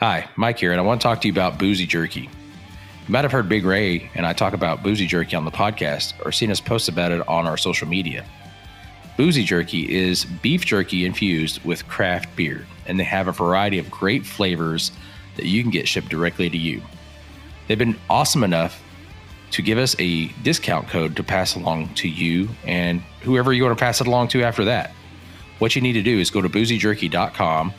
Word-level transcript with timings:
Hi, 0.00 0.30
Mike 0.34 0.58
here, 0.58 0.72
and 0.72 0.80
I 0.80 0.82
want 0.82 0.98
to 0.98 1.06
talk 1.06 1.20
to 1.20 1.28
you 1.28 1.32
about 1.34 1.58
Boozy 1.58 1.84
Jerky. 1.84 2.22
You 2.22 2.28
might 3.08 3.22
have 3.22 3.32
heard 3.32 3.50
Big 3.50 3.66
Ray 3.66 4.10
and 4.14 4.24
I 4.24 4.32
talk 4.32 4.54
about 4.54 4.82
Boozy 4.82 5.06
Jerky 5.06 5.36
on 5.36 5.44
the 5.44 5.50
podcast 5.50 6.14
or 6.24 6.32
seen 6.32 6.50
us 6.50 6.58
post 6.58 6.88
about 6.88 7.12
it 7.12 7.28
on 7.28 7.46
our 7.46 7.58
social 7.58 7.86
media. 7.86 8.24
Boozy 9.18 9.44
Jerky 9.44 9.94
is 9.94 10.24
beef 10.24 10.64
jerky 10.64 11.04
infused 11.04 11.62
with 11.66 11.86
craft 11.86 12.34
beer, 12.34 12.66
and 12.86 12.98
they 12.98 13.04
have 13.04 13.28
a 13.28 13.32
variety 13.32 13.78
of 13.78 13.90
great 13.90 14.24
flavors 14.24 14.90
that 15.36 15.44
you 15.44 15.60
can 15.60 15.70
get 15.70 15.86
shipped 15.86 16.08
directly 16.08 16.48
to 16.48 16.56
you. 16.56 16.80
They've 17.68 17.76
been 17.76 17.98
awesome 18.08 18.42
enough 18.42 18.82
to 19.50 19.60
give 19.60 19.76
us 19.76 19.94
a 19.98 20.28
discount 20.42 20.88
code 20.88 21.14
to 21.16 21.22
pass 21.22 21.56
along 21.56 21.92
to 21.96 22.08
you 22.08 22.48
and 22.64 23.02
whoever 23.20 23.52
you 23.52 23.64
want 23.64 23.76
to 23.76 23.84
pass 23.84 24.00
it 24.00 24.06
along 24.06 24.28
to 24.28 24.42
after 24.44 24.64
that. 24.64 24.92
What 25.58 25.76
you 25.76 25.82
need 25.82 25.92
to 25.92 26.02
do 26.02 26.18
is 26.18 26.30
go 26.30 26.40
to 26.40 26.48
boozyjerky.com, 26.48 27.74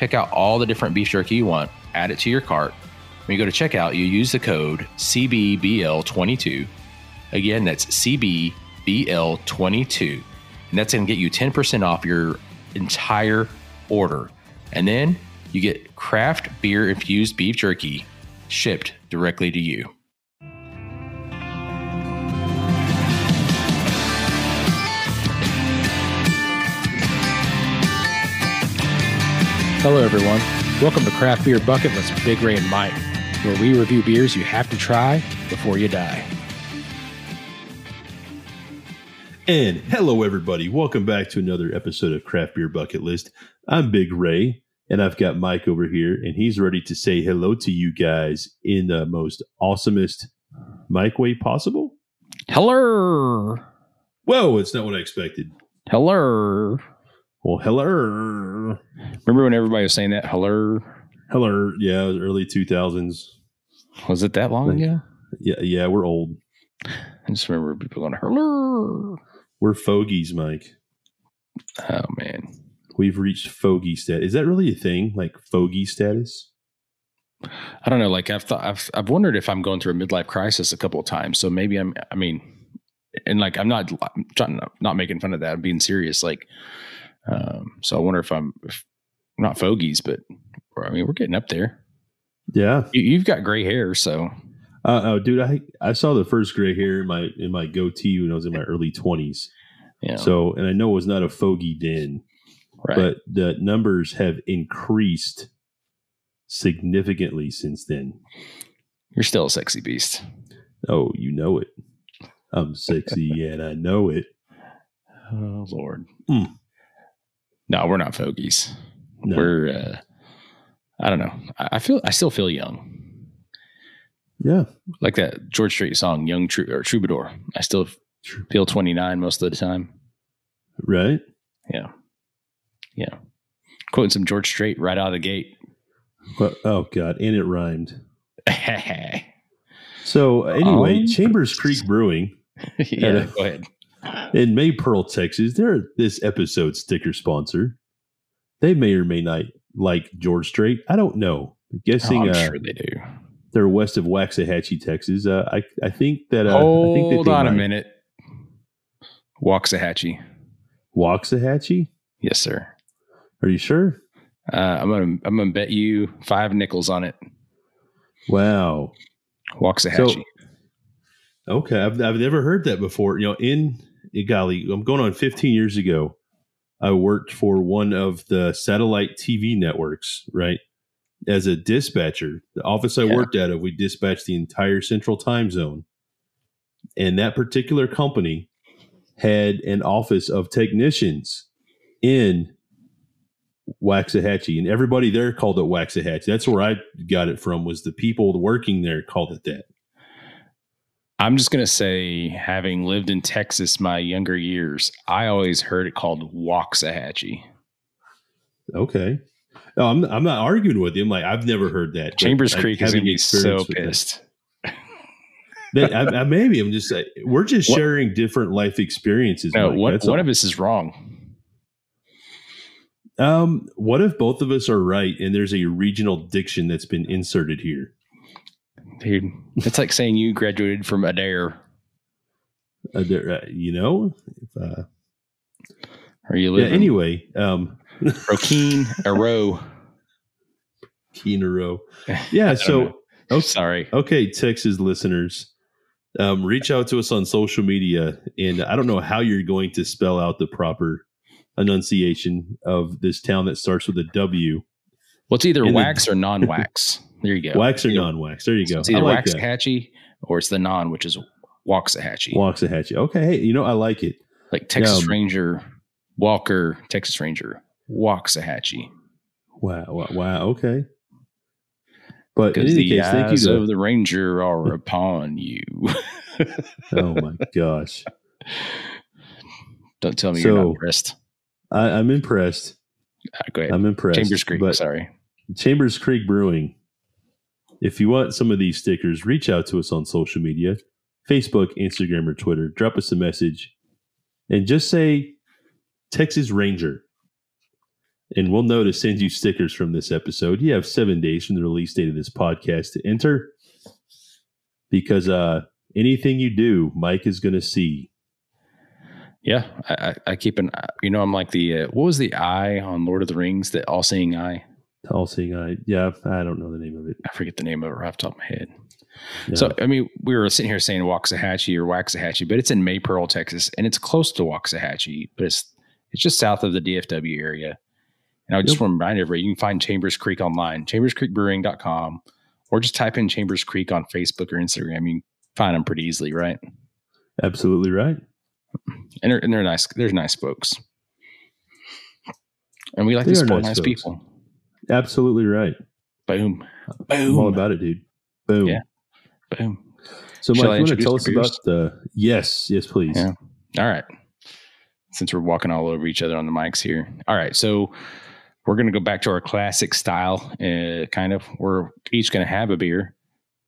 pick 0.00 0.14
out 0.14 0.32
all 0.32 0.58
the 0.58 0.64
different 0.64 0.94
beef 0.94 1.10
jerky 1.10 1.34
you 1.36 1.44
want, 1.44 1.70
add 1.94 2.10
it 2.10 2.18
to 2.20 2.30
your 2.30 2.40
cart. 2.40 2.72
When 3.26 3.38
you 3.38 3.44
go 3.44 3.48
to 3.48 3.68
checkout, 3.68 3.94
you 3.94 4.06
use 4.06 4.32
the 4.32 4.38
code 4.38 4.88
CBBL22. 4.96 6.66
Again, 7.32 7.66
that's 7.66 7.84
CBBL22. 7.84 10.22
And 10.70 10.78
that's 10.78 10.94
going 10.94 11.06
to 11.06 11.12
get 11.12 11.20
you 11.20 11.30
10% 11.30 11.84
off 11.84 12.06
your 12.06 12.38
entire 12.74 13.46
order. 13.90 14.30
And 14.72 14.88
then 14.88 15.18
you 15.52 15.60
get 15.60 15.94
craft 15.96 16.48
beer 16.62 16.88
infused 16.88 17.36
beef 17.36 17.56
jerky 17.56 18.06
shipped 18.48 18.94
directly 19.10 19.50
to 19.50 19.60
you. 19.60 19.94
Hello, 29.82 29.96
everyone. 29.96 30.40
Welcome 30.82 31.06
to 31.06 31.10
Craft 31.12 31.42
Beer 31.42 31.58
Bucket 31.58 31.94
List 31.94 32.12
with 32.12 32.22
Big 32.22 32.42
Ray 32.42 32.54
and 32.54 32.68
Mike, 32.68 32.92
where 33.42 33.58
we 33.62 33.78
review 33.78 34.02
beers 34.02 34.36
you 34.36 34.44
have 34.44 34.68
to 34.68 34.76
try 34.76 35.22
before 35.48 35.78
you 35.78 35.88
die. 35.88 36.22
And 39.48 39.78
hello, 39.78 40.22
everybody. 40.22 40.68
Welcome 40.68 41.06
back 41.06 41.30
to 41.30 41.38
another 41.38 41.74
episode 41.74 42.12
of 42.12 42.24
Craft 42.24 42.56
Beer 42.56 42.68
Bucket 42.68 43.02
List. 43.02 43.30
I'm 43.68 43.90
Big 43.90 44.12
Ray, 44.12 44.62
and 44.90 45.02
I've 45.02 45.16
got 45.16 45.38
Mike 45.38 45.66
over 45.66 45.88
here, 45.88 46.12
and 46.12 46.34
he's 46.36 46.60
ready 46.60 46.82
to 46.82 46.94
say 46.94 47.22
hello 47.22 47.54
to 47.54 47.70
you 47.70 47.90
guys 47.90 48.50
in 48.62 48.88
the 48.88 49.06
most 49.06 49.42
awesomest 49.62 50.26
Mike 50.90 51.18
way 51.18 51.34
possible. 51.34 51.94
Hello. 52.50 53.56
Whoa, 54.24 54.58
it's 54.58 54.74
not 54.74 54.84
what 54.84 54.94
I 54.94 54.98
expected. 54.98 55.50
Hello. 55.88 56.76
Well, 57.42 57.58
hello. 57.58 57.84
Remember 59.26 59.44
when 59.44 59.54
everybody 59.54 59.84
was 59.84 59.94
saying 59.94 60.10
that? 60.10 60.26
Hello. 60.26 60.80
Hello. 61.30 61.72
Yeah, 61.78 62.08
early 62.20 62.44
2000s. 62.44 63.22
Was 64.08 64.22
it 64.22 64.34
that 64.34 64.50
long 64.50 64.68
Like- 64.68 64.78
ago? 64.78 65.00
Yeah, 65.40 65.60
yeah, 65.60 65.86
we're 65.86 66.04
old. 66.06 66.36
I 66.84 66.90
just 67.28 67.48
remember 67.48 67.76
people 67.76 68.02
going, 68.02 68.14
hello. 68.20 69.16
We're 69.60 69.74
fogies, 69.74 70.34
Mike. 70.34 70.66
Oh, 71.88 72.02
man. 72.18 72.48
We've 72.98 73.18
reached 73.18 73.48
fogey 73.48 73.96
status. 73.96 74.28
Is 74.28 74.32
that 74.34 74.46
really 74.46 74.70
a 74.70 74.74
thing? 74.74 75.12
Like 75.14 75.36
fogey 75.50 75.84
status? 75.86 76.50
I 77.42 77.88
don't 77.88 77.98
know. 78.00 78.10
Like 78.10 78.28
I've 78.28 78.42
thought, 78.42 78.62
I've, 78.64 78.90
I've 78.92 79.08
wondered 79.08 79.36
if 79.36 79.48
I'm 79.48 79.62
going 79.62 79.80
through 79.80 79.92
a 79.92 79.96
midlife 79.96 80.26
crisis 80.26 80.72
a 80.72 80.76
couple 80.76 81.00
of 81.00 81.06
times. 81.06 81.38
So 81.38 81.48
maybe 81.48 81.76
I'm, 81.76 81.94
I 82.10 82.14
mean, 82.16 82.42
and 83.24 83.40
like, 83.40 83.56
I'm 83.56 83.68
not, 83.68 83.90
I'm 84.40 84.60
not 84.80 84.96
making 84.96 85.20
fun 85.20 85.32
of 85.32 85.40
that. 85.40 85.52
I'm 85.54 85.60
being 85.62 85.80
serious. 85.80 86.22
Like, 86.22 86.46
um, 87.30 87.78
so 87.82 87.96
I 87.96 88.00
wonder 88.00 88.20
if 88.20 88.32
I'm, 88.32 88.52
if, 88.64 88.84
not 89.38 89.58
fogies, 89.58 90.00
but 90.00 90.20
I 90.82 90.90
mean, 90.90 91.06
we're 91.06 91.12
getting 91.12 91.34
up 91.34 91.48
there. 91.48 91.82
Yeah. 92.52 92.88
You, 92.92 93.02
you've 93.02 93.24
got 93.24 93.44
gray 93.44 93.64
hair, 93.64 93.94
so 93.94 94.30
Uh, 94.84 95.02
oh, 95.04 95.18
dude, 95.18 95.40
I 95.40 95.60
I 95.80 95.92
saw 95.92 96.14
the 96.14 96.24
first 96.24 96.54
gray 96.54 96.74
hair 96.74 97.00
in 97.00 97.06
my 97.06 97.28
in 97.38 97.50
my 97.50 97.66
goatee 97.66 98.20
when 98.20 98.30
I 98.30 98.34
was 98.34 98.46
in 98.46 98.52
my 98.52 98.62
early 98.62 98.90
twenties. 98.90 99.50
yeah. 100.00 100.16
So, 100.16 100.52
and 100.54 100.66
I 100.66 100.72
know 100.72 100.90
it 100.90 100.94
was 100.94 101.06
not 101.06 101.22
a 101.22 101.28
fogey 101.28 101.76
den, 101.78 102.22
right. 102.86 102.96
but 102.96 103.16
the 103.26 103.56
numbers 103.60 104.14
have 104.14 104.36
increased 104.46 105.48
significantly 106.46 107.50
since 107.50 107.84
then. 107.84 108.20
You're 109.10 109.22
still 109.22 109.46
a 109.46 109.50
sexy 109.50 109.80
beast. 109.80 110.22
Oh, 110.88 111.12
you 111.14 111.32
know 111.32 111.58
it. 111.58 111.68
I'm 112.52 112.74
sexy 112.74 113.46
and 113.50 113.62
I 113.62 113.74
know 113.74 114.08
it. 114.08 114.24
Oh 115.32 115.66
Lord. 115.70 116.06
Mm. 116.28 116.58
No, 117.70 117.86
we're 117.86 117.96
not 117.96 118.14
fogies. 118.14 118.74
No. 119.22 119.36
We're 119.36 119.68
uh 119.70 119.96
I 121.02 121.08
don't 121.08 121.20
know. 121.20 121.32
I, 121.58 121.78
feel 121.78 122.00
I 122.04 122.10
still 122.10 122.30
feel 122.30 122.50
young. 122.50 123.26
yeah, 124.38 124.64
Like 125.00 125.14
that 125.14 125.48
George 125.48 125.72
Strait 125.72 125.96
song, 125.96 126.26
Young 126.26 126.46
Trou 126.46 126.66
or 126.70 126.82
Troubadour. 126.82 127.30
I 127.56 127.62
still 127.62 127.88
feel 128.50 128.66
29 128.66 129.18
most 129.18 129.40
of 129.40 129.50
the 129.50 129.56
time. 129.56 129.88
right. 130.82 131.20
Yeah. 131.72 131.86
Yeah. 132.96 133.14
Quoting 133.92 134.10
some 134.10 134.24
George 134.26 134.48
Strait 134.48 134.78
right 134.78 134.98
out 134.98 135.06
of 135.06 135.12
the 135.12 135.18
gate. 135.20 135.56
But 136.38 136.56
oh 136.66 136.86
god, 136.92 137.16
and 137.20 137.34
it 137.34 137.44
rhymed. 137.44 137.98
So 140.04 140.44
anyway, 140.44 140.98
Um, 141.00 141.06
Chambers 141.06 141.54
Creek 141.56 141.82
Brewing 141.86 142.36
yeah, 142.78 143.26
go 143.36 143.44
ahead. 143.44 143.64
In 144.34 144.54
Maypearl, 144.54 145.12
Texas, 145.12 145.54
they're 145.54 145.84
this 145.96 146.22
episode 146.22 146.76
sticker 146.76 147.12
sponsor. 147.12 147.76
They 148.60 148.74
may 148.74 148.94
or 148.94 149.04
may 149.04 149.20
not 149.22 149.44
like 149.74 150.10
George 150.18 150.48
Strait. 150.48 150.80
I 150.88 150.96
don't 150.96 151.16
know. 151.16 151.56
Oh, 151.74 151.78
guessing 151.86 152.22
I'm 152.22 152.30
uh, 152.30 152.34
sure 152.34 152.58
they 152.58 152.72
do. 152.72 153.00
they're 153.52 153.68
west 153.68 153.96
of 153.96 154.04
Waxahachie, 154.04 154.80
Texas. 154.80 155.26
Uh, 155.26 155.48
I 155.52 155.62
I 155.86 155.90
think 155.90 156.20
that. 156.30 156.46
Uh, 156.46 156.56
I 156.56 156.60
think 156.94 157.08
that 157.10 157.14
Hold 157.16 157.28
on 157.28 157.46
a 157.46 157.50
might- 157.50 157.56
minute. 157.56 157.86
Waxahachie. 159.42 160.22
Waxahachie? 160.96 161.88
Yes, 162.20 162.40
sir. 162.40 162.66
Are 163.42 163.48
you 163.48 163.58
sure? 163.58 163.98
Uh, 164.52 164.56
I'm 164.56 164.90
gonna 164.90 165.16
I'm 165.24 165.36
gonna 165.36 165.52
bet 165.52 165.70
you 165.70 166.12
five 166.24 166.52
nickels 166.52 166.90
on 166.90 167.04
it. 167.04 167.14
Wow. 168.28 168.92
Waxahachie. 169.60 170.14
So- 170.14 170.22
Okay, 171.48 171.80
I've 171.80 172.00
I've 172.00 172.16
never 172.16 172.42
heard 172.42 172.64
that 172.64 172.78
before. 172.78 173.18
You 173.18 173.28
know, 173.28 173.36
in 173.40 173.76
golly, 174.28 174.66
I'm 174.70 174.82
going 174.82 175.00
on 175.00 175.12
15 175.12 175.52
years 175.52 175.76
ago. 175.76 176.16
I 176.80 176.92
worked 176.92 177.32
for 177.32 177.62
one 177.62 177.92
of 177.92 178.24
the 178.26 178.52
satellite 178.52 179.16
TV 179.18 179.56
networks, 179.56 180.24
right? 180.32 180.58
As 181.28 181.46
a 181.46 181.54
dispatcher, 181.54 182.42
the 182.54 182.62
office 182.62 182.96
I 182.96 183.04
Yeah. 183.04 183.14
worked 183.14 183.36
out 183.36 183.50
of, 183.50 183.60
we 183.60 183.70
dispatched 183.70 184.24
the 184.26 184.34
entire 184.34 184.80
central 184.80 185.16
time 185.18 185.50
zone. 185.50 185.84
And 186.96 187.18
that 187.18 187.34
particular 187.34 187.86
company 187.86 188.48
had 189.16 189.56
an 189.60 189.82
office 189.82 190.30
of 190.30 190.48
technicians 190.50 191.48
in 192.00 192.54
Waxahachie, 193.82 194.58
and 194.58 194.66
everybody 194.66 195.10
there 195.10 195.32
called 195.32 195.58
it 195.58 195.62
Waxahachie. 195.62 196.24
That's 196.24 196.48
where 196.48 196.62
I 196.62 196.76
got 197.08 197.28
it 197.28 197.38
from. 197.38 197.64
Was 197.64 197.82
the 197.82 197.92
people 197.92 198.40
working 198.40 198.82
there 198.82 199.02
called 199.02 199.32
it 199.32 199.44
that? 199.44 199.64
I'm 201.20 201.36
just 201.36 201.50
gonna 201.50 201.66
say, 201.66 202.28
having 202.30 202.84
lived 202.84 203.10
in 203.10 203.20
Texas 203.20 203.78
my 203.78 203.98
younger 203.98 204.36
years, 204.36 204.90
I 205.06 205.26
always 205.26 205.60
heard 205.60 205.86
it 205.86 205.94
called 205.94 206.34
Waxahachie. 206.34 207.42
Okay. 208.74 209.18
No, 209.76 209.86
I'm 209.86 210.04
I'm 210.04 210.24
not 210.24 210.38
arguing 210.38 210.80
with 210.80 210.96
you. 210.96 211.02
I'm 211.02 211.08
like 211.10 211.24
I've 211.24 211.46
never 211.46 211.68
heard 211.68 211.92
that. 211.94 212.16
Chambers 212.18 212.54
I- 212.54 212.60
Creek 212.60 212.80
is 212.82 212.92
gonna 212.92 213.04
be 213.04 213.18
so 213.18 213.36
experience 213.58 213.68
with 213.68 213.76
that- 213.76 213.84
pissed. 213.86 214.22
That- 215.74 215.94
I, 215.94 216.20
I, 216.22 216.24
maybe 216.24 216.58
I'm 216.58 216.72
just 216.72 216.90
uh, 216.90 217.02
we're 217.24 217.44
just 217.44 217.68
What- 217.70 217.76
sharing 217.76 218.12
different 218.14 218.50
life 218.52 218.78
experiences. 218.80 219.52
No, 219.54 219.70
Mike, 219.70 219.78
one, 219.78 219.92
that's 219.92 220.06
one 220.06 220.18
all. 220.18 220.24
of 220.24 220.28
us 220.28 220.42
is 220.42 220.58
wrong. 220.58 221.36
Um, 223.18 223.68
what 223.76 224.00
if 224.00 224.16
both 224.18 224.40
of 224.40 224.50
us 224.50 224.68
are 224.70 224.82
right 224.82 225.14
and 225.20 225.34
there's 225.34 225.52
a 225.54 225.66
regional 225.66 226.16
diction 226.26 226.66
that's 226.68 226.86
been 226.86 227.08
inserted 227.08 227.60
here? 227.60 227.92
Dude, 229.00 229.24
it's 229.56 229.78
like 229.78 229.92
saying 229.92 230.16
you 230.16 230.32
graduated 230.34 230.86
from 230.86 231.04
Adair. 231.04 231.58
There, 232.92 233.32
uh, 233.42 233.46
you 233.48 233.72
know. 233.72 234.14
If, 234.42 234.62
uh, 234.62 234.82
Or 236.28 236.36
you 236.36 236.56
yeah. 236.58 236.66
Anyway, 236.66 237.26
um, 237.36 237.78
in 238.00 238.08
Rokeen, 238.08 238.84
Aro. 239.04 239.62
key 241.14 241.34
in 241.34 241.42
a 241.42 241.48
row. 241.48 241.80
Yeah. 242.30 242.54
So 242.54 242.80
know. 242.80 242.94
okay, 243.30 243.40
Sorry. 243.40 243.88
okay, 243.92 244.30
Texas 244.30 244.78
listeners, 244.80 245.52
um, 246.18 246.44
reach 246.44 246.70
out 246.70 246.88
to 246.88 246.98
us 246.98 247.10
on 247.12 247.24
social 247.26 247.64
media, 247.64 248.18
and 248.38 248.62
I 248.62 248.76
don't 248.76 248.86
know 248.86 249.00
how 249.00 249.20
you're 249.20 249.42
going 249.42 249.70
to 249.72 249.84
spell 249.84 250.18
out 250.20 250.38
the 250.38 250.46
proper 250.46 251.06
enunciation 251.58 252.58
of 252.66 253.00
this 253.00 253.20
town 253.20 253.46
that 253.46 253.56
starts 253.56 253.86
with 253.86 253.98
a 253.98 254.04
W. 254.14 254.62
Well, 255.28 255.36
it's 255.36 255.44
either 255.46 255.62
In 255.64 255.68
the- 255.68 255.74
wax 255.74 256.08
or 256.08 256.14
non-wax. 256.14 257.00
There 257.22 257.34
you 257.34 257.52
go. 257.52 257.58
Wax 257.58 257.84
or 257.84 257.90
non-wax? 257.92 258.44
There 258.44 258.54
you 258.56 258.66
go. 258.66 258.80
It's 258.80 258.90
either 258.90 259.02
like. 259.02 259.24
Waxahachie 259.24 259.90
or 260.22 260.38
it's 260.38 260.48
the 260.48 260.58
non, 260.58 260.90
which 260.90 261.04
is 261.04 261.18
Waxahachie. 261.68 262.34
Waxahachie. 262.34 262.96
Okay, 262.96 263.24
hey, 263.24 263.36
you 263.40 263.52
know 263.52 263.64
I 263.64 263.72
like 263.72 264.02
it. 264.02 264.16
like 264.52 264.68
Texas 264.68 265.02
Um, 265.02 265.08
Ranger, 265.08 265.62
Walker, 266.16 266.78
Texas 266.88 267.20
Ranger, 267.20 267.62
Waxahachie. 267.90 268.88
Wow, 269.60 269.84
wow, 269.88 270.08
wow. 270.12 270.46
Okay. 270.48 270.84
But 272.36 272.56
in 272.56 272.62
Because 272.62 272.74
the 272.74 272.88
case, 272.88 273.02
thank 273.04 273.26
you 273.26 273.32
eyes 273.32 273.46
of 273.46 273.66
the 273.66 273.76
ranger 273.76 274.42
are 274.42 274.72
upon 274.74 275.36
you. 275.38 275.62
Oh 276.92 277.14
my 277.14 277.34
gosh. 277.54 278.02
Don't 280.00 280.16
tell 280.18 280.32
me 280.32 280.40
you're 280.40 280.52
So- 280.52 280.56
not 280.62 280.70
impressed. 280.70 281.16
I, 281.70 281.90
I'm 281.90 282.10
impressed. 282.10 282.76
Uh, 283.34 283.38
go 283.52 283.60
ahead. 283.62 283.74
I'm 283.74 283.84
impressed. 283.84 284.18
Chambers 284.18 284.42
Creek. 284.44 284.60
But 284.60 284.74
sorry. 284.74 285.08
Chambers 285.56 285.98
Creek 285.98 286.26
Brewing. 286.26 286.76
If 287.80 288.00
you 288.00 288.08
want 288.08 288.34
some 288.34 288.50
of 288.50 288.58
these 288.58 288.78
stickers, 288.78 289.24
reach 289.24 289.48
out 289.48 289.66
to 289.68 289.78
us 289.78 289.92
on 289.92 290.04
social 290.04 290.42
media 290.42 290.76
Facebook, 291.28 291.68
Instagram, 291.78 292.26
or 292.26 292.34
Twitter. 292.34 292.68
Drop 292.68 292.96
us 292.96 293.12
a 293.12 293.16
message 293.16 293.74
and 294.48 294.66
just 294.66 294.90
say 294.90 295.34
Texas 296.10 296.50
Ranger. 296.50 297.04
And 298.36 298.52
we'll 298.52 298.62
know 298.62 298.84
to 298.84 298.92
send 298.92 299.20
you 299.20 299.28
stickers 299.28 299.72
from 299.72 299.92
this 299.92 300.12
episode. 300.12 300.60
You 300.60 300.72
have 300.72 300.86
seven 300.86 301.20
days 301.20 301.46
from 301.46 301.56
the 301.56 301.62
release 301.62 301.94
date 301.94 302.08
of 302.08 302.14
this 302.14 302.30
podcast 302.30 302.92
to 302.92 303.08
enter 303.08 303.50
because 304.90 305.28
uh, 305.28 305.62
anything 305.96 306.38
you 306.38 306.54
do, 306.54 306.92
Mike 306.94 307.26
is 307.26 307.40
going 307.40 307.54
to 307.54 307.60
see. 307.60 308.10
Yeah, 309.42 309.64
I, 309.88 310.14
I, 310.26 310.36
keep 310.36 310.58
an. 310.58 310.70
You 311.02 311.10
know, 311.10 311.22
I'm 311.22 311.32
like 311.32 311.50
the 311.50 311.82
uh, 311.82 311.86
what 311.86 312.04
was 312.04 312.18
the 312.18 312.34
eye 312.34 312.78
on 312.78 313.06
Lord 313.06 313.22
of 313.22 313.28
the 313.28 313.34
Rings? 313.34 313.70
The 313.70 313.88
all-seeing 313.88 314.36
eye. 314.36 314.64
All 315.10 315.26
seeing 315.26 315.54
eye. 315.54 315.76
Yeah, 315.86 316.10
I 316.24 316.42
don't 316.42 316.58
know 316.58 316.70
the 316.70 316.78
name 316.78 316.96
of 316.98 317.06
it. 317.08 317.16
I 317.24 317.32
forget 317.34 317.56
the 317.56 317.62
name 317.62 317.82
of 317.82 317.90
it 317.90 317.94
right 317.94 318.08
off 318.08 318.18
the 318.18 318.22
top 318.22 318.32
of 318.32 318.38
my 318.38 318.44
head. 318.46 318.68
Yeah. 319.48 319.54
So 319.54 319.72
I 319.80 319.86
mean, 319.86 320.08
we 320.22 320.36
were 320.36 320.48
sitting 320.50 320.68
here 320.70 320.78
saying 320.78 321.02
Waxahachie 321.02 321.76
or 321.76 321.84
Waxahachie, 321.86 322.46
but 322.46 322.58
it's 322.58 322.70
in 322.70 322.82
Maypearl, 322.82 323.28
Texas, 323.28 323.70
and 323.78 323.86
it's 323.86 323.98
close 323.98 324.30
to 324.32 324.42
Waxahachie, 324.42 325.30
but 325.36 325.46
it's 325.46 325.64
it's 326.12 326.22
just 326.22 326.38
south 326.38 326.64
of 326.64 326.72
the 326.72 326.80
DFW 326.80 327.38
area. 327.40 327.78
And 328.48 328.56
I 328.56 328.62
just 328.62 328.74
Yep. 328.74 328.80
want 328.82 328.90
to 328.90 328.94
remind 328.94 329.18
everybody, 329.20 329.42
you 329.42 329.54
can 329.54 329.60
find 329.60 329.80
Chambers 329.80 330.16
Creek 330.16 330.40
online, 330.40 330.84
chamberscreekbrewing.com, 330.84 332.20
or 332.70 332.80
just 332.80 332.96
type 332.96 333.16
in 333.16 333.28
Chambers 333.28 333.62
Creek 333.64 333.92
on 333.92 334.04
Facebook 334.12 334.52
or 334.52 334.56
Instagram. 334.56 335.06
You 335.08 335.14
can 335.14 335.22
find 335.56 335.74
them 335.76 335.84
pretty 335.84 336.02
easily, 336.02 336.32
right? 336.32 336.58
Absolutely 337.42 337.90
right. 337.92 338.16
And 339.22 339.30
they're, 339.32 339.38
and 339.38 339.52
they're 339.52 339.62
nice. 339.62 339.86
They're 339.94 340.10
nice 340.12 340.34
folks. 340.34 340.74
And 342.96 343.06
we 343.06 343.14
like 343.16 343.26
They 343.26 343.32
to 343.32 343.38
support 343.38 343.62
nice 343.62 343.78
nice, 343.78 343.84
people. 343.84 344.20
Absolutely 344.88 345.44
right. 345.44 345.74
Boom. 346.26 346.64
I'm 347.10 347.38
all 347.38 347.48
about 347.48 347.70
it, 347.70 347.80
dude. 347.80 348.02
Boom. 348.46 348.68
Yeah. 348.68 348.80
Boom. 349.50 349.84
So, 350.40 350.54
Mike, 350.54 350.62
you 350.62 350.68
want 350.68 350.88
to 350.88 350.96
tell 350.96 351.16
us 351.16 351.28
about 351.28 351.50
the? 351.64 352.00
Yes, 352.14 352.70
yes, 352.70 352.86
please. 352.86 353.16
Yeah. 353.16 353.32
All 353.78 353.88
right. 353.88 354.04
Since 355.12 355.34
we're 355.34 355.40
walking 355.40 355.70
all 355.70 355.88
over 355.88 356.06
each 356.06 356.22
other 356.22 356.36
on 356.36 356.46
the 356.46 356.52
mics 356.52 356.80
here. 356.80 357.12
All 357.28 357.36
right. 357.36 357.54
So 357.54 357.92
we're 358.66 358.76
going 358.76 358.86
to 358.86 358.92
go 358.92 359.00
back 359.00 359.22
to 359.22 359.30
our 359.30 359.40
classic 359.40 359.92
style, 359.92 360.52
uh, 360.60 361.06
kind 361.06 361.32
of. 361.32 361.44
We're 361.58 361.90
each 362.12 362.30
going 362.30 362.46
to 362.46 362.50
have 362.50 362.70
a 362.70 362.76
beer 362.76 363.14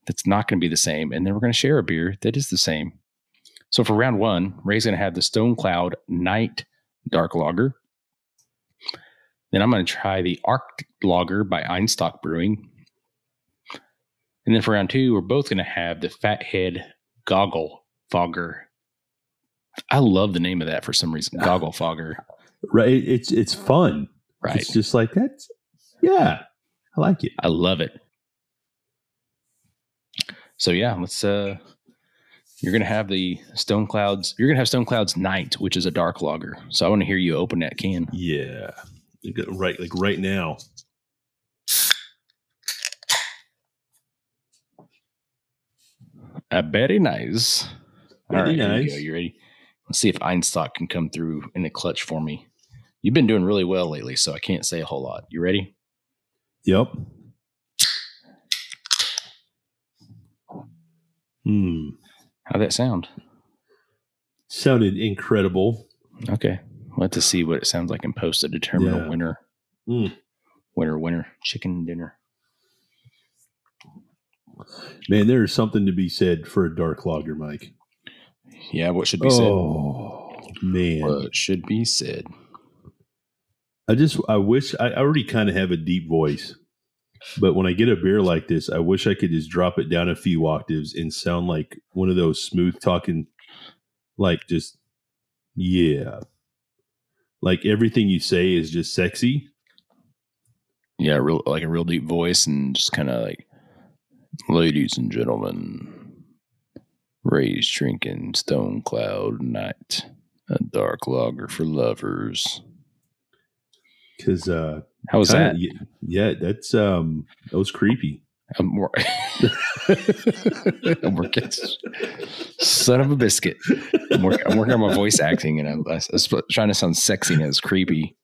that's 0.06 0.26
not 0.26 0.49
going 0.49 0.61
to 0.61 0.65
be 0.65 0.69
the 0.69 0.76
same. 0.76 1.12
And 1.12 1.26
then 1.26 1.35
we're 1.35 1.41
going 1.41 1.53
to 1.53 1.58
share 1.58 1.79
a 1.79 1.82
beer 1.82 2.17
that 2.23 2.37
is 2.37 2.49
the 2.49 2.58
same. 2.58 2.93
So 3.70 3.85
for 3.85 3.94
round 3.94 4.19
one, 4.19 4.55
Ray's 4.65 4.85
going 4.85 4.97
to 4.97 5.03
have 5.03 5.15
the 5.15 5.23
Stone 5.23 5.56
Cloud 5.56 5.97
Nite 6.08 6.65
Dark 7.08 7.35
Lager. 7.35 7.75
Then 9.53 9.63
I'm 9.63 9.71
going 9.71 9.85
to 9.85 9.93
try 9.93 10.23
the 10.23 10.41
Arctic 10.45 10.89
Lager 11.03 11.45
by 11.45 11.63
Einstock 11.63 12.23
Brewing. 12.23 12.69
And 14.47 14.55
then 14.55 14.63
for 14.63 14.73
round 14.73 14.91
two, 14.91 15.13
we're 15.13 15.21
both 15.21 15.49
going 15.49 15.59
to 15.59 15.65
have 15.65 16.01
the 16.01 16.09
Fathead 16.09 16.85
Goggle 17.27 17.85
Fogger. 18.11 18.69
I 19.91 19.99
love 19.99 20.33
the 20.33 20.41
name 20.41 20.61
of 20.61 20.69
that 20.69 20.85
for 20.85 20.93
some 20.93 21.13
reason. 21.15 21.39
Goggle 21.45 21.73
Fogger. 21.73 22.25
Right. 22.73 23.07
It's 23.07 23.31
it's 23.33 23.55
fun. 23.55 24.09
Right. 24.43 24.57
It's 24.57 24.73
just 24.73 24.95
like 24.95 25.13
that. 25.13 25.43
yeah. 26.01 26.43
I 26.97 27.01
like 27.01 27.25
it. 27.25 27.33
I 27.41 27.49
love 27.49 27.81
it. 27.81 27.99
So 30.57 30.71
yeah, 30.71 30.95
let's 30.95 31.25
uh 31.25 31.57
you're 32.61 32.73
gonna 32.73 32.85
have 32.85 33.09
the 33.09 33.39
Stone 33.55 33.87
Clouds 33.87 34.35
you're 34.39 34.49
gonna 34.49 34.59
have 34.59 34.69
Stone 34.69 34.85
Clouds 34.85 35.17
Nite, 35.17 35.55
which 35.55 35.77
is 35.77 35.87
a 35.87 35.91
dark 35.91 36.23
lager. 36.23 36.57
So 36.69 36.87
I 36.87 36.89
want 36.89 37.01
to 37.03 37.07
hear 37.07 37.17
you 37.17 37.37
open 37.37 37.61
that 37.61 37.79
can. 37.79 38.09
Yeah. 38.13 38.71
Got- 39.35 39.55
Right, 39.57 39.79
like 39.79 39.95
right 39.95 40.19
now. 40.19 40.57
Uh, 46.51 46.63
very 46.63 46.99
nice. 46.99 47.67
Very 48.31 48.55
here 48.55 48.69
we 48.69 48.85
nice. 48.85 49.01
You 49.01 49.13
ready? 49.13 49.37
Let's 49.89 49.99
see 49.99 50.09
if 50.09 50.17
Einstock 50.17 50.75
can 50.75 50.87
come 50.87 51.11
through 51.11 51.45
in 51.55 51.63
the 51.63 51.71
clutch 51.71 52.03
for 52.03 52.21
me. 52.21 52.47
You've 53.03 53.15
been 53.15 53.27
doing 53.27 53.45
really 53.45 53.65
well 53.65 53.91
lately, 53.91 54.17
so 54.17 54.33
I 54.33 54.39
can't 54.39 54.65
say 54.65 54.81
a 54.81 54.85
whole 54.85 55.03
lot. 55.03 55.25
You 55.31 55.41
ready? 55.41 55.77
Yep. 56.65 56.89
Hmm. 61.45 61.89
How'd 62.45 62.63
that 62.63 62.73
sound? 62.73 63.09
Sounded 64.49 64.97
incredible. 64.97 65.89
Okay. 66.29 66.61
We'll 66.97 67.05
have 67.05 67.11
to 67.12 67.23
see 67.23 67.43
what 67.44 67.59
it 67.59 67.67
sounds 67.67 67.91
like 67.91 68.05
in 68.05 68.12
post 68.12 68.41
to 68.43 68.49
determine 68.49 68.94
Yeah. 68.94 69.06
a 69.06 69.09
winner. 69.09 69.39
Mm. 69.89 70.17
Winner, 70.77 70.99
winner, 70.99 71.27
chicken 71.43 71.85
dinner. 71.85 72.19
Man, 75.09 75.27
there 75.27 75.43
is 75.43 75.53
something 75.53 75.87
to 75.87 75.93
be 75.93 76.09
said 76.09 76.47
for 76.47 76.65
a 76.65 76.75
dark 76.75 77.05
lager, 77.05 77.35
Mike. 77.35 77.73
Yeah, 78.73 78.91
what 78.91 79.09
should 79.09 79.21
be 79.21 79.31
said? 79.31 79.43
Oh 79.43 80.41
man. 80.62 81.00
What 81.03 81.35
should 81.35 81.67
be 81.67 81.85
said? 81.85 82.27
I 83.89 83.94
just 83.94 84.21
I 84.29 84.37
wish 84.37 84.75
I 84.79 84.93
already 84.93 85.25
kind 85.25 85.49
of 85.49 85.56
have 85.56 85.71
a 85.71 85.77
deep 85.77 86.09
voice. 86.09 86.55
But 87.41 87.55
when 87.55 87.67
I 87.67 87.73
get 87.73 87.89
a 87.89 87.97
beer 87.97 88.21
like 88.21 88.49
this, 88.49 88.69
I 88.69 88.79
wish 88.79 89.06
I 89.06 89.15
could 89.15 89.31
just 89.31 89.50
drop 89.50 89.79
it 89.79 89.89
down 89.89 90.09
a 90.09 90.17
few 90.17 90.47
octaves 90.47 90.94
and 90.94 91.12
sound 91.12 91.47
like 91.47 91.81
one 91.93 92.09
of 92.09 92.17
those 92.17 92.43
smooth 92.44 92.81
talking 92.81 93.27
like 94.17 94.47
just 94.49 94.79
yeah. 95.55 96.21
Like 97.43 97.67
everything 97.67 98.09
you 98.09 98.21
say 98.21 98.55
is 98.55 98.71
just 98.71 98.94
sexy. 98.94 99.49
Yeah, 100.99 101.17
real 101.17 101.43
like 101.47 101.62
a 101.65 101.69
real 101.69 101.85
deep 101.85 102.05
voice 102.05 102.47
and 102.47 102.77
just 102.77 102.93
kind 102.93 103.11
of 103.11 103.23
like, 103.23 103.47
ladies 104.49 104.97
and 104.97 105.11
gentlemen, 105.11 106.23
Ray's 107.25 107.69
drinking 107.69 108.35
Stone 108.35 108.83
Cloud 108.83 109.43
Nite, 109.43 110.06
a 110.49 110.62
dark 110.62 111.06
lager 111.09 111.49
for 111.49 111.65
lovers. 111.65 112.61
Cause 114.25 114.49
uh 114.49 114.83
How 115.09 115.19
was 115.19 115.31
kinda- 115.33 115.55
that? 115.59 115.87
yeah, 116.03 116.35
that's 116.41 116.75
um 116.75 117.27
that 117.50 117.59
was 117.59 117.73
creepy. 117.73 118.23
I'm 118.59 118.67
more. 118.67 118.91
I'm 121.03 121.15
working. 121.15 121.51
Son 122.59 123.01
of 123.01 123.11
a 123.11 123.17
biscuit. 123.17 123.56
I'm 124.11 124.23
working, 124.23 124.47
I'm 124.47 124.59
working 124.59 124.75
on 124.75 124.81
my 124.81 124.94
voice 124.94 125.21
acting, 125.21 125.59
and 125.61 125.69
I'm, 125.69 125.85
I 125.89 126.01
was 126.13 126.32
trying 126.51 126.69
to 126.69 126.75
sound 126.75 126.97
sexy 126.97 127.35
and 127.35 127.43
it's 127.43 127.61
creepy. 127.61 128.17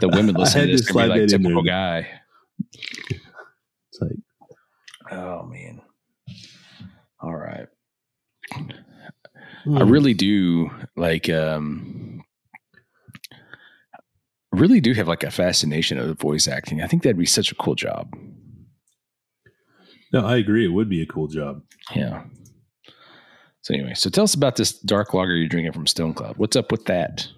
The 0.00 0.08
women 0.08 0.34
listening 0.34 0.66
to 0.66 0.72
this 0.72 0.90
gonna 0.90 1.14
be 1.14 1.20
like 1.20 1.28
typical 1.28 1.62
guy. 1.62 2.08
It's 2.72 4.00
like 4.00 4.16
Oh 5.10 5.42
man. 5.44 5.82
All 7.20 7.34
right. 7.34 7.66
I 8.52 8.58
hmm. 9.64 9.90
really 9.90 10.14
do 10.14 10.70
like 10.96 11.28
um 11.28 12.22
really 14.52 14.80
do 14.80 14.94
have 14.94 15.08
like 15.08 15.24
a 15.24 15.30
fascination 15.30 15.98
of 15.98 16.18
voice 16.18 16.48
acting. 16.48 16.82
I 16.82 16.86
think 16.86 17.02
that'd 17.02 17.18
be 17.18 17.26
such 17.26 17.52
a 17.52 17.54
cool 17.54 17.74
job. 17.74 18.14
No, 20.12 20.26
I 20.26 20.36
agree. 20.36 20.64
It 20.64 20.72
would 20.72 20.88
be 20.88 21.02
a 21.02 21.06
cool 21.06 21.28
job. 21.28 21.62
Yeah. 21.94 22.24
So 23.62 23.74
anyway, 23.74 23.94
so 23.94 24.10
tell 24.10 24.24
us 24.24 24.34
about 24.34 24.56
this 24.56 24.72
dark 24.72 25.14
lager 25.14 25.36
you're 25.36 25.48
drinking 25.48 25.72
from 25.72 25.86
Stone 25.86 26.14
Cloud. 26.14 26.36
What's 26.36 26.56
up 26.56 26.72
with 26.72 26.86
that? 26.86 27.28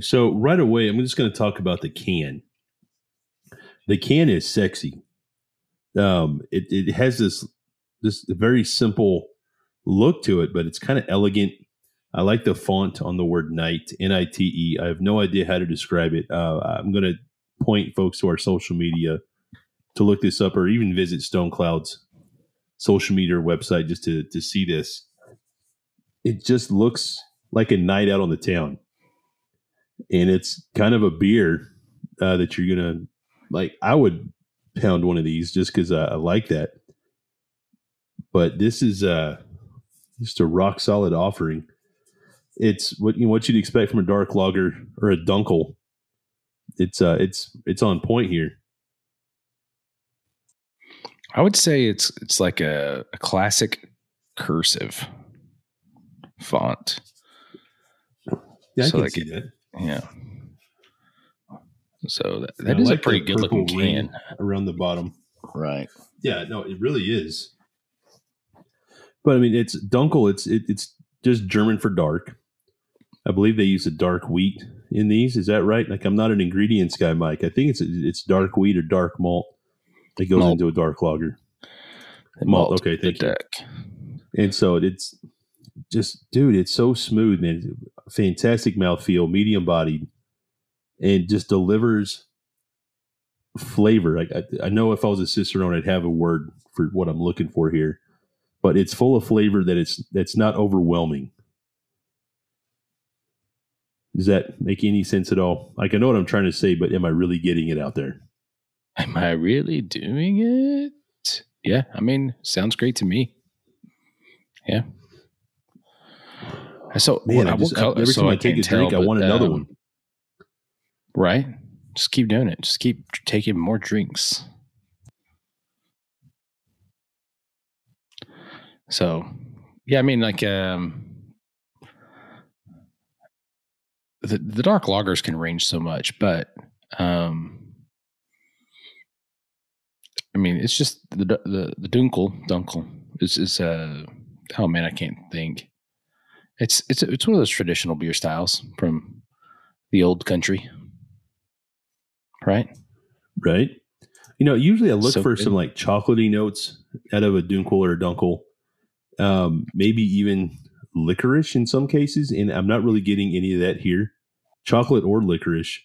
So 0.00 0.34
right 0.34 0.58
away, 0.58 0.88
I'm 0.88 0.98
just 0.98 1.16
going 1.16 1.30
to 1.30 1.36
talk 1.36 1.58
about 1.58 1.80
the 1.80 1.88
can. 1.88 2.42
The 3.86 3.96
can 3.96 4.28
is 4.28 4.48
sexy. 4.48 5.02
Um, 5.96 6.40
it 6.50 6.64
it 6.70 6.92
has 6.92 7.18
this 7.18 7.46
this 8.00 8.24
very 8.28 8.64
simple 8.64 9.28
look 9.84 10.22
to 10.24 10.40
it, 10.40 10.52
but 10.52 10.66
it's 10.66 10.78
kind 10.78 10.98
of 10.98 11.04
elegant. 11.08 11.52
I 12.14 12.22
like 12.22 12.44
the 12.44 12.54
font 12.54 13.00
on 13.00 13.16
the 13.16 13.24
word 13.24 13.50
night, 13.52 13.92
N 14.00 14.12
I 14.12 14.24
T 14.24 14.44
E. 14.44 14.78
I 14.82 14.86
have 14.86 15.00
no 15.00 15.20
idea 15.20 15.46
how 15.46 15.58
to 15.58 15.66
describe 15.66 16.12
it. 16.12 16.26
Uh, 16.30 16.60
I'm 16.60 16.92
going 16.92 17.04
to 17.04 17.14
point 17.62 17.94
folks 17.94 18.18
to 18.20 18.28
our 18.28 18.38
social 18.38 18.76
media 18.76 19.18
to 19.94 20.04
look 20.04 20.20
this 20.20 20.40
up 20.40 20.56
or 20.56 20.68
even 20.68 20.94
visit 20.94 21.22
Stone 21.22 21.50
Cloud's 21.50 22.04
social 22.78 23.14
media 23.14 23.36
website 23.36 23.88
just 23.88 24.04
to, 24.04 24.24
to 24.24 24.40
see 24.40 24.64
this. 24.64 25.06
It 26.24 26.44
just 26.44 26.70
looks 26.70 27.18
like 27.50 27.70
a 27.70 27.76
night 27.76 28.08
out 28.08 28.20
on 28.20 28.30
the 28.30 28.36
town. 28.36 28.78
And 30.10 30.30
it's 30.30 30.66
kind 30.74 30.94
of 30.94 31.02
a 31.02 31.10
beer 31.10 31.68
uh, 32.20 32.36
that 32.36 32.56
you're 32.56 32.76
to 32.76 33.06
like. 33.50 33.74
I 33.82 33.94
would 33.94 34.32
pound 34.80 35.04
one 35.04 35.18
of 35.18 35.24
these 35.24 35.52
just 35.52 35.72
because 35.72 35.92
I, 35.92 36.04
I 36.04 36.14
like 36.14 36.48
that. 36.48 36.70
But 38.32 38.58
this 38.58 38.82
is 38.82 39.04
uh, 39.04 39.36
just 40.20 40.40
a 40.40 40.46
rock 40.46 40.80
solid 40.80 41.12
offering 41.12 41.66
it's 42.56 42.98
what 43.00 43.16
you 43.16 43.26
know, 43.26 43.30
what 43.30 43.48
you'd 43.48 43.58
expect 43.58 43.90
from 43.90 44.00
a 44.00 44.04
dark 44.04 44.34
lager 44.34 44.72
or 45.00 45.10
a 45.10 45.16
dunkel. 45.16 45.74
It's 46.76 47.00
uh 47.00 47.16
it's 47.18 47.56
it's 47.66 47.82
on 47.82 48.00
point 48.00 48.30
here. 48.30 48.52
I 51.34 51.42
would 51.42 51.56
say 51.56 51.86
it's 51.86 52.10
it's 52.22 52.40
like 52.40 52.60
a, 52.60 53.04
a 53.12 53.18
classic 53.18 53.88
cursive 54.36 55.06
font. 56.40 57.00
Yeah, 58.76 58.84
I 58.84 58.88
So 58.88 58.92
can 58.92 59.00
like 59.00 59.10
see 59.12 59.20
it- 59.22 59.30
that. 59.30 59.44
Yeah. 59.80 60.00
So 62.08 62.40
that, 62.40 62.50
that 62.66 62.80
is 62.80 62.88
like 62.90 62.98
a 62.98 63.02
pretty 63.02 63.20
good 63.24 63.38
looking 63.40 63.64
purple 63.66 63.78
ring 63.78 64.08
can. 64.08 64.10
around 64.40 64.64
the 64.64 64.72
bottom. 64.72 65.14
Right. 65.54 65.88
Yeah, 66.22 66.44
no, 66.48 66.62
it 66.62 66.80
really 66.80 67.02
is. 67.02 67.54
But 69.24 69.36
I 69.36 69.38
mean, 69.38 69.54
it's 69.54 69.76
Dunkel. 69.86 70.28
It's 70.28 70.46
it, 70.48 70.62
it's 70.68 70.94
just 71.24 71.46
German 71.46 71.78
for 71.78 71.90
dark. 71.90 72.36
I 73.26 73.30
believe 73.30 73.56
they 73.56 73.62
use 73.62 73.86
a 73.86 73.90
dark 73.92 74.28
wheat 74.28 74.64
in 74.90 75.06
these. 75.06 75.36
Is 75.36 75.46
that 75.46 75.62
right? 75.62 75.88
Like, 75.88 76.04
I'm 76.04 76.16
not 76.16 76.32
an 76.32 76.40
ingredients 76.40 76.96
guy, 76.96 77.12
Mike. 77.14 77.44
I 77.44 77.48
think 77.50 77.70
it's 77.70 77.80
it's 77.80 78.24
dark 78.24 78.56
wheat 78.56 78.76
or 78.76 78.82
dark 78.82 79.12
malt 79.20 79.46
that 80.16 80.28
goes 80.28 80.40
Malt. 80.40 80.52
into 80.52 80.68
a 80.68 80.72
dark 80.72 81.00
lager. 81.02 81.38
Malt, 82.42 82.70
malt, 82.70 82.80
okay, 82.80 82.96
the 82.96 83.02
thank 83.02 83.22
you. 83.22 83.28
deck. 83.28 83.46
And 84.36 84.54
so 84.54 84.76
it's 84.76 85.16
just, 85.90 86.30
dude, 86.30 86.56
it's 86.56 86.72
so 86.72 86.94
smooth, 86.94 87.40
man. 87.40 87.76
Fantastic 88.10 88.76
mouthfeel, 88.76 89.30
medium 89.30 89.64
bodied, 89.64 90.06
and 91.00 91.28
just 91.28 91.48
delivers 91.48 92.26
flavor. 93.58 94.16
Like 94.16 94.30
I, 94.34 94.66
I 94.66 94.68
know 94.68 94.92
if 94.92 95.04
I 95.04 95.08
was 95.08 95.20
a 95.20 95.26
cicerone, 95.26 95.74
I'd 95.74 95.86
have 95.86 96.04
a 96.04 96.10
word 96.10 96.50
for 96.74 96.86
what 96.92 97.08
I'm 97.08 97.20
looking 97.20 97.48
for 97.48 97.70
here, 97.70 98.00
but 98.62 98.76
it's 98.76 98.94
full 98.94 99.16
of 99.16 99.26
flavor 99.26 99.62
that 99.64 99.76
it's 99.76 100.02
that's 100.12 100.36
not 100.36 100.54
overwhelming. 100.56 101.30
Does 104.16 104.26
that 104.26 104.60
make 104.60 104.84
any 104.84 105.04
sense 105.04 105.32
at 105.32 105.38
all? 105.38 105.72
Like 105.76 105.94
I 105.94 105.98
know 105.98 106.08
what 106.08 106.16
I'm 106.16 106.26
trying 106.26 106.44
to 106.44 106.52
say, 106.52 106.74
but 106.74 106.92
am 106.92 107.04
I 107.04 107.08
really 107.08 107.38
getting 107.38 107.68
it 107.68 107.78
out 107.78 107.94
there? 107.94 108.20
Am 108.98 109.16
I 109.16 109.30
really 109.30 109.80
doing 109.80 110.38
it? 110.38 110.92
Yeah, 111.64 111.82
I 111.94 112.00
mean, 112.00 112.34
sounds 112.42 112.76
great 112.76 112.96
to 112.96 113.04
me. 113.04 113.34
Yeah. 114.66 114.82
So, 116.98 117.22
Man, 117.24 117.46
I 117.48 117.52
what 117.52 117.60
just, 117.60 117.74
color- 117.76 117.98
every 117.98 118.12
so 118.12 118.22
time 118.22 118.30
I 118.30 118.36
take 118.36 118.52
a 118.52 118.54
can't 118.56 118.64
tell, 118.64 118.78
drink, 118.78 118.92
I 118.94 118.98
but, 118.98 119.06
want 119.06 119.22
another 119.22 119.46
um, 119.46 119.52
one. 119.52 119.66
Right? 121.16 121.46
Just 121.94 122.10
keep 122.10 122.28
doing 122.28 122.48
it. 122.48 122.60
Just 122.60 122.80
keep 122.80 123.10
taking 123.24 123.58
more 123.58 123.78
drinks. 123.78 124.44
So, 128.90 129.24
yeah, 129.86 130.00
I 130.00 130.02
mean, 130.02 130.20
like, 130.20 130.42
um, 130.42 131.04
the 134.20 134.38
the 134.38 134.62
dark 134.62 134.84
lagers 134.84 135.22
can 135.22 135.36
range 135.36 135.64
so 135.64 135.80
much, 135.80 136.18
but, 136.18 136.48
um, 136.98 137.61
I 140.34 140.38
mean, 140.38 140.56
it's 140.56 140.76
just 140.76 141.00
the 141.10 141.24
the 141.24 141.72
the 141.76 141.88
Dunkel 141.88 142.46
Dunkel 142.48 142.88
is 143.20 143.36
is 143.38 143.60
uh 143.60 144.04
oh 144.58 144.68
man, 144.68 144.84
I 144.84 144.90
can't 144.90 145.16
think. 145.30 145.68
It's 146.58 146.82
it's 146.88 147.02
it's 147.02 147.26
one 147.26 147.34
of 147.34 147.40
those 147.40 147.50
traditional 147.50 147.94
beer 147.96 148.14
styles 148.14 148.64
from 148.78 149.22
the 149.90 150.02
old 150.02 150.24
country, 150.24 150.68
right? 152.46 152.68
right? 153.44 153.70
You 154.38 154.46
know, 154.46 154.54
usually 154.54 154.90
I 154.90 154.94
look 154.94 155.12
So 155.12 155.22
for 155.22 155.34
good. 155.34 155.44
some 155.44 155.54
like 155.54 155.74
chocolatey 155.74 156.30
notes 156.30 156.82
out 157.12 157.22
of 157.22 157.34
a 157.34 157.42
Dunkel 157.42 157.72
or 157.72 157.92
a 157.92 157.98
Dunkel, 157.98 158.40
um, 159.18 159.66
maybe 159.74 160.02
even 160.02 160.56
licorice 160.94 161.54
in 161.54 161.66
some 161.66 161.86
cases, 161.86 162.30
and 162.30 162.50
I'm 162.50 162.66
not 162.66 162.82
really 162.82 163.00
getting 163.00 163.34
any 163.36 163.54
of 163.54 163.60
that 163.60 163.78
here, 163.80 164.12
chocolate 164.64 165.04
or 165.04 165.22
licorice. 165.22 165.78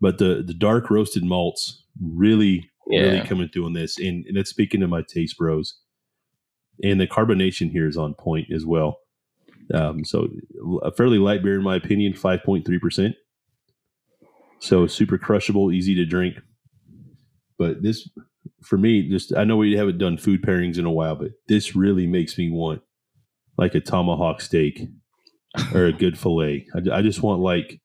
But 0.00 0.18
the 0.18 0.42
the 0.46 0.54
dark 0.54 0.90
roasted 0.90 1.24
malts 1.24 1.84
really 2.00 2.70
really 2.86 3.20
coming 3.22 3.48
through 3.48 3.66
on 3.66 3.72
this, 3.72 3.98
and, 3.98 4.24
and 4.26 4.36
that's 4.36 4.50
speaking 4.50 4.80
to 4.80 4.88
my 4.88 5.02
taste 5.02 5.36
bros. 5.38 5.78
And 6.82 7.00
the 7.00 7.06
carbonation 7.06 7.70
here 7.70 7.86
is 7.86 7.96
on 7.96 8.14
point 8.14 8.52
as 8.52 8.66
well. 8.66 8.98
Um, 9.72 10.04
so 10.04 10.28
a 10.82 10.92
fairly 10.92 11.18
light 11.18 11.42
beer 11.42 11.56
in 11.56 11.62
my 11.62 11.76
opinion, 11.76 12.14
five 12.14 12.42
point 12.44 12.66
three 12.66 12.78
percent. 12.78 13.14
So 14.58 14.86
super 14.86 15.18
crushable, 15.18 15.72
easy 15.72 15.94
to 15.94 16.04
drink. 16.04 16.36
But 17.58 17.82
this, 17.82 18.08
for 18.62 18.76
me, 18.76 19.08
just 19.08 19.34
I 19.36 19.44
know 19.44 19.56
we 19.56 19.76
haven't 19.76 19.98
done 19.98 20.18
food 20.18 20.42
pairings 20.42 20.78
in 20.78 20.84
a 20.84 20.90
while, 20.90 21.14
but 21.14 21.32
this 21.48 21.76
really 21.76 22.06
makes 22.06 22.36
me 22.36 22.50
want 22.50 22.82
like 23.56 23.74
a 23.74 23.80
tomahawk 23.80 24.40
steak 24.40 24.88
or 25.72 25.86
a 25.86 25.92
good 25.92 26.18
fillet. 26.18 26.66
I, 26.74 26.98
I 26.98 27.02
just 27.02 27.22
want 27.22 27.40
like, 27.40 27.80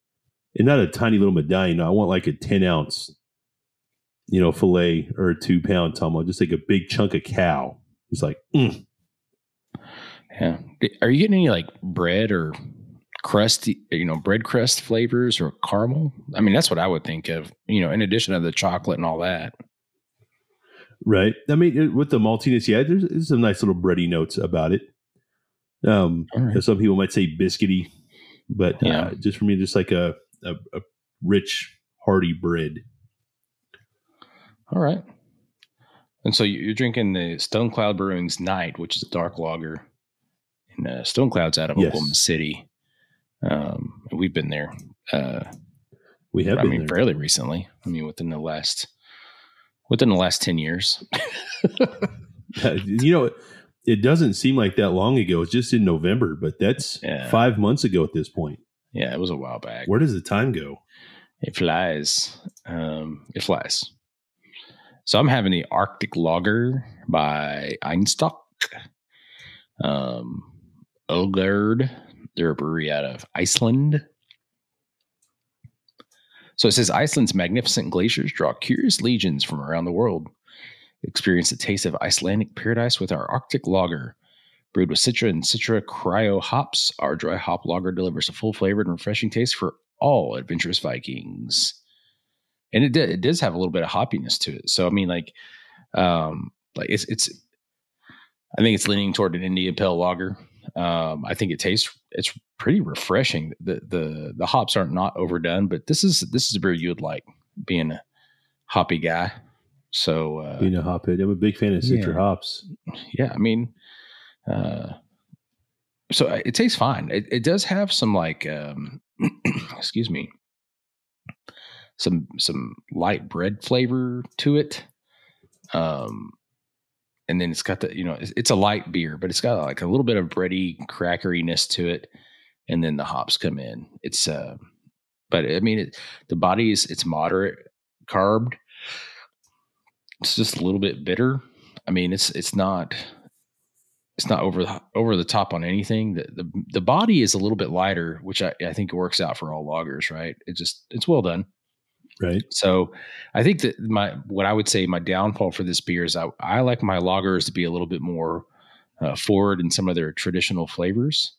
and 0.56 0.66
not 0.66 0.80
a 0.80 0.88
tiny 0.88 1.18
little 1.18 1.32
medallion. 1.32 1.80
I 1.80 1.90
want 1.90 2.10
like 2.10 2.26
a 2.26 2.32
ten 2.32 2.64
ounce, 2.64 3.14
you 4.30 4.40
know, 4.40 4.52
fillet 4.52 5.10
or 5.18 5.30
a 5.30 5.38
two 5.38 5.60
pound 5.60 5.94
tomahawk, 5.96 6.26
just 6.26 6.40
like 6.40 6.52
a 6.52 6.58
big 6.68 6.88
chunk 6.88 7.14
of 7.14 7.22
cow. 7.24 7.76
It's 8.10 8.22
like, 8.22 8.38
mm. 8.54 8.86
Yeah. 10.40 10.58
Are 11.02 11.10
you 11.10 11.18
getting 11.20 11.34
any 11.34 11.50
like 11.50 11.66
bread 11.82 12.30
or 12.32 12.54
crust, 13.22 13.66
you 13.66 14.04
know, 14.04 14.16
bread 14.16 14.44
crust 14.44 14.80
flavors 14.80 15.40
or 15.40 15.52
caramel? 15.64 16.12
I 16.34 16.40
mean, 16.40 16.54
that's 16.54 16.70
what 16.70 16.78
I 16.78 16.86
would 16.86 17.04
think 17.04 17.28
of, 17.28 17.52
you 17.66 17.80
know, 17.80 17.90
in 17.90 18.00
addition 18.02 18.34
to 18.34 18.40
the 18.40 18.52
chocolate 18.52 18.98
and 18.98 19.04
all 19.04 19.18
that. 19.18 19.54
right. 21.04 21.34
I 21.48 21.54
mean, 21.56 21.76
it- 21.76 21.94
with 21.94 22.10
the 22.10 22.18
maltiness, 22.18 22.68
yeah, 22.68 22.82
there's, 22.82 23.04
there's 23.08 23.28
some 23.28 23.40
nice 23.40 23.62
little 23.62 23.74
bready 23.80 24.08
notes 24.08 24.38
about 24.38 24.72
it. 24.72 24.82
Um, 25.86 26.26
right. 26.36 26.62
some 26.62 26.78
people 26.78 26.96
might 26.96 27.12
say 27.12 27.26
biscuity, 27.38 27.86
but 28.48 28.76
Yeah. 28.82 29.00
uh, 29.08 29.14
just 29.14 29.38
for 29.38 29.44
me, 29.46 29.56
just 29.56 29.74
like 29.76 29.90
a, 29.92 30.14
a, 30.44 30.52
a 30.74 30.80
rich, 31.22 31.74
hearty 32.04 32.34
bread. 32.40 32.74
All 34.72 34.80
right. 34.80 35.02
And 36.24 36.34
so 36.34 36.44
you- 36.44 36.60
you're 36.60 36.74
drinking 36.74 37.12
the 37.14 37.38
Stone 37.38 37.70
Cloud 37.70 37.96
Brewing's 37.96 38.38
Nite, 38.40 38.78
which 38.78 38.96
is 38.96 39.02
a 39.02 39.08
dark 39.10 39.38
lager. 39.38 39.86
And 40.76 40.86
uh, 40.86 41.04
Stone 41.04 41.30
Cloud's 41.30 41.58
out 41.58 41.70
of 41.70 41.78
Yes. 41.78 41.88
Oklahoma 41.88 42.14
City. 42.14 42.68
Um, 43.42 44.02
we've 44.12 44.34
been 44.34 44.50
there. 44.50 44.72
Uh, 45.12 45.44
We 46.32 46.44
have 46.44 46.58
I 46.58 46.62
been 46.62 46.70
mean, 46.70 46.80
there. 46.86 46.96
fairly 46.96 47.14
recently. 47.14 47.68
I 47.84 47.88
mean, 47.88 48.06
within 48.06 48.28
the 48.30 48.38
last 48.38 48.86
within 49.88 50.08
the 50.10 50.14
last 50.14 50.40
ten 50.42 50.58
years. 50.58 51.02
you 52.84 53.12
know, 53.12 53.30
it 53.86 54.02
doesn't 54.02 54.34
seem 54.34 54.54
like 54.56 54.76
that 54.76 54.90
long 54.90 55.18
ago. 55.18 55.42
It's 55.42 55.50
just 55.50 55.72
in 55.72 55.84
November, 55.84 56.36
but 56.40 56.58
that's 56.60 57.00
Yeah. 57.02 57.28
five 57.30 57.58
months 57.58 57.82
ago 57.82 58.04
at 58.04 58.12
this 58.14 58.28
point. 58.28 58.60
yeah, 58.92 59.12
it 59.12 59.18
was 59.18 59.30
a 59.30 59.36
while 59.36 59.58
back. 59.58 59.88
Where 59.88 59.98
does 60.00 60.12
the 60.12 60.20
time 60.20 60.52
go? 60.52 60.76
It 61.40 61.56
flies. 61.56 62.38
Um, 62.66 63.26
it 63.34 63.42
flies. 63.42 63.84
So 65.04 65.18
I'm 65.18 65.28
having 65.28 65.52
the 65.52 65.66
Arctic 65.70 66.16
Lager 66.16 66.84
by 67.08 67.76
Einstock. 67.84 68.36
Um, 69.82 70.42
Olgerd. 71.10 71.90
They're 72.36 72.50
a 72.50 72.54
brewery 72.54 72.90
out 72.90 73.04
of 73.04 73.24
Iceland. 73.34 74.04
So 76.56 76.68
it 76.68 76.72
says 76.72 76.90
Iceland's 76.90 77.34
magnificent 77.34 77.90
glaciers 77.90 78.32
draw 78.32 78.52
curious 78.52 79.00
legions 79.00 79.42
from 79.42 79.60
around 79.60 79.86
the 79.86 79.92
world. 79.92 80.28
Experience 81.02 81.50
the 81.50 81.56
taste 81.56 81.86
of 81.86 81.96
Icelandic 82.02 82.54
paradise 82.54 83.00
with 83.00 83.10
our 83.10 83.28
Arctic 83.30 83.66
Lager. 83.66 84.14
Brewed 84.72 84.90
with 84.90 84.98
Citra 84.98 85.30
and 85.30 85.42
Citra 85.42 85.80
Cryo 85.80 86.40
hops, 86.40 86.92
our 86.98 87.16
dry 87.16 87.36
hop 87.36 87.64
lager 87.64 87.90
delivers 87.90 88.28
a 88.28 88.32
full 88.32 88.52
flavored 88.52 88.86
and 88.86 88.92
refreshing 88.92 89.30
taste 89.30 89.56
for 89.56 89.74
all 89.98 90.36
adventurous 90.36 90.78
Vikings. 90.78 91.79
And 92.72 92.84
it, 92.84 92.92
d- 92.92 93.00
it 93.00 93.20
does 93.20 93.40
have 93.40 93.54
a 93.54 93.58
little 93.58 93.72
bit 93.72 93.82
of 93.82 93.88
hoppiness 93.90 94.38
to 94.40 94.52
it. 94.56 94.70
So 94.70 94.86
I 94.86 94.90
mean, 94.90 95.08
like, 95.08 95.32
um, 95.94 96.52
like 96.76 96.88
it's 96.90 97.04
it's. 97.04 97.28
I 98.58 98.62
think 98.62 98.74
it's 98.74 98.88
leaning 98.88 99.12
toward 99.12 99.34
an 99.36 99.42
India 99.42 99.72
Pale 99.72 99.96
Lager. 99.96 100.36
Um, 100.76 101.24
I 101.24 101.34
think 101.34 101.52
it 101.52 101.58
tastes 101.60 101.96
it's 102.10 102.36
pretty 102.58 102.80
refreshing. 102.80 103.52
The 103.60 103.80
the 103.86 104.32
the 104.36 104.46
hops 104.46 104.76
aren't 104.76 104.92
not 104.92 105.16
overdone, 105.16 105.66
but 105.68 105.86
this 105.86 106.02
is 106.04 106.20
this 106.32 106.48
is 106.48 106.56
a 106.56 106.60
beer 106.60 106.72
you 106.72 106.88
would 106.90 107.00
like, 107.00 107.24
being 107.66 107.92
a 107.92 108.02
hoppy 108.66 108.98
guy. 108.98 109.32
So 109.92 110.38
uh, 110.38 110.60
Being 110.60 110.76
a 110.76 110.82
hophead, 110.82 111.20
I'm 111.20 111.30
a 111.30 111.34
big 111.34 111.56
fan 111.56 111.74
of 111.74 111.82
Yeah. 111.84 112.12
hops. 112.12 112.68
yeah, 113.12 113.32
I 113.34 113.38
mean, 113.38 113.72
uh, 114.48 114.92
so 116.12 116.26
it 116.44 116.54
tastes 116.54 116.78
fine. 116.78 117.10
It, 117.10 117.26
it 117.32 117.42
does 117.44 117.64
have 117.64 117.92
some 117.92 118.14
like, 118.14 118.46
um, 118.48 119.00
excuse 119.76 120.08
me, 120.10 120.28
some 122.00 122.26
some 122.38 122.74
light 122.92 123.28
bread 123.28 123.62
flavor 123.62 124.24
to 124.38 124.56
it. 124.56 124.84
Um, 125.72 126.32
and 127.28 127.40
then 127.40 127.50
it's 127.50 127.62
got 127.62 127.80
the 127.80 127.96
you 127.96 128.04
know 128.04 128.14
it's, 128.14 128.32
it's 128.36 128.50
a 128.50 128.56
light 128.56 128.90
beer, 128.90 129.16
but 129.16 129.30
it's 129.30 129.40
got 129.40 129.62
like 129.62 129.82
a 129.82 129.86
little 129.86 130.04
bit 130.04 130.16
of 130.16 130.28
bready 130.28 130.78
crackeriness 130.88 131.68
to 131.70 131.88
it, 131.88 132.08
and 132.68 132.82
then 132.82 132.96
the 132.96 133.04
hops 133.04 133.36
come 133.36 133.58
in. 133.58 133.86
It's 134.02 134.26
uh, 134.26 134.56
but 135.30 135.44
I 135.44 135.60
mean 135.60 135.78
it, 135.78 135.96
the 136.28 136.36
body 136.36 136.72
is 136.72 136.86
it's 136.86 137.04
moderate 137.04 137.58
carbed. 138.06 138.56
It's 140.22 140.36
just 140.36 140.56
a 140.56 140.64
little 140.64 140.80
bit 140.80 141.04
bitter. 141.04 141.40
I 141.86 141.92
mean, 141.92 142.12
it's 142.12 142.30
it's 142.30 142.54
not 142.54 142.94
it's 144.16 144.28
not 144.28 144.40
over 144.40 144.64
the 144.64 144.82
over 144.94 145.16
the 145.16 145.24
top 145.24 145.52
on 145.52 145.64
anything. 145.64 146.14
The 146.14 146.26
the, 146.34 146.50
the 146.72 146.80
body 146.80 147.22
is 147.22 147.34
a 147.34 147.38
little 147.38 147.56
bit 147.56 147.70
lighter, 147.70 148.20
which 148.22 148.42
I, 148.42 148.54
I 148.66 148.72
think 148.72 148.92
works 148.92 149.20
out 149.20 149.38
for 149.38 149.52
all 149.52 149.66
lagers, 149.66 150.10
right? 150.10 150.36
It 150.46 150.56
just 150.56 150.84
it's 150.90 151.06
well 151.06 151.22
done. 151.22 151.44
Right. 152.22 152.42
So 152.50 152.92
I 153.34 153.42
think 153.42 153.60
that 153.62 153.78
my 153.80 154.10
what 154.26 154.44
I 154.46 154.52
would 154.52 154.68
say 154.68 154.86
my 154.86 154.98
downfall 154.98 155.52
for 155.52 155.62
this 155.62 155.80
beer 155.80 156.04
is 156.04 156.16
I, 156.16 156.26
I 156.40 156.60
like 156.60 156.82
my 156.82 156.98
lagers 156.98 157.46
to 157.46 157.52
be 157.52 157.64
a 157.64 157.70
little 157.70 157.86
bit 157.86 158.02
more 158.02 158.44
uh, 159.00 159.16
forward 159.16 159.60
in 159.60 159.70
some 159.70 159.88
of 159.88 159.94
their 159.94 160.12
traditional 160.12 160.66
flavors. 160.66 161.32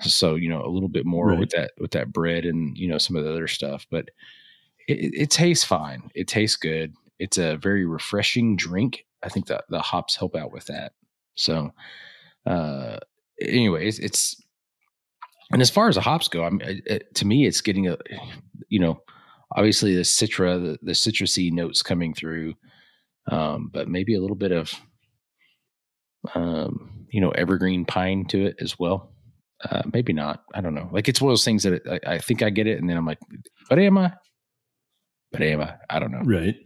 So 0.00 0.34
you 0.34 0.48
know 0.48 0.64
a 0.64 0.68
little 0.68 0.88
bit 0.88 1.06
more 1.06 1.28
Right. 1.28 1.38
with 1.38 1.50
that 1.50 1.70
with 1.78 1.92
that 1.92 2.12
bread 2.12 2.44
and 2.44 2.76
you 2.76 2.88
know 2.88 2.98
some 2.98 3.16
of 3.16 3.24
the 3.24 3.30
other 3.30 3.46
stuff, 3.48 3.86
but 3.90 4.10
it, 4.88 5.14
it, 5.14 5.30
tastes 5.30 5.64
fine. 5.64 6.10
It 6.14 6.28
tastes 6.28 6.56
good. 6.56 6.94
It's 7.18 7.38
a 7.38 7.56
very 7.56 7.84
refreshing 7.86 8.56
drink. 8.56 9.06
I 9.22 9.28
think 9.28 9.46
that 9.46 9.64
the 9.68 9.80
hops 9.80 10.14
help 10.16 10.36
out 10.36 10.52
with 10.52 10.66
that. 10.66 10.92
So 11.34 11.72
uh, 12.46 12.98
anyways, 13.40 13.98
it's 14.00 14.40
and 15.52 15.62
as 15.62 15.70
far 15.70 15.88
as 15.88 15.94
the 15.94 16.00
hops 16.00 16.28
go, 16.28 16.44
I 16.44 16.50
mean, 16.50 16.60
it, 16.62 16.82
it- 16.86 17.14
to 17.16 17.26
me, 17.26 17.46
it's 17.46 17.60
getting 17.60 17.88
a 17.88 17.96
you 18.68 18.78
know 18.80 19.00
obviously 19.54 19.94
the 19.94 20.02
citra, 20.02 20.60
the, 20.60 20.78
the 20.82 20.92
citrusy 20.92 21.52
notes 21.52 21.82
coming 21.82 22.14
through, 22.14 22.54
um, 23.30 23.70
but 23.72 23.88
maybe 23.88 24.14
a 24.14 24.20
little 24.20 24.36
bit 24.36 24.52
of 24.52 24.72
um, 26.34 27.06
you 27.10 27.20
know 27.20 27.30
evergreen 27.30 27.84
pine 27.84 28.24
to 28.26 28.46
it 28.46 28.56
as 28.60 28.78
well. 28.78 29.12
Uh, 29.64 29.82
maybe 29.92 30.12
not. 30.12 30.42
I 30.54 30.60
don't 30.60 30.74
know. 30.74 30.88
Like 30.92 31.08
it's 31.08 31.20
one 31.20 31.30
of 31.30 31.32
those 31.32 31.44
things 31.44 31.62
that 31.62 31.74
it, 31.74 31.82
I, 32.06 32.14
I 32.14 32.18
think 32.18 32.42
I 32.42 32.50
get 32.50 32.66
it, 32.66 32.78
and 32.78 32.88
then 32.88 32.96
I'm 32.96 33.06
like, 33.06 33.18
but 33.68 33.78
am 33.78 33.98
I? 33.98 34.12
But 35.32 35.42
am 35.42 35.60
I? 35.60 35.74
I 35.90 35.98
don't 35.98 36.12
know. 36.12 36.22
Right. 36.24 36.56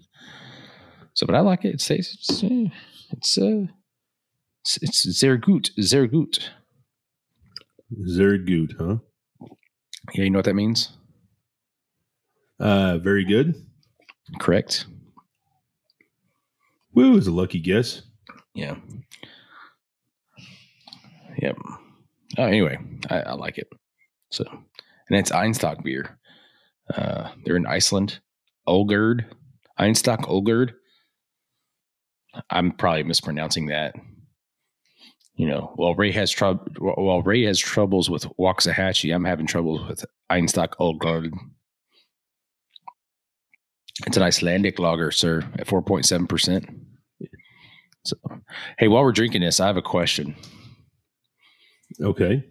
So, 1.15 1.27
but 1.27 1.35
I 1.35 1.41
like 1.41 1.65
it. 1.65 1.75
It 1.75 1.81
stays. 1.81 2.17
It's 2.19 2.43
uh, 2.43 2.71
it's 3.13 3.39
uh, 3.39 3.67
it's, 4.63 4.79
it's 4.83 5.19
sehr 5.19 5.37
gut. 5.37 5.71
Sehr 5.79 6.07
gut. 6.07 6.51
Very 7.91 8.39
good, 8.39 8.75
huh? 8.79 8.97
Yeah, 10.15 10.25
you 10.25 10.31
know 10.31 10.39
what 10.39 10.45
that 10.45 10.55
means? 10.55 10.97
Uh, 12.61 12.99
very 12.99 13.25
good. 13.25 13.55
Correct. 14.39 14.87
Woo 16.95 17.17
is 17.17 17.27
a 17.27 17.33
lucky 17.33 17.61
guess. 17.61 18.03
Yeah. 18.55 18.77
Yep. 21.41 21.57
Oh, 22.39 22.45
anyway, 22.45 22.79
I, 23.09 23.21
I 23.21 23.33
like 23.33 23.59
it. 23.59 23.69
So, 24.31 24.45
and 25.09 25.19
it's 25.19 25.31
Einstock 25.31 25.83
beer. 25.83 26.19
Uh, 26.93 27.31
they're 27.45 27.57
in 27.57 27.67
Iceland. 27.67 28.21
Olgerd. 28.69 29.25
Einstock 29.79 30.25
Olgerd. 30.27 30.73
I'm 32.51 32.73
probably 32.73 33.05
mispronouncing 33.05 33.67
that. 33.67 33.95
You 35.35 35.47
know, 35.47 35.73
while 35.77 35.95
Ray 35.95 36.13
has 36.13 36.31
trouble, 36.31 36.67
while 36.79 37.23
Ray 37.23 37.45
has 37.45 37.59
troubles 37.59 38.11
with 38.11 38.25
Waxahachie, 38.39 39.15
I'm 39.15 39.25
having 39.25 39.47
troubles 39.47 39.89
with 39.89 40.05
Einstock 40.31 40.75
Olgerd. 40.79 41.31
It's 44.07 44.17
an 44.17 44.23
Icelandic 44.23 44.79
lager, 44.79 45.11
sir, 45.11 45.43
at 45.59 45.67
4.7%. 45.67 46.75
So, 48.05 48.17
hey, 48.79 48.89
while 48.89 49.03
we're 49.03 49.13
drinking 49.13 49.43
this, 49.43 49.61
I 49.61 49.67
have 49.67 49.77
a 49.77 49.83
question. 49.83 50.35
Okay. 52.01 52.43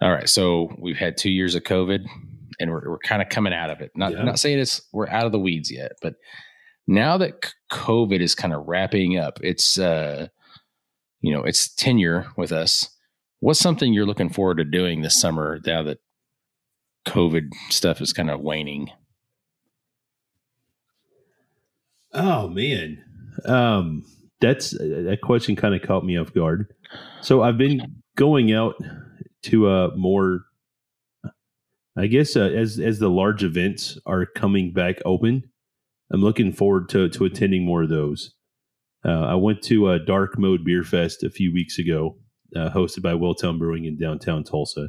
All 0.00 0.12
right, 0.12 0.28
so 0.28 0.70
we've 0.78 0.96
had 0.96 1.16
two 1.16 1.30
years 1.30 1.56
of 1.56 1.64
COVID, 1.64 2.06
and 2.60 2.70
we're 2.70 2.88
we're 2.90 2.98
kind 2.98 3.20
of 3.20 3.28
coming 3.28 3.52
out 3.52 3.70
of 3.70 3.80
it. 3.80 3.90
Not 3.96 4.12
Yeah. 4.12 4.22
not 4.22 4.38
saying 4.38 4.60
it's 4.60 4.80
we're 4.92 5.08
out 5.08 5.26
of 5.26 5.32
the 5.32 5.38
weeds 5.40 5.72
yet, 5.72 5.92
but 6.00 6.14
now 6.86 7.18
that 7.18 7.52
COVID 7.72 8.20
is 8.20 8.36
kind 8.36 8.54
of 8.54 8.66
wrapping 8.68 9.18
up, 9.18 9.40
it's 9.42 9.78
uh, 9.78 10.28
you 11.20 11.34
know, 11.34 11.42
it's 11.42 11.74
tenure 11.74 12.28
with 12.36 12.52
us. 12.52 12.88
What's 13.40 13.58
something 13.58 13.92
you're 13.92 14.06
looking 14.06 14.30
forward 14.30 14.58
to 14.58 14.64
doing 14.64 15.02
this 15.02 15.20
summer 15.20 15.58
now 15.66 15.82
that 15.82 15.98
COVID 17.08 17.50
stuff 17.70 18.00
is 18.00 18.12
kind 18.12 18.30
of 18.30 18.40
waning? 18.40 18.90
Oh 22.12 22.48
man, 22.48 23.04
um, 23.44 24.04
that's 24.40 24.70
that 24.70 25.18
question 25.22 25.56
kind 25.56 25.74
of 25.74 25.82
caught 25.82 26.04
me 26.04 26.16
off 26.16 26.32
guard. 26.32 26.72
So 27.20 27.42
I've 27.42 27.58
been 27.58 28.02
going 28.16 28.52
out 28.52 28.76
to 29.44 29.68
uh 29.68 29.90
more, 29.96 30.40
I 31.96 32.06
guess 32.06 32.36
uh, 32.36 32.48
as 32.48 32.78
as 32.78 32.98
the 32.98 33.10
large 33.10 33.44
events 33.44 33.98
are 34.06 34.26
coming 34.26 34.72
back 34.72 34.96
open, 35.04 35.50
I'm 36.12 36.22
looking 36.22 36.52
forward 36.52 36.88
to 36.90 37.08
to 37.10 37.24
attending 37.24 37.64
more 37.64 37.82
of 37.82 37.90
those. 37.90 38.34
Uh, 39.04 39.26
I 39.26 39.34
went 39.34 39.62
to 39.64 39.90
a 39.90 39.98
Dark 39.98 40.38
Mode 40.38 40.64
Beer 40.64 40.82
Fest 40.82 41.22
a 41.22 41.30
few 41.30 41.52
weeks 41.52 41.78
ago, 41.78 42.16
uh, 42.56 42.70
hosted 42.70 43.02
by 43.02 43.12
Welltown 43.12 43.58
Brewing 43.58 43.84
in 43.84 43.98
downtown 43.98 44.44
Tulsa, 44.44 44.88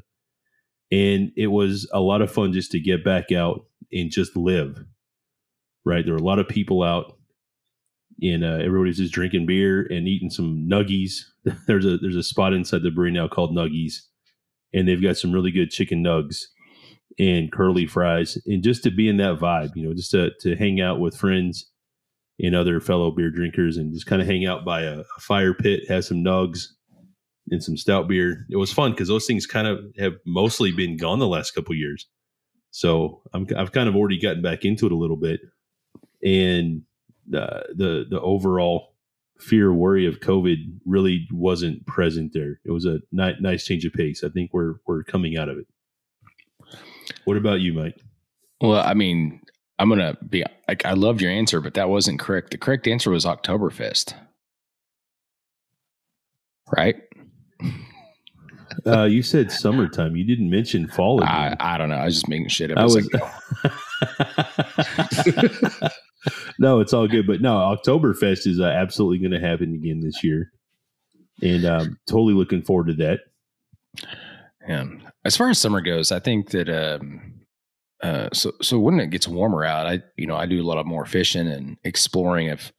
and 0.90 1.32
it 1.36 1.48
was 1.48 1.88
a 1.94 2.00
lot 2.00 2.22
of 2.22 2.32
fun 2.32 2.54
just 2.54 2.72
to 2.72 2.80
get 2.80 3.04
back 3.04 3.32
out 3.32 3.66
and 3.92 4.10
just 4.10 4.36
live 4.38 4.86
right? 5.90 6.06
There 6.06 6.14
were 6.14 6.20
a 6.20 6.24
lot 6.24 6.40
of 6.40 6.48
people 6.48 6.84
out, 6.84 7.18
and 8.22 8.44
uh, 8.44 8.60
everybody's 8.64 8.98
just 8.98 9.14
drinking 9.14 9.48
beer 9.48 9.82
and 9.90 10.08
eating 10.08 10.30
some 10.30 10.68
nuggies. 10.70 11.14
there's 11.68 11.86
a 11.86 11.98
there's 11.98 12.16
a 12.16 12.24
spot 12.24 12.54
inside 12.54 12.84
the 12.84 12.92
brewery 12.92 13.12
now 13.12 13.28
called 13.28 13.56
Nuggies, 13.56 13.96
and 14.74 14.88
they've 14.88 15.02
got 15.02 15.18
some 15.18 15.32
really 15.32 15.52
good 15.52 15.72
chicken 15.72 16.04
nugs 16.04 16.44
and 17.18 17.52
curly 17.52 17.88
fries, 17.88 18.38
and 18.46 18.64
just 18.64 18.84
to 18.84 18.92
be 18.92 19.10
in 19.10 19.18
that 19.18 19.40
vibe, 19.40 19.72
you 19.76 19.86
know, 19.86 19.94
just 19.94 20.12
to 20.12 20.32
to 20.42 20.56
hang 20.56 20.80
out 20.80 21.00
with 21.00 21.18
friends 21.18 21.70
and 22.42 22.56
other 22.56 22.80
fellow 22.80 23.12
beer 23.12 23.32
drinkers, 23.32 23.76
and 23.76 23.94
just 23.94 24.06
kind 24.06 24.22
of 24.22 24.28
hang 24.28 24.46
out 24.46 24.64
by 24.64 24.84
a, 24.84 25.00
a 25.00 25.20
fire 25.20 25.54
pit, 25.54 25.82
have 25.90 26.06
some 26.06 26.24
nugs 26.24 26.68
and 27.52 27.64
some 27.64 27.76
stout 27.76 28.08
beer. 28.08 28.46
It 28.50 28.58
was 28.58 28.72
fun 28.72 28.92
because 28.92 29.08
those 29.08 29.26
things 29.26 29.48
kind 29.48 29.68
of 29.68 29.80
have 29.98 30.14
mostly 30.26 30.72
been 30.72 30.98
gone 30.98 31.18
the 31.18 31.28
last 31.28 31.52
couple 31.52 31.74
years. 31.74 32.08
So 32.72 33.24
I'm, 33.34 33.48
I've 33.58 33.72
kind 33.72 33.90
of 33.90 33.96
already 33.96 34.20
gotten 34.20 34.44
back 34.44 34.64
into 34.64 34.86
it 34.86 34.92
a 34.92 34.98
little 34.98 35.18
bit 35.18 35.40
and 36.24 36.84
uh, 37.34 37.62
the 37.76 38.06
the 38.10 38.20
overall 38.22 38.96
fear 39.40 39.72
worry 39.74 40.06
of 40.06 40.20
COVID 40.20 40.58
really 40.86 41.28
wasn't 41.32 41.86
present 41.86 42.34
there. 42.34 42.60
It 42.66 42.72
was 42.72 42.86
a 42.86 43.00
ni- 43.12 43.38
nice 43.40 43.64
change 43.66 43.86
of 43.86 43.94
pace. 43.94 44.24
I 44.24 44.30
think 44.30 44.52
we're 44.54 44.76
we're 44.86 45.04
coming 45.04 45.38
out 45.38 45.50
of 45.50 45.58
it. 45.58 45.68
What 47.26 47.38
about 47.38 47.62
you, 47.62 47.74
Mike? 47.74 48.00
Well, 48.62 48.82
I 48.86 48.94
mean, 48.94 49.42
I'm 49.80 49.88
gonna 49.90 50.18
be 50.30 50.44
like, 50.68 50.86
I 50.86 50.94
loved 50.94 51.22
your 51.22 51.32
answer, 51.32 51.62
but 51.62 51.74
that 51.76 51.90
wasn't 51.90 52.20
correct. 52.20 52.52
The 52.52 52.58
correct 52.58 52.88
answer 52.88 53.10
was 53.12 53.24
Oktoberfest, 53.26 54.14
right? 56.76 56.96
Uh, 58.86 59.04
you 59.06 59.24
said 59.24 59.52
summertime. 59.52 60.16
You 60.16 60.24
didn't 60.24 60.50
mention 60.50 60.88
fall 60.88 61.24
I, 61.24 61.48
again. 61.48 61.58
I 61.60 61.78
don't 61.78 61.90
know. 61.90 61.96
I 61.96 62.06
was 62.06 62.16
just 62.16 62.28
making 62.28 62.50
shit 62.50 62.72
up. 62.72 62.78
I 62.78 62.82
I 62.82 62.84
was 62.84 62.96
was- 62.96 63.10
like, 63.14 63.24
no, 65.82 65.90
it's 66.80 66.94
all 66.94 67.08
good. 67.08 67.28
But 67.28 67.42
no, 67.42 67.56
Oktoberfest 67.56 68.48
is 68.48 68.60
uh, 68.60 68.66
absolutely 68.66 69.20
going 69.20 69.40
to 69.40 69.48
happen 69.48 69.74
again 69.74 70.02
this 70.02 70.24
year, 70.24 70.52
and 71.42 71.66
um, 71.66 72.00
totally 72.08 72.34
looking 72.34 72.62
forward 72.62 72.88
to 72.88 72.94
that. 72.96 73.20
yeah. 74.68 74.86
As 75.26 75.36
far 75.36 75.50
as 75.50 75.60
summer 75.60 75.82
goes, 75.82 76.12
I 76.12 76.20
think 76.20 76.52
that 76.52 76.70
um, 76.70 77.42
uh, 78.02 78.30
so 78.34 78.54
so 78.62 78.80
when 78.80 79.00
it 79.00 79.10
gets 79.10 79.28
warmer 79.28 79.64
out, 79.66 79.88
I 79.88 80.02
you 80.16 80.28
know 80.28 80.36
I 80.36 80.46
do 80.46 80.62
a 80.62 80.68
lot 80.68 80.78
of 80.78 80.86
more 80.86 81.06
fishing 81.06 81.48
and 81.48 81.78
exploring 81.84 82.50
of 82.50 82.72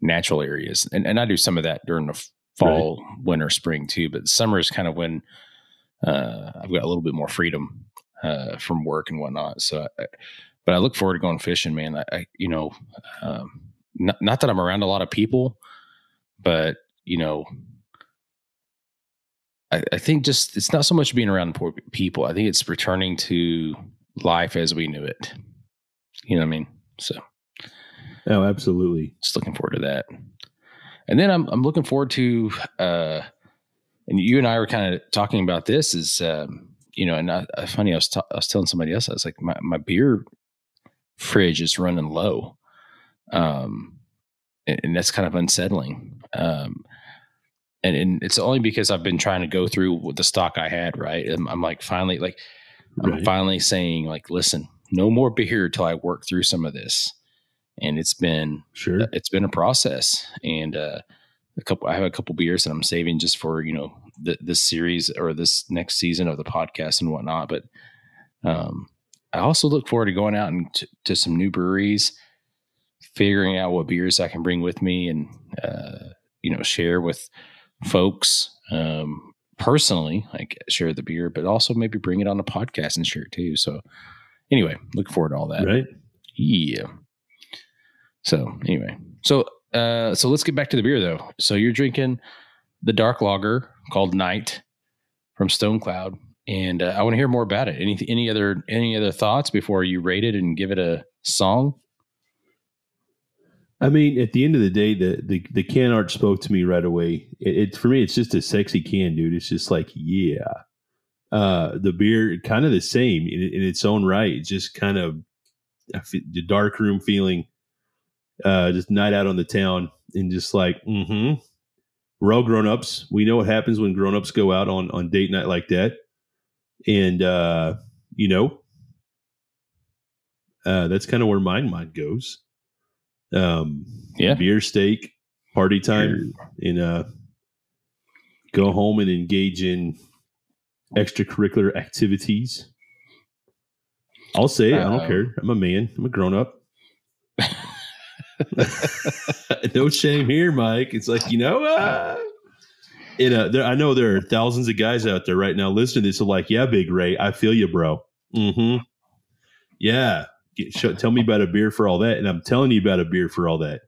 natural 0.00 0.42
areas, 0.42 0.88
and 0.92 1.06
and 1.06 1.20
I 1.20 1.24
do 1.24 1.36
some 1.36 1.58
of 1.58 1.64
that 1.64 1.82
during 1.86 2.06
the 2.06 2.26
fall, 2.58 3.02
winter, 3.22 3.50
spring 3.50 3.86
too. 3.86 4.08
But 4.08 4.28
summer 4.28 4.58
is 4.58 4.70
kind 4.70 4.88
of 4.88 4.94
when 4.94 5.22
uh, 6.06 6.52
I've 6.54 6.72
got 6.72 6.82
a 6.82 6.88
little 6.88 7.02
bit 7.02 7.14
more 7.14 7.28
freedom 7.28 7.84
uh, 8.22 8.56
from 8.58 8.84
work 8.84 9.10
and 9.10 9.20
whatnot. 9.20 9.60
So, 9.60 9.88
I, 9.98 10.06
but 10.66 10.74
I 10.74 10.78
look 10.78 10.94
forward 10.94 11.14
to 11.14 11.20
going 11.20 11.38
fishing, 11.38 11.74
man. 11.74 11.96
I, 11.96 12.04
I 12.12 12.26
you 12.38 12.48
know, 12.48 12.72
um, 13.22 13.60
not 13.94 14.20
not 14.20 14.40
that 14.40 14.50
I'm 14.50 14.60
around 14.60 14.82
a 14.82 14.86
lot 14.86 15.02
of 15.02 15.10
people, 15.10 15.58
but 16.40 16.76
you 17.04 17.16
know, 17.16 17.44
I, 19.72 19.82
I 19.92 19.98
think 19.98 20.24
just 20.24 20.56
it's 20.56 20.72
not 20.72 20.84
so 20.84 20.94
much 20.94 21.14
being 21.14 21.28
around 21.28 21.54
poor 21.54 21.72
people. 21.92 22.24
I 22.24 22.34
think 22.34 22.48
it's 22.48 22.68
returning 22.68 23.16
to 23.18 23.74
life 24.22 24.56
as 24.56 24.74
we 24.74 24.86
knew 24.88 25.04
it. 25.04 25.32
You 26.24 26.36
know 26.36 26.42
what 26.42 26.46
I 26.46 26.50
mean? 26.50 26.66
So 26.98 27.20
Oh, 28.28 28.42
absolutely. 28.42 29.14
just 29.22 29.36
looking 29.36 29.54
forward 29.54 29.74
to 29.76 29.82
that. 29.82 30.06
And 31.08 31.18
then 31.18 31.30
I'm 31.30 31.46
I'm 31.48 31.62
looking 31.62 31.84
forward 31.84 32.10
to 32.12 32.50
uh 32.78 33.20
and 34.08 34.20
you 34.20 34.38
and 34.38 34.46
I 34.46 34.58
were 34.58 34.66
kind 34.66 34.94
of 34.94 35.02
talking 35.12 35.42
about 35.42 35.66
this 35.66 35.94
is 35.94 36.20
um 36.20 36.68
you 36.94 37.06
know 37.06 37.14
and 37.14 37.30
I, 37.30 37.46
funny 37.66 37.92
I 37.92 37.96
was 37.96 38.08
ta- 38.08 38.26
I 38.32 38.36
was 38.36 38.48
telling 38.48 38.66
somebody 38.66 38.92
else 38.92 39.08
I 39.08 39.12
was 39.12 39.24
like 39.24 39.40
my 39.40 39.56
my 39.62 39.76
beer 39.78 40.24
fridge 41.16 41.60
is 41.62 41.78
running 41.78 42.08
low. 42.10 42.56
Um 43.32 43.98
and, 44.66 44.80
and 44.82 44.96
that's 44.96 45.10
kind 45.10 45.26
of 45.26 45.34
unsettling. 45.34 46.20
Um 46.34 46.84
and, 47.82 47.94
and 47.96 48.22
it's 48.22 48.38
only 48.38 48.58
because 48.58 48.90
I've 48.90 49.02
been 49.04 49.18
trying 49.18 49.42
to 49.42 49.46
go 49.46 49.68
through 49.68 49.94
with 49.94 50.16
the 50.16 50.24
stock 50.24 50.54
I 50.58 50.68
had, 50.68 50.98
right? 50.98 51.28
I'm, 51.28 51.46
I'm 51.48 51.62
like 51.62 51.82
finally 51.82 52.18
like 52.18 52.38
I'm 53.02 53.10
Right. 53.12 53.24
finally 53.24 53.58
saying 53.58 54.06
like 54.06 54.30
listen, 54.30 54.68
no 54.90 55.10
more 55.10 55.30
beer 55.30 55.68
till 55.68 55.84
I 55.84 55.94
work 55.94 56.24
through 56.26 56.44
some 56.44 56.64
of 56.64 56.72
this. 56.72 57.12
And 57.82 57.98
it's 57.98 58.14
been 58.14 58.62
Sure. 58.72 59.00
it's 59.12 59.28
been 59.28 59.44
a 59.44 59.48
process 59.50 60.26
and 60.42 60.74
uh 60.74 61.00
a 61.58 61.62
couple 61.62 61.88
i 61.88 61.94
have 61.94 62.04
a 62.04 62.10
couple 62.10 62.34
beers 62.34 62.64
that 62.64 62.70
i'm 62.70 62.82
saving 62.82 63.18
just 63.18 63.36
for 63.38 63.62
you 63.62 63.72
know 63.72 63.92
th- 64.24 64.38
this 64.42 64.62
series 64.62 65.10
or 65.10 65.32
this 65.34 65.64
next 65.70 65.96
season 65.96 66.28
of 66.28 66.36
the 66.38 66.44
podcast 66.44 67.00
and 67.00 67.10
whatnot 67.10 67.48
but 67.48 67.64
um 68.44 68.88
I 69.36 69.40
also 69.40 69.68
look 69.68 69.88
forward 69.88 70.06
to 70.06 70.12
going 70.12 70.34
out 70.34 70.48
and 70.48 70.72
t- 70.74 70.88
to 71.04 71.14
some 71.14 71.36
new 71.36 71.50
breweries, 71.50 72.12
figuring 73.14 73.58
out 73.58 73.72
what 73.72 73.86
beers 73.86 74.18
I 74.18 74.28
can 74.28 74.42
bring 74.42 74.62
with 74.62 74.80
me 74.80 75.08
and 75.08 75.28
uh, 75.62 76.10
you 76.42 76.54
know 76.54 76.62
share 76.62 77.00
with 77.00 77.28
folks 77.84 78.50
um, 78.70 79.34
personally, 79.58 80.26
like 80.32 80.56
share 80.68 80.92
the 80.94 81.02
beer, 81.02 81.30
but 81.30 81.44
also 81.44 81.74
maybe 81.74 81.98
bring 81.98 82.20
it 82.20 82.26
on 82.26 82.40
a 82.40 82.44
podcast 82.44 82.96
and 82.96 83.06
share 83.06 83.22
it 83.22 83.32
too. 83.32 83.56
So 83.56 83.80
anyway, 84.50 84.76
look 84.94 85.10
forward 85.10 85.30
to 85.30 85.36
all 85.36 85.48
that. 85.48 85.66
Right. 85.66 85.84
Yeah. 86.34 86.86
So 88.22 88.58
anyway, 88.66 88.96
so 89.22 89.44
uh, 89.72 90.14
so 90.14 90.28
let's 90.28 90.44
get 90.44 90.54
back 90.54 90.70
to 90.70 90.76
the 90.76 90.82
beer 90.82 91.00
though. 91.00 91.30
So 91.38 91.54
you're 91.54 91.72
drinking 91.72 92.20
the 92.82 92.92
dark 92.92 93.20
lager 93.20 93.70
called 93.92 94.14
Nite 94.14 94.62
from 95.34 95.48
Stone 95.48 95.80
Cloud, 95.80 96.16
and 96.46 96.82
uh, 96.82 96.94
I 96.96 97.02
want 97.02 97.14
to 97.14 97.18
hear 97.18 97.28
more 97.28 97.42
about 97.42 97.68
it. 97.68 97.80
Any 97.80 97.98
any 98.08 98.30
other 98.30 98.64
any 98.68 98.96
other 98.96 99.12
thoughts 99.12 99.50
before 99.50 99.84
you 99.84 100.00
rate 100.00 100.24
it 100.24 100.34
and 100.34 100.56
give 100.56 100.70
it 100.70 100.78
a 100.78 101.04
song? 101.22 101.74
I 103.80 103.90
mean, 103.90 104.18
at 104.18 104.32
the 104.32 104.44
end 104.44 104.54
of 104.54 104.62
the 104.62 104.70
day, 104.70 104.94
the 104.94 105.20
the, 105.22 105.46
the 105.52 105.62
can 105.62 105.92
art 105.92 106.10
spoke 106.10 106.40
to 106.42 106.52
me 106.52 106.64
right 106.64 106.84
away. 106.84 107.28
It, 107.40 107.56
it 107.56 107.76
for 107.76 107.88
me, 107.88 108.02
it's 108.02 108.14
just 108.14 108.34
a 108.34 108.42
sexy 108.42 108.80
can, 108.80 109.16
dude. 109.16 109.34
It's 109.34 109.48
just 109.48 109.70
like, 109.70 109.90
yeah. 109.94 110.52
Uh, 111.32 111.76
the 111.78 111.92
beer, 111.92 112.38
kind 112.44 112.64
of 112.64 112.70
the 112.70 112.80
same 112.80 113.26
in, 113.26 113.50
in 113.52 113.62
its 113.62 113.84
own 113.84 114.04
right. 114.04 114.42
Just 114.42 114.74
kind 114.74 114.96
of 114.96 115.16
the 116.12 116.42
dark 116.46 116.78
room 116.78 117.00
feeling. 117.00 117.46
Uh, 118.44 118.70
just 118.70 118.90
night 118.90 119.14
out 119.14 119.26
on 119.26 119.36
the 119.36 119.44
town, 119.44 119.90
and 120.14 120.30
just 120.30 120.52
like, 120.54 120.76
mm-hmm. 120.84 121.40
We're 122.20 122.32
all 122.32 122.42
grown 122.42 122.66
ups. 122.66 123.06
We 123.10 123.26
know 123.26 123.36
what 123.36 123.46
happens 123.46 123.78
when 123.78 123.92
grown 123.92 124.14
ups 124.14 124.30
go 124.30 124.52
out 124.52 124.68
on 124.68 124.90
on 124.92 125.10
date 125.10 125.30
night 125.30 125.48
like 125.48 125.68
that, 125.68 125.92
and 126.86 127.22
uh, 127.22 127.74
you 128.14 128.28
know, 128.28 128.60
uh, 130.64 130.88
that's 130.88 131.06
kind 131.06 131.22
of 131.22 131.28
where 131.28 131.40
my 131.40 131.60
mind 131.62 131.94
goes. 131.94 132.38
Um 133.32 133.84
Yeah. 134.18 134.34
beer 134.34 134.60
steak 134.60 135.12
party 135.54 135.80
time 135.80 136.32
and 136.60 136.78
uh 136.78 137.04
go 138.52 138.70
home 138.72 138.98
and 139.00 139.10
engage 139.10 139.62
in 139.62 139.98
extracurricular 140.96 141.74
activities. 141.76 142.70
I'll 144.34 144.48
say 144.48 144.70
it 144.74 144.80
i 144.80 144.84
don't 144.84 145.00
Uh, 145.00 145.06
care. 145.08 145.34
I'm 145.38 145.50
a 145.50 145.54
man. 145.54 145.88
I'm 145.98 146.04
a 146.06 146.08
grown-up. 146.08 146.54
No 149.74 149.88
shame 149.88 150.28
here 150.28 150.52
mike. 150.52 150.90
It's 150.94 151.08
like 151.08 151.30
you 151.30 151.38
know 151.38 151.64
uh, 151.64 152.18
and, 153.18 153.34
uh, 153.34 153.48
there, 153.48 153.64
i 153.64 153.74
know 153.74 153.94
there 153.94 154.16
are 154.16 154.20
thousands 154.20 154.68
of 154.68 154.76
guys 154.76 155.06
out 155.06 155.26
there 155.26 155.36
right 155.36 155.56
now 155.56 155.70
listening 155.70 156.02
to 156.02 156.08
this 156.08 156.20
are 156.20 156.24
like 156.24 156.50
yeah 156.50 156.66
big 156.66 156.90
ray 156.90 157.16
i 157.18 157.32
feel 157.32 157.54
you 157.54 157.68
bro. 157.68 158.04
Mm-hmm. 158.34 158.82
Yeah. 159.78 160.26
Get, 160.56 160.72
show, 160.72 160.94
tell 160.94 161.10
me 161.10 161.20
about 161.22 161.42
a 161.42 161.46
beer 161.46 161.70
for 161.70 161.86
all 161.86 161.98
that. 161.98 162.18
And 162.18 162.28
i'm 162.28 162.42
telling 162.42 162.70
you 162.70 162.80
about 162.80 163.00
a 163.00 163.04
beer 163.04 163.28
for 163.28 163.48
all 163.48 163.58
that. 163.58 163.82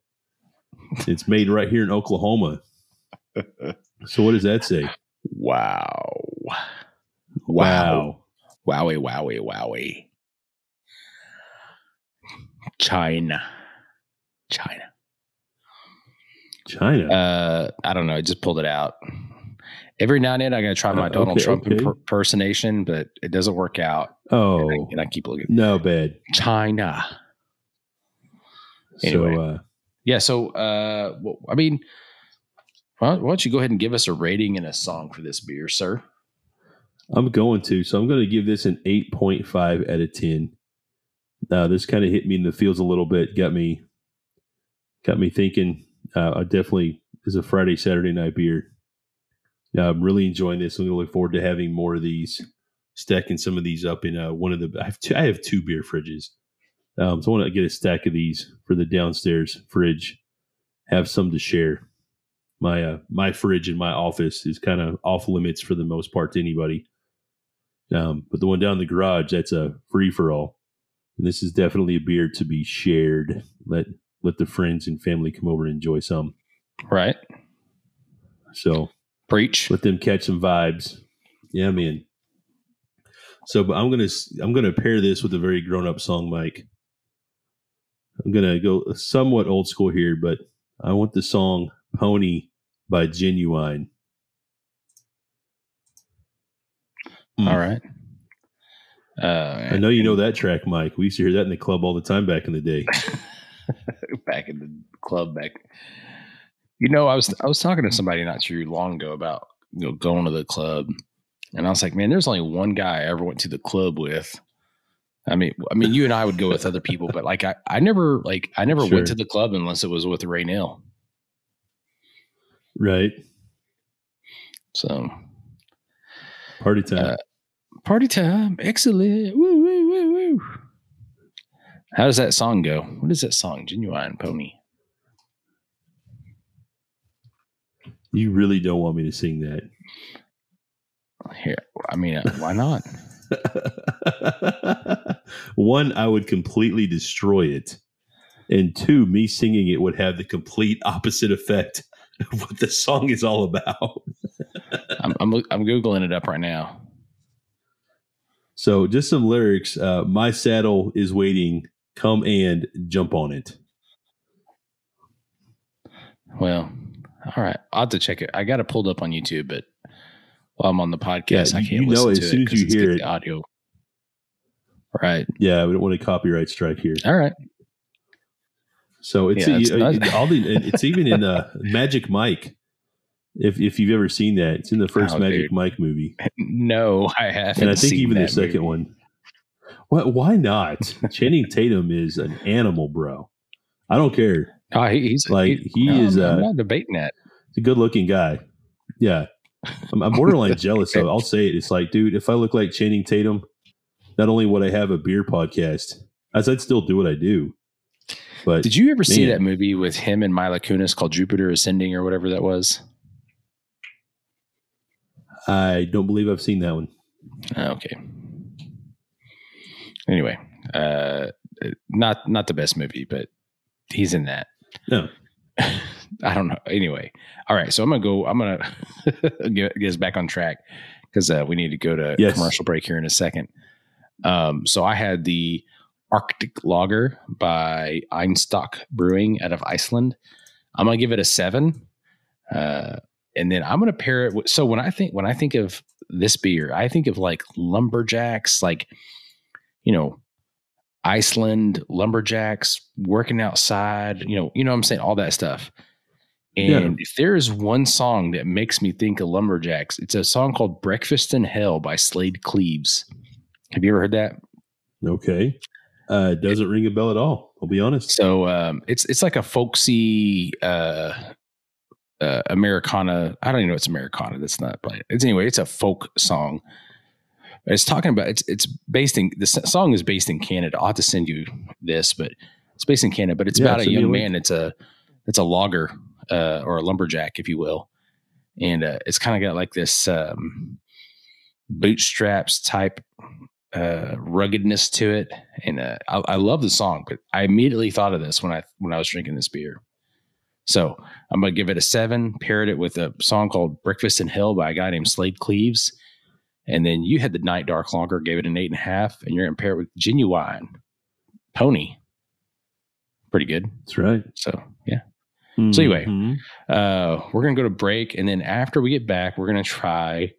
It's 1.07 1.29
made 1.29 1.49
right 1.49 1.69
here 1.69 1.83
in 1.83 1.91
oklahoma. 1.91 2.61
So 4.07 4.23
what 4.23 4.33
does 4.33 4.45
that 4.45 4.65
say? 4.65 4.89
Wow. 5.25 6.25
wow. 7.47 8.25
Wowie, 8.67 8.97
wowie, 8.97 9.41
wowie. 9.41 10.07
China. 12.79 13.43
China. 14.51 14.93
China 16.69 17.09
Uh, 17.13 17.71
I 17.85 17.93
don't 17.95 18.07
know. 18.07 18.15
I 18.15 18.21
just 18.21 18.43
pulled 18.43 18.59
it 18.59 18.65
out. 18.67 18.95
Every 20.01 20.21
now 20.21 20.35
and 20.35 20.43
then 20.43 20.55
I 20.55 20.63
got 20.63 20.69
to 20.69 20.75
try 20.77 20.93
my 20.93 21.07
Uh, 21.07 21.09
Donald 21.09 21.39
okay, 21.39 21.45
Trump 21.45 21.67
okay. 21.67 21.77
impersonation, 21.85 22.85
but 22.85 23.09
it 23.21 23.33
doesn't 23.33 23.55
work 23.55 23.79
out. 23.81 24.17
oh 24.31 24.61
And, 24.61 24.71
I, 24.71 24.87
and 24.93 25.01
I 25.01 25.07
keep 25.07 25.27
looking. 25.27 25.47
no 25.49 25.79
bad 25.79 26.19
China. 26.35 27.05
Anyway. 29.03 29.35
so 29.35 29.41
uh 29.41 29.59
Yeah. 30.05 30.19
So, 30.19 30.49
uh, 30.51 31.17
well, 31.21 31.39
I 31.49 31.55
mean, 31.55 31.81
why 32.99 33.15
why 33.15 33.29
don't 33.29 33.45
you 33.45 33.51
go 33.51 33.59
ahead 33.59 33.71
and 33.71 33.81
give 33.81 33.93
us 33.95 34.09
a 34.09 34.13
rating 34.13 34.57
and 34.57 34.67
a 34.67 34.73
song 34.73 35.11
for 35.13 35.23
this 35.23 35.41
beer, 35.41 35.69
sir? 35.69 36.03
I'm 37.15 37.31
going 37.31 37.63
to. 37.63 37.83
So 37.85 37.99
I'm 37.99 38.07
going 38.07 38.21
to 38.21 38.27
give 38.27 38.45
this 38.45 38.67
an 38.67 38.81
8.5 38.85 39.89
out 39.91 40.01
of 40.01 40.13
10. 40.13 40.53
Uh, 41.51 41.67
this 41.67 41.87
kind 41.87 42.05
of 42.05 42.11
hit 42.11 42.27
me 42.27 42.35
in 42.35 42.43
the 42.43 42.53
feels 42.53 42.79
a 42.81 42.85
little 42.85 43.07
bit. 43.07 43.35
Got 43.35 43.53
me, 43.55 43.81
got 45.07 45.19
me 45.19 45.31
thinking. 45.31 45.87
Uh, 46.15 46.33
I 46.37 46.43
definitely 46.45 47.03
is 47.27 47.37
a 47.37 47.43
Friday 47.43 47.77
Saturday 47.77 48.13
night 48.13 48.35
beer. 48.35 48.73
I'm 49.79 50.03
really 50.03 50.27
enjoying 50.27 50.61
this. 50.61 50.79
I'm 50.79 50.87
going 50.87 50.93
to 50.93 50.97
look 50.97 51.13
forward 51.13 51.35
to 51.35 51.43
having 51.43 51.73
more 51.73 51.95
of 51.95 52.03
these. 52.03 52.45
Stacking 52.95 53.39
some 53.39 53.57
of 53.57 53.63
these 53.63 53.85
up 53.85 54.05
in 54.05 54.19
uh, 54.19 54.33
one 54.33 54.53
of 54.53 54.59
the. 54.59 54.73
I 54.81 54.87
have 54.87 54.99
two. 54.99 55.15
I 55.15 55.23
have 55.27 55.41
two 55.41 55.63
beer 55.65 55.83
fridges. 55.83 56.31
Um, 56.99 57.23
so 57.23 57.31
I 57.31 57.39
want 57.39 57.45
to 57.45 57.51
get 57.53 57.65
a 57.65 57.71
stack 57.71 58.07
of 58.07 58.13
these 58.13 58.53
for 58.65 58.75
the 58.75 58.85
downstairs 58.85 59.63
fridge. 59.69 60.19
Have 60.89 61.09
some 61.09 61.31
to 61.31 61.39
share. 61.39 61.87
My 62.61 62.83
uh, 62.83 62.99
my 63.09 63.31
fridge 63.31 63.69
in 63.69 63.79
my 63.79 63.93
office 63.93 64.47
is 64.47 64.59
kind 64.59 64.81
of 64.81 64.99
off 65.05 65.29
limits 65.29 65.61
for 65.61 65.77
the 65.77 65.85
most 65.85 66.13
part 66.13 66.33
to 66.33 66.41
anybody. 66.41 66.87
Um, 67.95 68.27
but 68.31 68.41
the 68.41 68.49
one 68.49 68.59
down 68.59 68.73
in 68.73 68.79
the 68.79 68.87
garage, 68.87 69.31
that's 69.31 69.53
a 69.53 69.77
free 69.91 70.11
for 70.11 70.33
all. 70.33 70.59
And 71.19 71.27
this 71.27 71.43
is 71.43 71.53
definitely 71.53 71.97
a 71.97 72.01
beer 72.01 72.29
to 72.35 72.45
be 72.45 72.65
shared. 72.65 73.45
Let 73.65 73.87
let 74.23 74.39
the 74.39 74.47
friends 74.47 74.87
and 74.87 75.03
family 75.03 75.31
come 75.31 75.49
over 75.49 75.65
and 75.65 75.75
enjoy 75.75 76.01
some. 76.01 76.35
Right. 76.91 77.17
So 78.53 78.91
Preach. 79.29 79.71
let 79.71 79.83
them 79.83 79.99
catch 79.99 80.25
some 80.25 80.41
vibes. 80.41 80.99
Yeah, 81.53 81.71
man. 81.71 82.05
So, 83.47 83.65
but 83.65 83.75
I'm 83.75 83.91
gonna 83.91 84.09
I'm 84.43 84.53
gonna 84.53 84.73
pair 84.73 85.01
this 85.01 85.23
with 85.23 85.33
a 85.33 85.39
very 85.39 85.61
grown 85.61 85.87
up 85.87 86.01
song, 86.01 86.29
Mike. 86.29 86.67
I'm 88.25 88.33
gonna 88.33 88.59
go 88.61 88.85
somewhat 88.95 89.47
old 89.47 89.69
school 89.69 89.91
here, 89.91 90.17
but 90.21 90.39
I 90.83 90.93
want 90.93 91.13
the 91.13 91.23
song 91.23 91.71
"Pony" 91.97 92.49
by 92.91 93.07
Ginuwine. 93.07 93.89
Mm. 97.41 97.49
All 97.49 97.59
right. 97.59 97.81
Uh, 99.23 99.71
I 99.73 99.79
know 99.79 99.89
you 99.89 100.03
know 100.03 100.17
that 100.17 100.35
track, 100.35 100.67
Mike. 100.67 100.97
We 100.97 101.07
used 101.07 101.17
to 101.17 101.25
hear 101.25 101.33
that 101.35 101.43
in 101.43 101.51
the 101.51 101.57
club 101.57 101.85
all 101.85 101.95
the 101.95 102.01
time 102.01 102.27
back 102.27 102.47
in 102.47 102.53
the 102.53 102.61
day. 102.61 102.87
back 104.27 104.49
in 104.49 104.59
the 104.59 104.71
club 105.01 105.35
back. 105.35 105.53
You 106.79 106.89
know, 106.89 107.09
I 107.09 107.15
was 107.15 107.35
I 107.43 107.47
was 107.47 107.59
talking 107.59 107.85
to 107.85 107.93
somebody 107.93 108.25
not 108.25 108.43
too 108.43 108.65
long 108.71 108.95
ago 108.95 109.13
about 109.13 109.49
you 109.73 109.87
know 109.87 109.93
going 109.93 110.25
to 110.27 110.31
the 110.31 110.45
club, 110.45 110.91
and 111.55 111.67
I 111.67 111.71
was 111.71 111.83
like, 111.83 111.95
man, 111.95 112.11
there's 112.11 112.29
only 112.29 112.41
one 112.41 112.75
guy 112.75 112.99
I 113.01 113.07
ever 113.07 113.25
went 113.25 113.41
to 113.41 113.49
the 113.49 113.59
club 113.59 113.99
with. 113.99 114.39
I 115.29 115.37
mean, 115.37 115.55
I 115.71 115.75
mean, 115.75 115.93
you 115.93 116.05
and 116.05 116.13
I 116.13 116.25
would 116.25 116.39
go 116.39 116.49
with 116.49 116.65
other 116.65 116.81
people, 116.81 117.11
but 117.13 117.25
like 117.25 117.45
I, 117.45 117.55
I 117.67 117.81
never 117.81 118.21
like 118.25 118.51
I 118.57 118.65
never 118.65 118.87
Sure. 118.87 118.95
went 118.97 119.07
to 119.09 119.15
the 119.15 119.25
club 119.27 119.53
unless 119.55 119.85
it 119.85 119.91
was 119.91 120.07
with 120.07 120.25
Ray 120.25 120.45
Neal. 120.45 120.83
Right. 122.79 123.11
So 124.75 125.11
Party 126.61 126.83
time. 126.83 127.05
Uh, 127.05 127.17
party 127.85 128.09
time, 128.09 128.57
excellent. 128.61 129.37
Woo 129.37 129.57
woo 129.63 129.91
woo 129.91 130.13
woo. 130.13 130.41
How 131.95 132.05
does 132.05 132.17
that 132.19 132.35
song 132.35 132.63
go? 132.63 132.83
What 132.83 133.11
is 133.11 133.23
that 133.23 133.35
song? 133.35 133.67
Ginuwine 133.67 134.19
Pony. 134.19 134.53
you 138.13 138.31
really 138.31 138.59
don't 138.61 138.81
want 138.81 138.97
me 138.97 139.05
to 139.05 139.13
sing 139.13 139.41
that. 139.41 139.69
Here, 141.37 141.57
I 141.91 141.97
mean, 141.97 142.17
uh, 142.17 142.31
why 142.39 142.53
not? 142.55 142.83
One, 145.57 145.93
I 145.93 146.07
would 146.07 146.27
completely 146.27 146.87
destroy 146.87 147.47
it. 147.47 147.79
And 148.51 148.75
two, 148.75 149.05
me 149.05 149.27
singing 149.27 149.69
it 149.69 149.83
would 149.83 149.97
have 149.97 150.17
the 150.17 150.25
complete 150.25 150.81
opposite 150.87 151.31
effect 151.31 151.85
of 152.33 152.41
what 152.41 152.59
the 152.61 152.71
song 152.71 153.11
is 153.11 153.23
all 153.23 153.45
about. 153.45 154.03
I'm, 155.01 155.15
I'm 155.21 155.35
I'm 155.51 155.65
googling 155.65 156.03
it 156.03 156.13
up 156.13 156.27
right 156.27 156.41
now. 156.41 156.81
So, 158.55 158.87
just 158.87 159.11
some 159.11 159.27
lyrics. 159.27 159.77
Uh, 159.77 160.05
My 160.05 160.31
saddle 160.31 160.93
is 160.95 161.13
waiting. 161.13 161.65
Come 161.99 162.23
and 162.25 162.67
jump 162.89 163.13
on 163.15 163.33
it. 163.33 163.57
Well, 166.41 166.71
all 167.37 167.43
right. 167.43 167.59
I'll 167.73 167.81
have 167.83 167.89
to 167.91 167.99
check 167.99 168.23
it. 168.23 168.31
I 168.35 168.45
got 168.45 168.61
it 168.61 168.69
pulled 168.69 168.87
up 168.89 169.03
on 169.03 169.11
YouTube, 169.11 169.49
but 169.49 169.65
while 170.57 170.71
I'm 170.71 170.81
on 170.81 170.91
the 170.91 170.99
podcast, 170.99 171.53
Yeah, 171.53 171.59
I 171.59 171.63
can't 171.63 171.71
you 171.73 171.87
know 171.87 172.09
as 172.09 172.31
soon 172.31 172.43
it 172.43 172.53
as 172.53 172.63
you 172.63 172.67
hear 172.81 172.91
it- 172.93 172.99
the 172.99 173.05
audio. 173.05 173.43
Right. 175.03 175.27
Yeah, 175.39 175.65
we 175.67 175.73
don't 175.73 175.83
want 175.83 175.95
a 175.95 175.99
copyright 176.05 176.49
strike 176.49 176.79
here. 176.81 176.95
All 177.05 177.15
right. 177.17 177.33
So 179.01 179.29
it's, 179.29 179.47
Yeah, 179.47 179.59
it's 179.59 179.71
uh, 179.71 179.77
not- 179.77 180.15
all 180.15 180.27
the 180.27 180.43
it's 180.69 180.83
even 180.85 181.07
in 181.07 181.23
uh, 181.23 181.51
Magic 181.57 182.09
Mike. 182.09 182.57
If 183.35 183.61
if 183.61 183.79
you've 183.79 183.91
ever 183.95 184.09
seen 184.09 184.35
that, 184.37 184.55
it's 184.55 184.73
in 184.73 184.79
the 184.79 184.89
first 184.89 185.15
Oh, 185.15 185.19
Magic 185.19 185.43
dude. 185.43 185.53
Mike 185.53 185.79
movie, 185.79 186.17
No, 186.39 187.09
I 187.19 187.31
haven't. 187.31 187.63
and 187.63 187.71
I 187.71 187.75
think 187.77 187.93
even 187.93 188.19
the 188.21 188.27
second 188.29 188.55
movie. 188.55 188.59
one. 188.67 188.95
Why 189.91 190.37
not? 190.37 190.95
Channing 191.11 191.47
Tatum 191.51 191.91
is 191.91 192.19
an 192.19 192.39
animal, 192.45 192.89
bro. 192.89 193.31
I 193.89 193.97
don't 193.97 194.15
care. 194.15 194.61
Oh, 194.75 194.87
he, 194.87 195.01
he's 195.09 195.31
Like, 195.31 195.61
he 195.75 195.87
no, 195.87 195.95
is, 195.95 196.17
I'm, 196.17 196.25
I'm 196.25 196.39
uh, 196.39 196.47
not 196.49 196.57
debating 196.57 196.95
that. 196.95 197.15
He's 197.55 197.63
a 197.63 197.65
good 197.65 197.79
looking 197.79 198.07
guy. 198.07 198.41
Yeah, 199.01 199.27
I'm, 199.93 200.03
I'm 200.03 200.13
borderline 200.13 200.55
jealous. 200.59 200.93
though. 200.93 201.09
I'll 201.09 201.21
say 201.21 201.47
it. 201.49 201.55
It's 201.55 201.71
like, 201.71 201.91
dude, 201.91 202.15
if 202.15 202.29
I 202.29 202.35
look 202.35 202.53
like 202.53 202.71
Channing 202.73 203.03
Tatum, 203.05 203.43
not 204.19 204.29
only 204.29 204.45
would 204.45 204.63
I 204.63 204.71
have 204.71 204.91
a 204.91 204.99
beer 204.99 205.25
podcast, 205.25 205.95
as 206.35 206.49
I'd 206.51 206.61
still 206.61 206.83
do 206.83 206.97
what 206.97 207.07
I 207.07 207.15
do. 207.15 207.55
But 208.45 208.63
Did 208.63 208.77
you 208.77 208.91
ever 208.91 209.05
see 209.05 209.27
that 209.27 209.41
movie 209.41 209.75
with 209.75 209.97
him 209.97 210.23
and 210.23 210.35
Mila 210.35 210.61
Kunis 210.61 210.95
called 210.95 211.13
Jupiter 211.13 211.49
Ascending 211.51 211.95
or 211.95 212.05
whatever 212.05 212.29
that 212.31 212.43
was? 212.43 212.81
I 215.47 215.89
don't 215.91 216.07
believe 216.07 216.29
I've 216.29 216.43
seen 216.43 216.59
that 216.61 216.75
one. 216.75 216.89
Ah, 217.57 217.71
Okay. 217.71 217.97
Anyway, 220.09 220.39
uh, 220.75 221.27
not 221.91 222.29
not 222.29 222.47
the 222.47 222.55
best 222.55 222.77
movie, 222.77 223.07
but 223.09 223.29
he's 223.93 224.15
in 224.15 224.25
that. 224.25 224.47
No. 224.89 225.09
I 225.61 226.35
don't 226.35 226.49
know. 226.49 226.59
Anyway, 226.67 227.13
all 227.49 227.57
right. 227.57 227.73
So 227.73 227.83
I'm 227.83 227.91
gonna 227.91 228.03
go. 228.03 228.27
I'm 228.27 228.39
gonna 228.39 228.75
get, 229.53 229.75
get 229.75 229.89
us 229.89 229.97
back 229.97 230.17
on 230.17 230.27
track 230.29 230.59
because 231.11 231.31
uh, 231.31 231.45
we 231.47 231.57
need 231.57 231.71
to 231.71 231.77
go 231.77 231.95
to 231.97 232.17
Yes. 232.19 232.35
commercial 232.35 232.65
break 232.65 232.85
here 232.85 232.97
in 232.99 233.05
a 233.05 233.11
second. 233.11 233.49
Um, 234.25 234.67
so 234.67 234.85
I 234.85 234.95
had 234.95 235.25
the 235.25 235.63
Arctic 236.11 236.65
Lager 236.65 237.19
by 237.29 238.01
Einstock 238.13 238.81
Brewing 238.91 239.41
out 239.43 239.53
of 239.53 239.63
Iceland. 239.65 240.17
I'm 240.75 240.87
gonna 240.87 240.97
give 240.97 241.13
it 241.13 241.19
a 241.19 241.25
seven, 241.25 241.87
uh, 242.55 242.97
and 243.37 243.51
then 243.53 243.63
I'm 243.63 243.79
gonna 243.81 243.93
pair 243.93 244.27
it. 244.27 244.35
with 244.35 244.49
So 244.49 244.65
when 244.65 244.81
I 244.81 244.91
think 244.91 245.13
when 245.13 245.27
I 245.27 245.35
think 245.35 245.55
of 245.55 245.83
this 246.09 246.37
beer, 246.37 246.73
I 246.73 246.89
think 246.89 247.07
of 247.07 247.19
like 247.19 247.43
lumberjacks, 247.57 248.63
like 248.63 248.87
you 249.85 249.93
know 249.93 250.21
Iceland 251.05 251.83
lumberjacks 251.89 252.81
working 252.97 253.41
outside, 253.41 254.25
you 254.29 254.37
know, 254.37 254.51
you 254.55 254.65
know 254.65 254.73
what 254.73 254.77
I'm 254.77 254.83
saying, 254.83 255.01
all 255.01 255.15
that 255.17 255.33
stuff. 255.33 255.71
And 256.57 256.69
Yeah. 256.69 256.91
if 256.99 257.15
there 257.17 257.37
is 257.37 257.51
one 257.53 257.87
song 257.87 258.33
that 258.33 258.47
makes 258.47 258.83
me 258.83 258.93
think 258.93 259.21
of 259.21 259.29
lumberjacks, 259.29 259.99
it's 260.01 260.15
a 260.17 260.25
song 260.25 260.53
called 260.53 260.83
Breakfast 260.83 261.33
in 261.33 261.45
Hell 261.45 261.79
by 261.81 261.95
Slaid 261.97 262.43
Cleaves. 262.43 263.05
Have 263.73 263.85
you 263.85 263.91
ever 263.91 264.01
heard 264.01 264.11
that? 264.13 264.37
Okay. 265.07 265.59
Uh, 266.09 266.35
doesn't 266.35 266.69
ring 266.69 266.85
a 266.87 266.91
bell 266.91 267.11
at 267.11 267.17
all. 267.17 267.55
I'll 267.63 267.69
be 267.69 267.81
honest. 267.81 268.11
So 268.11 268.49
um, 268.49 268.83
it's 268.89 269.05
it's 269.07 269.23
like 269.23 269.37
a 269.37 269.43
folksy 269.43 270.53
uh, 270.63 271.13
uh, 272.21 272.43
Americana. 272.51 273.37
I 273.43 273.53
don't 273.53 273.61
even 273.61 273.69
know 273.69 273.75
it's 273.75 273.87
Americana. 273.87 274.39
That's 274.39 274.61
not. 274.61 274.81
But 274.83 275.03
it's 275.11 275.23
anyway. 275.25 275.47
It's 275.47 275.59
a 275.59 275.67
folk 275.67 276.09
song. 276.19 276.61
It's 277.69 277.85
talking 277.85 278.11
about 278.11 278.29
it's 278.29 278.43
it's 278.49 278.67
based 278.67 279.19
in 279.19 279.31
the 279.37 279.47
song 279.47 279.93
is 279.93 280.03
based 280.03 280.31
in 280.31 280.39
Canada. 280.39 280.79
I'll 280.79 280.87
have 280.87 280.97
to 280.97 281.03
send 281.03 281.29
you 281.29 281.45
this, 281.83 282.15
but 282.15 282.33
it's 282.75 282.85
based 282.85 283.05
in 283.05 283.11
Canada. 283.11 283.37
But 283.37 283.49
it's 283.49 283.61
Yeah, 283.61 283.67
about 283.67 283.81
a 283.81 283.89
a 283.89 283.91
young 283.91 284.11
man. 284.11 284.35
It's 284.35 284.51
a 284.51 284.73
it's 285.27 285.39
a 285.39 285.43
logger 285.43 285.91
uh, 286.31 286.63
or 286.65 286.79
a 286.79 286.83
lumberjack, 286.83 287.39
if 287.39 287.49
you 287.49 287.59
will, 287.59 287.89
and 288.61 288.83
uh, 288.83 288.99
it's 289.05 289.19
kind 289.19 289.37
of 289.37 289.47
got 289.47 289.55
like 289.55 289.75
this 289.75 290.09
um, 290.09 290.79
bootstraps 291.69 292.61
type 292.61 293.05
uh, 293.75 294.15
ruggedness 294.17 294.89
to 294.91 295.11
it, 295.11 295.33
and 295.65 295.79
uh, 295.79 295.99
I, 296.09 296.23
I 296.27 296.37
love 296.37 296.63
the 296.63 296.71
song. 296.71 297.05
But 297.07 297.19
I 297.35 297.43
immediately 297.43 297.91
thought 297.91 298.15
of 298.15 298.21
this 298.23 298.43
when 298.43 298.53
I 298.53 298.63
when 298.79 298.93
I 298.93 298.99
was 298.99 299.09
drinking 299.09 299.35
this 299.35 299.49
beer. 299.49 299.83
So 300.65 300.97
I'm 301.31 301.41
gonna 301.41 301.53
give 301.53 301.71
it 301.71 301.77
a 301.77 301.83
seven. 301.83 302.35
Paired 302.41 302.69
it 302.69 302.79
with 302.79 302.97
a 302.97 303.15
song 303.21 303.51
called 303.51 303.83
"Breakfast 303.83 304.21
in 304.21 304.29
Hell" 304.29 304.55
by 304.55 304.71
a 304.71 304.75
guy 304.75 304.91
named 304.91 305.09
Slaid 305.09 305.39
Cleaves, 305.39 305.93
and 306.69 306.87
then 306.87 307.03
you 307.03 307.19
had 307.19 307.33
the 307.33 307.39
Nite 307.41 307.67
Dark 307.67 307.93
Lager, 307.93 308.21
gave 308.21 308.39
it 308.39 308.47
an 308.47 308.57
eight 308.57 308.71
and 308.71 308.79
a 308.79 308.83
half, 308.83 309.23
and 309.23 309.35
you're 309.35 309.47
gonna 309.47 309.57
pair 309.57 309.73
it 309.73 309.77
with 309.79 309.95
Ginuwine 309.99 310.69
Pony. 311.55 311.97
Pretty 313.31 313.47
good. 313.47 313.67
That's 313.81 313.99
right. 313.99 314.23
So 314.35 314.63
yeah. 314.87 315.01
So 315.73 315.83
anyway. 315.83 316.07
Uh, 316.69 317.21
we're 317.33 317.43
gonna 317.43 317.57
go 317.57 317.65
to 317.65 317.71
break, 317.71 318.15
and 318.15 318.29
then 318.29 318.43
after 318.43 318.81
we 318.81 318.91
get 318.91 319.07
back, 319.07 319.37
we're 319.37 319.49
gonna 319.49 319.65
try 319.65 320.33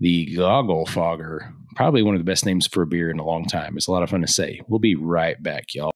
the 0.00 0.34
Goggle 0.34 0.86
Fogger. 0.86 1.52
Probably 1.76 2.02
one 2.02 2.14
of 2.14 2.20
the 2.20 2.24
best 2.24 2.46
names 2.46 2.66
for 2.66 2.82
a 2.82 2.86
beer 2.86 3.10
in 3.10 3.18
a 3.18 3.24
long 3.24 3.44
time. 3.44 3.76
It's 3.76 3.86
a 3.86 3.92
lot 3.92 4.02
of 4.02 4.10
fun 4.10 4.22
to 4.22 4.26
say. 4.26 4.60
We'll 4.68 4.80
be 4.80 4.94
right 4.94 5.40
back, 5.42 5.74
y'all. 5.74 5.92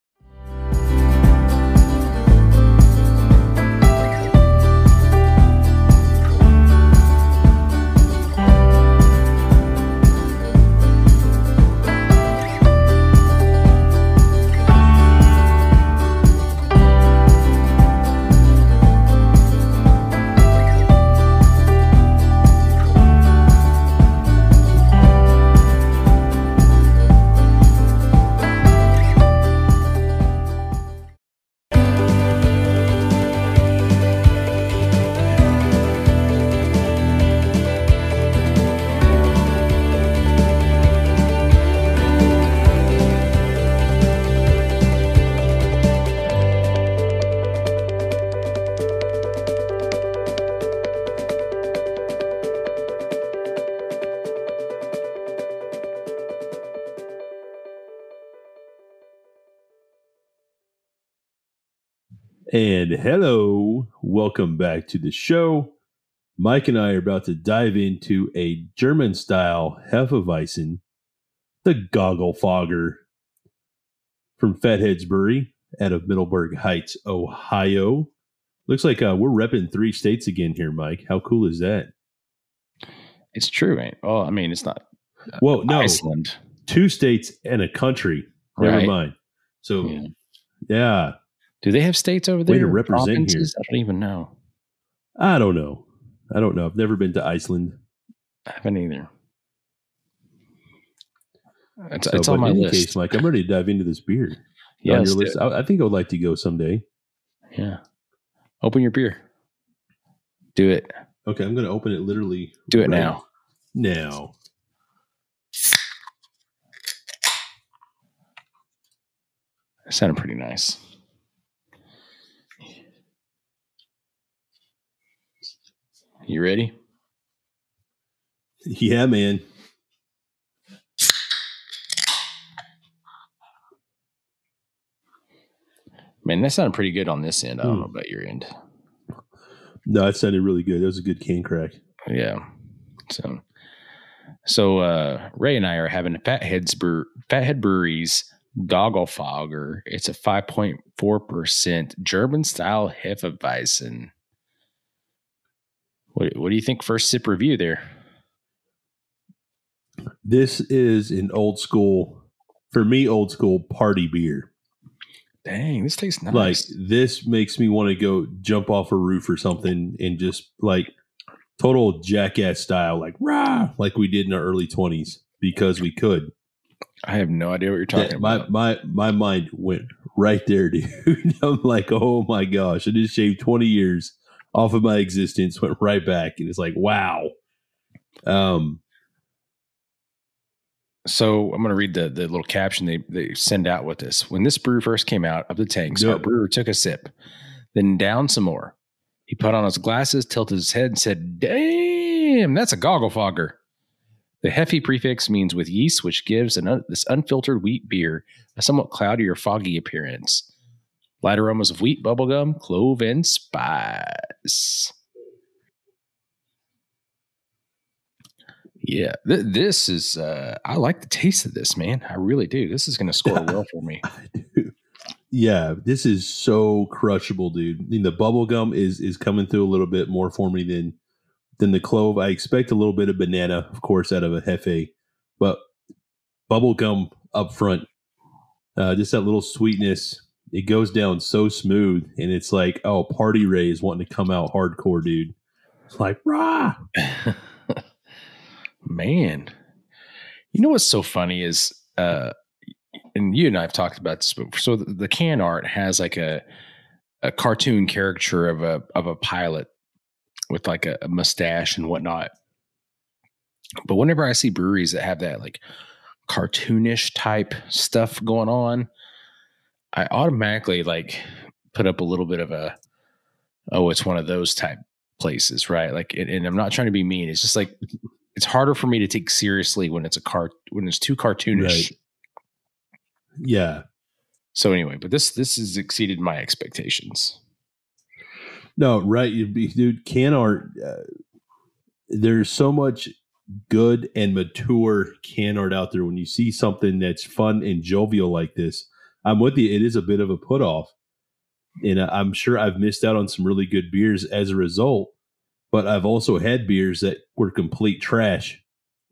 And 62.53 62.91
hello, 62.91 63.87
welcome 64.01 64.57
back 64.57 64.87
to 64.89 64.97
the 64.97 65.11
show. 65.11 65.73
Mike 66.37 66.67
and 66.67 66.79
I 66.79 66.91
are 66.93 66.99
about 66.99 67.25
to 67.25 67.35
dive 67.35 67.75
into 67.75 68.31
a 68.35 68.65
German 68.75 69.13
style 69.15 69.77
Hefeweizen, 69.91 70.79
the 71.65 71.73
Goggle 71.73 72.33
Fogger 72.33 72.99
from 74.37 74.55
Fatheads 74.59 75.03
Brewery 75.03 75.53
out 75.81 75.91
of 75.91 76.07
Middleburg 76.07 76.55
Heights, 76.57 76.95
Ohio. 77.05 78.07
Looks 78.67 78.83
like 78.83 79.01
uh, 79.01 79.15
we're 79.17 79.29
repping 79.29 79.71
three 79.71 79.91
states 79.91 80.27
again 80.27 80.53
here, 80.55 80.71
Mike. 80.71 81.05
How 81.09 81.19
cool 81.19 81.47
is 81.49 81.59
that? 81.59 81.87
It's 83.33 83.49
true, 83.49 83.79
ain't? 83.79 83.97
Well, 84.03 84.21
I 84.21 84.29
mean, 84.29 84.51
it's 84.51 84.65
not 84.65 84.83
Well, 85.41 85.65
no, 85.65 85.81
Iceland, 85.81 86.35
two 86.65 86.87
states 86.87 87.31
and 87.43 87.61
a 87.61 87.67
country. 87.67 88.25
Never 88.57 88.77
Right. 88.77 88.87
mind. 88.87 89.13
So, 89.61 89.87
Yeah. 89.87 90.07
yeah, 90.69 91.11
Do 91.61 91.71
they 91.71 91.81
have 91.81 91.97
states 91.97 92.29
over 92.29 92.43
there? 92.43 92.55
Way 92.55 92.59
to 92.59 92.67
represent 92.67 93.31
here. 93.31 93.41
I 93.41 93.61
don't 93.71 93.79
even 93.79 93.99
know. 93.99 94.37
I 95.19 95.39
don't 95.39 95.55
know. 95.55 95.85
I 96.33 96.39
don't 96.39 96.55
know. 96.55 96.65
I've 96.65 96.75
never 96.75 96.95
been 96.95 97.13
to 97.13 97.25
Iceland. 97.25 97.73
I 98.45 98.51
haven't 98.51 98.77
either. 98.77 99.09
It's, 101.91 102.09
So, 102.09 102.17
it's 102.17 102.27
on 102.27 102.39
my 102.39 102.49
list. 102.49 102.73
case, 102.73 102.95
Mike, 102.95 103.13
I'm 103.13 103.25
ready 103.25 103.43
to 103.43 103.47
dive 103.47 103.69
into 103.69 103.83
this 103.83 103.99
beer. 103.99 104.35
yeah, 104.81 104.97
on 104.99 105.05
your 105.05 105.15
list. 105.15 105.37
I, 105.39 105.59
I 105.59 105.63
think 105.63 105.79
I 105.79 105.83
would 105.83 105.93
like 105.93 106.09
to 106.09 106.17
go 106.17 106.35
someday. 106.35 106.83
yeah. 107.57 107.77
Open 108.63 108.81
your 108.81 108.89
beer. 108.91 109.17
Do 110.55 110.69
it. 110.71 110.91
Okay, 111.27 111.43
I'm 111.43 111.53
going 111.53 111.65
to 111.65 111.71
open 111.71 111.91
it 111.91 112.01
literally. 112.01 112.53
Do 112.69 112.79
it 112.79 112.83
right 112.83 112.89
now. 112.89 113.25
Now. 113.75 114.33
It 119.85 119.93
sounded 119.93 120.17
pretty 120.17 120.33
nice. 120.35 120.77
You 126.27 126.41
ready? 126.43 126.73
Yeah, 128.65 129.05
man. 129.05 129.39
Man, 136.25 136.41
that 136.41 136.51
sounded 136.51 136.73
pretty 136.73 136.91
good 136.91 137.07
on 137.07 137.21
this 137.21 137.43
end. 137.43 137.61
I 137.61 137.63
don't 137.63 137.75
Hmm. 137.75 137.79
know 137.81 137.85
about 137.85 138.09
your 138.09 138.25
end. 138.25 138.45
No, 139.85 140.07
it 140.07 140.17
sounded 140.17 140.41
really 140.41 140.63
good. 140.63 140.81
That 140.81 140.85
was 140.87 140.97
a 140.99 141.03
good 141.03 141.21
can 141.21 141.43
crack. 141.43 141.71
Yeah. 142.07 142.39
So, 143.09 143.39
so 144.45 144.79
uh, 144.79 145.29
Ray 145.35 145.55
and 145.55 145.65
I 145.65 145.75
are 145.75 145.87
having 145.87 146.15
a 146.15 146.19
Fathead's 146.19 146.75
Brew, 146.75 147.05
Fathead 147.29 147.61
Brewery's 147.61 148.25
Gogglefogger. 148.59 149.81
It's 149.85 150.09
a 150.09 150.13
5.4% 150.13 152.03
German 152.03 152.43
style 152.43 152.93
Hefeweizen. 153.03 154.11
What, 156.17 156.35
what 156.35 156.49
do 156.49 156.55
you 156.55 156.63
think? 156.63 156.81
First 156.81 157.11
sip 157.11 157.27
review 157.27 157.57
there. 157.57 157.79
This 160.25 160.61
is 160.61 161.11
an 161.11 161.29
old 161.31 161.59
school, 161.59 162.23
for 162.71 162.83
me, 162.83 163.07
old 163.07 163.29
school 163.31 163.59
party 163.59 164.09
beer. 164.11 164.51
Dang, 165.45 165.83
this 165.83 165.95
tastes 165.95 166.23
nice. 166.23 166.33
Like 166.33 166.57
this 166.89 167.27
makes 167.27 167.59
me 167.59 167.69
want 167.69 167.89
to 167.89 167.95
go 167.95 168.25
jump 168.41 168.71
off 168.71 168.91
a 168.91 168.95
roof 168.95 169.29
or 169.29 169.37
something 169.37 169.95
and 169.99 170.17
just 170.17 170.49
like 170.59 170.87
total 171.59 171.99
jackass 171.99 172.61
style, 172.61 172.99
like 172.99 173.13
rah, 173.19 173.69
like 173.77 173.95
we 173.95 174.07
did 174.07 174.25
in 174.25 174.33
our 174.33 174.41
early 174.43 174.65
twenties 174.65 175.19
because 175.39 175.79
we 175.79 175.91
could. 175.91 176.31
I 177.03 177.17
have 177.17 177.29
no 177.29 177.53
idea 177.53 177.69
what 177.69 177.77
you're 177.77 177.85
talking 177.85 178.09
That- 178.09 178.19
my 178.21 178.35
about. 178.37 178.49
my 178.51 178.79
my 178.85 179.11
mind 179.11 179.49
went 179.53 179.83
right 180.17 180.43
there, 180.47 180.69
dude. 180.71 180.89
I'm 181.43 181.61
like, 181.61 181.91
oh 181.91 182.25
my 182.27 182.43
gosh, 182.43 182.87
I 182.87 182.91
just 182.91 183.13
shaved 183.13 183.39
20 183.39 183.67
years 183.67 184.13
off 184.57 184.73
of 184.73 184.83
my 184.83 184.97
existence, 184.97 185.61
went 185.61 185.77
right 185.79 186.05
back, 186.05 186.33
and 186.39 186.49
it's 186.49 186.57
like, 186.57 186.73
wow. 186.75 187.29
Um, 188.25 188.81
So 191.05 191.53
I'm 191.53 191.61
going 191.61 191.69
to 191.69 191.75
read 191.75 191.93
the, 191.93 192.09
the 192.09 192.21
little 192.23 192.43
caption 192.43 192.85
they, 192.85 192.97
they 193.07 193.33
send 193.33 193.65
out 193.67 193.85
with 193.85 193.99
this. 193.99 194.29
When 194.29 194.43
this 194.43 194.57
brew 194.57 194.81
first 194.81 195.07
came 195.07 195.23
out 195.23 195.45
of 195.49 195.55
the 195.55 195.65
tanks, 195.65 196.03
Yeah. 196.03 196.13
our 196.13 196.19
brewer 196.19 196.49
took 196.49 196.67
a 196.67 196.73
sip, 196.73 197.07
then 197.75 197.97
down 197.97 198.27
some 198.27 198.43
more. 198.43 198.75
He 199.25 199.35
put 199.35 199.53
on 199.53 199.63
his 199.63 199.77
glasses, 199.77 200.25
tilted 200.25 200.57
his 200.57 200.71
head, 200.73 200.85
and 200.87 200.99
said, 200.99 201.39
Damn, 201.39 202.53
that's 202.53 202.73
a 202.73 202.77
goggle 202.77 203.09
fogger. 203.09 203.57
The 204.43 204.49
Hefe 204.49 204.83
prefix 204.83 205.29
means 205.29 205.55
with 205.55 205.69
yeast, 205.69 206.03
which 206.03 206.25
gives 206.25 206.57
an 206.57 206.67
un- 206.67 206.83
this 206.89 207.05
unfiltered 207.07 207.63
wheat 207.63 207.87
beer 207.89 208.23
a 208.57 208.61
somewhat 208.61 208.89
cloudy 208.89 209.27
or 209.27 209.35
foggy 209.35 209.77
appearance. 209.77 210.51
Light 211.23 211.39
aromas 211.39 211.71
of 211.71 211.81
wheat, 211.81 212.03
bubblegum, 212.03 212.59
clove, 212.59 213.01
and 213.01 213.25
spice. 213.25 214.93
Yeah, 218.87 219.13
th- 219.27 219.45
this 219.47 219.89
is. 219.89 220.17
Uh, 220.17 220.57
I 220.63 220.75
like 220.75 221.01
the 221.01 221.07
taste 221.07 221.45
of 221.45 221.53
this, 221.53 221.75
man. 221.75 222.05
I 222.09 222.15
really 222.15 222.47
do. 222.47 222.69
This 222.69 222.87
is 222.87 222.97
going 222.97 223.07
to 223.07 223.13
score 223.13 223.41
well 223.41 223.65
for 223.71 223.81
me. 223.81 224.01
yeah, 225.29 225.73
this 225.83 226.05
is 226.05 226.27
so 226.27 226.85
crushable, 226.85 227.49
dude. 227.49 227.81
I 227.81 227.83
mean, 227.83 228.03
the 228.03 228.11
bubble 228.11 228.45
gum 228.45 228.73
is 228.73 229.01
is 229.01 229.17
coming 229.17 229.45
through 229.45 229.65
a 229.65 229.67
little 229.67 229.87
bit 229.87 230.07
more 230.07 230.31
for 230.31 230.49
me 230.49 230.63
than 230.63 230.93
than 231.59 231.71
the 231.71 231.81
clove. 231.81 232.17
I 232.17 232.29
expect 232.29 232.71
a 232.71 232.75
little 232.75 232.93
bit 232.93 233.09
of 233.09 233.17
banana, 233.17 233.67
of 233.71 233.81
course, 233.81 234.13
out 234.13 234.23
of 234.23 234.33
a 234.33 234.41
hefe, 234.41 234.89
but 235.37 235.59
bubble 236.47 236.73
gum 236.73 237.09
up 237.33 237.53
front, 237.53 237.87
uh, 238.77 238.95
just 238.95 239.11
that 239.11 239.21
little 239.21 239.41
sweetness. 239.41 240.26
It 240.51 240.63
goes 240.63 240.91
down 240.91 241.19
so 241.19 241.49
smooth, 241.49 242.09
and 242.17 242.31
it's 242.31 242.53
like, 242.53 242.79
oh, 242.85 243.03
Party 243.03 243.45
Ray 243.45 243.69
is 243.69 243.81
wanting 243.81 244.07
to 244.07 244.13
come 244.13 244.31
out 244.31 244.53
hardcore, 244.53 245.03
dude. 245.03 245.33
It's 245.85 245.99
like, 245.99 246.19
rah. 246.25 246.75
man, 248.85 249.49
you 250.53 250.61
know 250.61 250.69
what's 250.69 250.85
so 250.85 251.01
funny 251.01 251.43
is, 251.43 251.73
uh, 251.97 252.31
and 253.15 253.35
you 253.35 253.47
and 253.47 253.57
I 253.57 253.61
have 253.61 253.73
talked 253.73 253.97
about 253.97 254.19
this. 254.19 254.35
So 254.57 254.75
the, 254.75 254.93
the 254.93 255.07
can 255.07 255.41
art 255.41 255.65
has 255.67 255.99
like 255.99 256.17
a 256.17 256.41
a 257.23 257.31
cartoon 257.31 257.87
caricature 257.87 258.47
of 258.47 258.63
a 258.63 258.83
of 258.95 259.07
a 259.07 259.15
pilot 259.15 259.67
with 260.49 260.67
like 260.67 260.85
a, 260.85 260.97
a 261.01 261.07
mustache 261.07 261.77
and 261.77 261.89
whatnot. 261.89 262.31
But 263.85 263.95
whenever 263.95 264.23
I 264.23 264.33
see 264.33 264.49
breweries 264.49 264.93
that 264.93 265.03
have 265.03 265.19
that 265.19 265.41
like 265.41 265.59
cartoonish 266.29 267.11
type 267.15 267.53
stuff 267.69 268.23
going 268.23 268.49
on, 268.49 268.87
I 269.93 270.07
automatically 270.11 270.83
like 270.83 271.21
put 271.73 271.87
up 271.87 272.01
a 272.01 272.03
little 272.03 272.25
bit 272.25 272.39
of 272.39 272.51
a 272.51 272.77
oh, 273.71 273.89
it's 273.89 274.05
one 274.05 274.17
of 274.17 274.27
those 274.27 274.55
type 274.55 274.79
places, 275.19 275.69
right? 275.69 275.93
Like, 275.93 276.13
and, 276.15 276.29
and 276.29 276.45
I'm 276.45 276.55
not 276.55 276.71
trying 276.71 276.87
to 276.87 276.91
be 276.91 277.03
mean. 277.03 277.29
It's 277.29 277.41
just 277.41 277.55
like 277.55 277.77
it's 278.35 278.45
harder 278.45 278.75
for 278.75 278.87
me 278.87 278.99
to 278.99 279.07
take 279.07 279.29
seriously 279.29 279.89
when 279.89 280.05
it's 280.05 280.17
a 280.17 280.21
cart 280.21 280.51
when 280.71 280.87
it's 280.87 280.99
too 280.99 281.15
cartoonish. 281.15 281.63
Right. 281.63 281.91
Yeah. 283.39 283.83
So 284.53 284.71
anyway, 284.71 284.97
but 284.97 285.11
this 285.11 285.31
this 285.31 285.57
has 285.57 285.77
exceeded 285.77 286.19
my 286.19 286.37
expectations. 286.37 287.39
No, 288.77 288.99
right, 288.99 289.31
you'd 289.31 289.55
be, 289.55 289.67
dude. 289.67 290.05
Can 290.05 290.33
art. 290.33 290.69
Uh, 290.83 291.03
there's 292.09 292.49
so 292.49 292.71
much 292.71 293.09
good 293.69 294.09
and 294.15 294.35
mature 294.35 295.13
can 295.23 295.57
art 295.57 295.73
out 295.73 295.91
there. 295.91 296.05
When 296.05 296.17
you 296.17 296.25
see 296.25 296.51
something 296.51 296.99
that's 296.99 297.23
fun 297.23 297.63
and 297.63 297.81
jovial 297.81 298.31
like 298.31 298.55
this, 298.55 298.87
I'm 299.27 299.39
with 299.39 299.57
you. 299.57 299.69
It 299.75 299.81
is 299.81 299.97
a 299.97 300.01
bit 300.01 300.21
of 300.21 300.29
a 300.29 300.37
put 300.37 300.61
off, 300.61 300.89
and 301.83 301.99
I'm 301.99 302.31
sure 302.31 302.57
I've 302.57 302.79
missed 302.79 303.03
out 303.03 303.17
on 303.17 303.27
some 303.27 303.45
really 303.45 303.65
good 303.65 303.91
beers 303.91 304.23
as 304.23 304.51
a 304.51 304.55
result. 304.55 305.09
But 305.69 305.85
I've 305.85 306.05
also 306.05 306.39
had 306.39 306.65
beers 306.65 307.01
that 307.01 307.17
were 307.35 307.51
complete 307.51 308.01
trash 308.01 308.63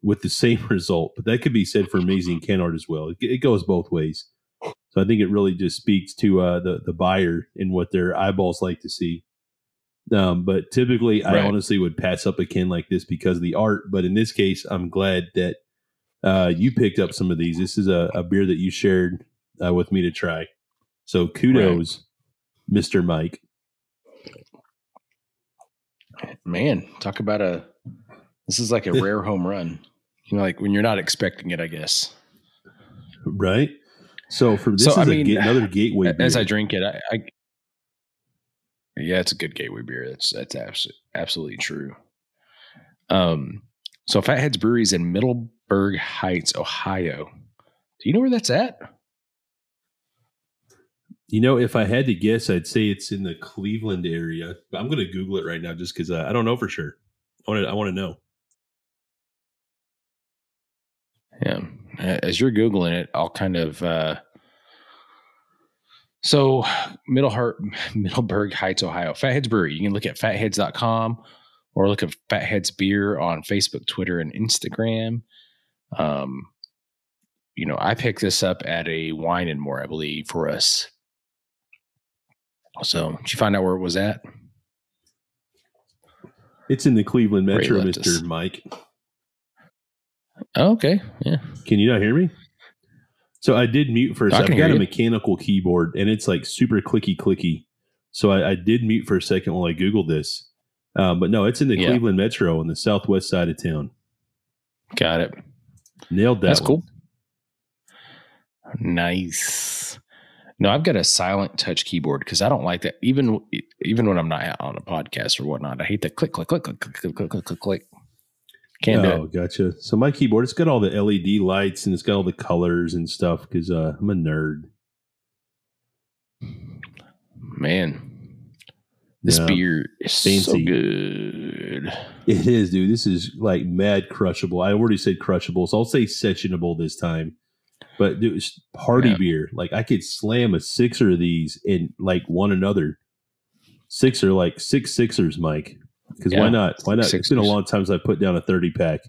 with 0.02 0.22
the 0.22 0.30
same 0.44 0.66
result. 0.68 1.12
But 1.18 1.26
that 1.26 1.42
could 1.42 1.52
be 1.52 1.66
said 1.66 1.90
for 1.90 1.98
amazing 1.98 2.40
can 2.40 2.62
art 2.62 2.76
as 2.76 2.88
well. 2.88 3.10
It, 3.10 3.18
it 3.20 3.38
goes 3.40 3.64
both 3.64 3.92
ways. 3.92 4.28
So 4.64 5.02
I 5.02 5.04
think 5.04 5.20
it 5.20 5.28
really 5.28 5.54
just 5.54 5.76
speaks 5.76 6.14
to 6.16 6.40
uh, 6.40 6.60
the 6.62 6.80
the 6.86 6.94
buyer 6.94 7.50
and 7.58 7.74
what 7.74 7.92
their 7.92 8.18
eyeballs 8.18 8.62
like 8.62 8.80
to 8.82 8.90
see. 8.90 9.26
Um, 10.14 10.46
but 10.46 10.72
typically, 10.72 11.26
I 11.26 11.46
honestly 11.46 11.78
would 11.78 11.98
pass 11.98 12.26
up 12.26 12.40
a 12.40 12.46
can 12.46 12.70
like 12.70 12.88
this 12.88 13.04
because 13.04 13.38
of 13.38 13.44
the 13.44 13.56
art. 13.56 13.92
But 13.92 14.06
in 14.06 14.14
this 14.14 14.32
case, 14.32 14.64
I'm 14.64 14.88
glad 14.90 15.26
that 15.36 15.58
uh, 16.24 16.54
you 16.56 16.72
picked 16.72 17.00
up 17.00 17.12
some 17.12 17.32
of 17.32 17.38
these. 17.38 17.58
This 17.58 17.78
is 17.78 17.88
a, 17.90 18.10
a 18.14 18.24
beer 18.24 18.46
that 18.46 18.60
you 18.60 18.72
shared 18.72 19.26
uh, 19.64 19.74
with 19.74 19.92
me 19.92 20.02
to 20.02 20.12
try. 20.12 20.48
So 21.06 21.28
kudos, 21.28 22.04
Mister 22.68 23.02
Mike. 23.02 23.42
Man, 26.46 26.88
talk 27.00 27.20
about 27.20 27.42
a 27.42 27.66
this 28.48 28.60
is 28.60 28.72
like 28.72 28.88
a 28.88 28.94
rare 29.02 29.22
home 29.22 29.46
run. 29.46 29.80
You 30.26 30.38
know, 30.38 30.44
like 30.44 30.60
when 30.60 30.72
you're 30.72 30.82
not 30.84 30.98
expecting 30.98 31.52
it, 31.52 31.60
I 31.60 31.68
guess. 31.68 32.14
Right. 33.26 33.70
So 34.30 34.58
for 34.58 34.72
this 34.72 34.86
So, 34.86 35.00
is 35.00 35.08
mean, 35.08 35.26
ga- 35.26 35.38
another 35.38 35.68
gateway. 35.68 36.14
As. 36.20 36.36
I 36.36 36.44
drink 36.44 36.74
it, 36.74 36.84
I, 36.84 37.00
I 37.12 37.20
yeah, 38.98 39.20
it's 39.20 39.32
a 39.34 39.36
good 39.36 39.56
gateway 39.56 39.82
beer. 39.82 40.08
That's 40.10 40.32
that's 40.32 40.56
absolutely 40.56 41.00
absolutely 41.14 41.58
true. 41.58 41.96
Um, 43.10 43.64
so 44.08 44.22
Fatheads 44.22 44.58
Breweries 44.58 44.94
in 44.94 45.12
Middleburg 45.12 45.98
Heights, 45.98 46.56
Ohio. 46.56 47.26
Do 47.26 48.10
you 48.10 48.14
know 48.14 48.20
where 48.20 48.30
that's 48.30 48.50
at? 48.50 48.80
You 51.28 51.42
know, 51.42 51.58
if 51.58 51.76
I 51.76 51.86
had 51.86 52.06
to 52.06 52.14
guess, 52.14 52.50
I'd 52.50 52.68
say 52.68 52.90
it's 52.90 53.12
in 53.12 53.24
the 53.24 53.36
Cleveland 53.36 54.06
area. 54.06 54.56
But 54.72 54.80
I'm 54.80 54.88
going 54.88 55.00
to 55.00 55.12
Google 55.12 55.38
it 55.38 55.46
right 55.46 55.62
now 55.62 55.74
just 55.74 55.96
because 55.96 56.12
I, 56.12 56.30
I 56.30 56.34
don't 56.34 56.46
know 56.46 56.58
for 56.58 56.70
sure. 56.70 56.98
I 57.48 57.52
want 57.52 57.64
to. 57.64 57.70
I 57.70 57.74
want 57.74 57.88
to 57.90 58.02
know. 58.02 58.16
Yeah. 61.42 61.60
Uh, 62.00 62.20
As 62.24 62.40
you're 62.40 62.52
Googling 62.52 62.94
it, 62.94 63.10
I'll 63.14 63.30
kind 63.30 63.58
of. 63.58 63.82
Uh, 63.82 64.18
so, 66.24 66.64
Middle 67.08 67.30
Heart, 67.30 67.58
Middleburg 67.96 68.54
Heights, 68.54 68.84
Ohio. 68.84 69.14
Fatheads 69.14 69.48
Brewery. 69.48 69.74
You 69.74 69.82
can 69.82 69.94
look 69.94 70.06
at 70.06 70.18
fatheads.com 70.18 71.22
or 71.76 71.90
look 71.90 72.04
at 72.04 72.16
Fatheads 72.30 72.72
Beer 72.72 73.20
on 73.20 73.44
Facebook, 73.44 73.86
Twitter, 73.86 74.20
and 74.20 74.34
Instagram. 74.34 75.22
Um, 75.98 76.48
you 77.56 77.66
know, 77.66 77.78
I 77.80 77.94
picked 77.94 78.22
this 78.22 78.44
up 78.44 78.64
at 78.66 78.88
a 78.88 79.12
wine 79.12 79.48
and 79.48 79.62
more, 79.62 79.82
I 79.82 79.86
believe, 79.86 80.28
for 80.28 80.50
us. 80.50 80.90
So, 82.84 83.14
did 83.22 83.34
you 83.34 83.38
find 83.38 83.56
out 83.56 83.64
where 83.64 83.76
it 83.76 83.80
was 83.80 83.96
at? 83.98 84.22
It's 86.70 86.86
in 86.86 86.96
the 86.96 87.04
Cleveland 87.04 87.46
Metro, 87.46 87.82
Mister. 87.84 88.26
Mike. 88.26 88.64
Oh, 90.56 90.72
okay. 90.74 91.00
Yeah. 91.22 91.38
Can 91.66 91.80
you 91.80 91.92
not 91.92 92.02
hear 92.02 92.16
me? 92.16 92.30
So 93.40 93.56
I 93.56 93.68
did 93.68 93.90
mute 93.90 94.18
for 94.18 94.28
a 94.28 94.32
second. 94.32 94.54
I've 94.54 94.58
got 94.58 94.72
a 94.72 94.80
mechanical 94.80 95.38
keyboard 95.38 95.94
and 95.96 96.10
it's 96.10 96.28
like 96.28 96.46
super 96.46 96.82
clicky 96.82 97.16
clicky. 97.16 97.66
So 98.12 98.32
I, 98.32 98.52
I 98.52 98.56
did 98.56 98.84
mute 98.84 99.06
for 99.06 99.18
a 99.18 99.22
second 99.22 99.54
while 99.54 99.66
I 99.66 99.74
Googled 99.74 100.08
this. 100.08 100.50
Um, 100.96 101.20
but 101.20 101.30
no, 101.30 101.46
it's 101.46 101.62
in 101.62 101.68
the 101.68 101.78
Yeah. 101.78 101.90
Cleveland 101.90 102.18
Metro 102.18 102.60
on 102.60 102.68
the 102.68 102.76
southwest 102.76 103.30
side 103.30 103.50
of 103.50 103.62
town. 103.62 103.92
Got 104.96 105.22
it. 105.22 105.34
Nailed 106.10 106.42
that. 106.42 106.48
That's 106.48 106.62
one. 106.62 106.68
cool. 106.68 106.84
Nice. 108.80 110.00
No, 110.58 110.70
I've 110.70 110.84
got 110.84 110.96
a 110.96 111.04
silent 111.04 111.58
touch 111.58 111.84
keyboard 111.84 112.22
because 112.22 112.42
I 112.42 112.48
don't 112.48 112.64
like 112.64 112.82
that. 112.84 112.96
Even 113.02 113.42
even 113.84 114.08
when 114.08 114.18
I'm 114.18 114.30
not 114.30 114.56
on 114.62 114.78
a 114.78 114.82
podcast 114.82 115.40
or 115.40 115.46
whatnot, 115.46 115.82
I 115.82 115.86
hate 115.86 116.02
that 116.04 116.16
click 116.16 116.32
click 116.32 116.48
click 116.48 116.64
click 116.64 116.80
click 116.80 116.94
click 116.94 117.16
click 117.16 117.30
click 117.30 117.46
click. 117.46 117.60
click. 117.60 117.88
Can't 118.82 119.04
do 119.04 119.12
oh, 119.12 119.26
gotcha. 119.26 119.74
So 119.82 119.96
my 119.98 120.12
keyboard, 120.12 120.44
it's 120.44 120.54
got 120.54 120.68
all 120.68 120.80
the 120.80 120.90
LED 120.90 121.42
lights 121.42 121.86
and 121.86 121.94
it's 121.94 122.04
got 122.04 122.16
all 122.16 122.24
the 122.24 122.34
colors 122.34 122.94
and 122.94 123.10
stuff 123.10 123.42
because 123.42 123.72
uh, 123.72 123.94
I'm 124.00 124.10
a 124.10 124.14
nerd. 124.14 124.64
Man, 127.38 128.02
this 129.24 129.40
Yeah. 129.40 129.46
beer 129.46 129.90
is 130.02 130.12
so 130.14 130.54
good. 130.54 131.92
It 132.28 132.48
is, 132.48 132.72
dude. 132.72 132.92
This 132.92 133.08
is 133.08 133.32
like 133.38 133.66
mad 133.66 134.10
crushable. 134.10 134.62
I 134.62 134.74
already 134.74 134.98
said 134.98 135.20
crushable, 135.20 135.68
so 135.68 135.78
I'll 135.80 135.86
say 135.86 136.04
sessionable 136.04 136.78
this 136.78 136.96
time. 136.96 137.36
But 137.98 138.22
it 138.24 138.34
was 138.34 138.60
party 138.74 139.10
Yeah. 139.10 139.18
beer. 139.18 139.50
Like 139.54 139.72
I 139.74 139.84
could 139.84 140.04
slam 140.04 140.54
a 140.54 140.60
sixer 140.60 141.12
of 141.12 141.20
these 141.20 141.62
in 141.66 141.94
like 142.00 142.24
one 142.28 142.52
another. 142.52 143.00
Sixer, 143.88 144.32
like 144.34 144.60
six 144.60 144.94
sixers, 144.94 145.38
Mike. 145.38 145.78
Because 146.18 146.34
Yeah, 146.34 146.42
why 146.42 146.50
not? 146.50 146.76
Why 146.84 146.96
not? 146.96 147.14
It's 147.14 147.30
been 147.30 147.38
a 147.38 147.42
sixers. 147.42 147.48
long 147.48 147.64
time 147.66 147.86
since 147.86 147.90
I 148.02 148.04
put 148.04 148.20
down 148.20 148.36
a 148.36 148.42
thirty 148.42 148.72
pack. 148.72 149.00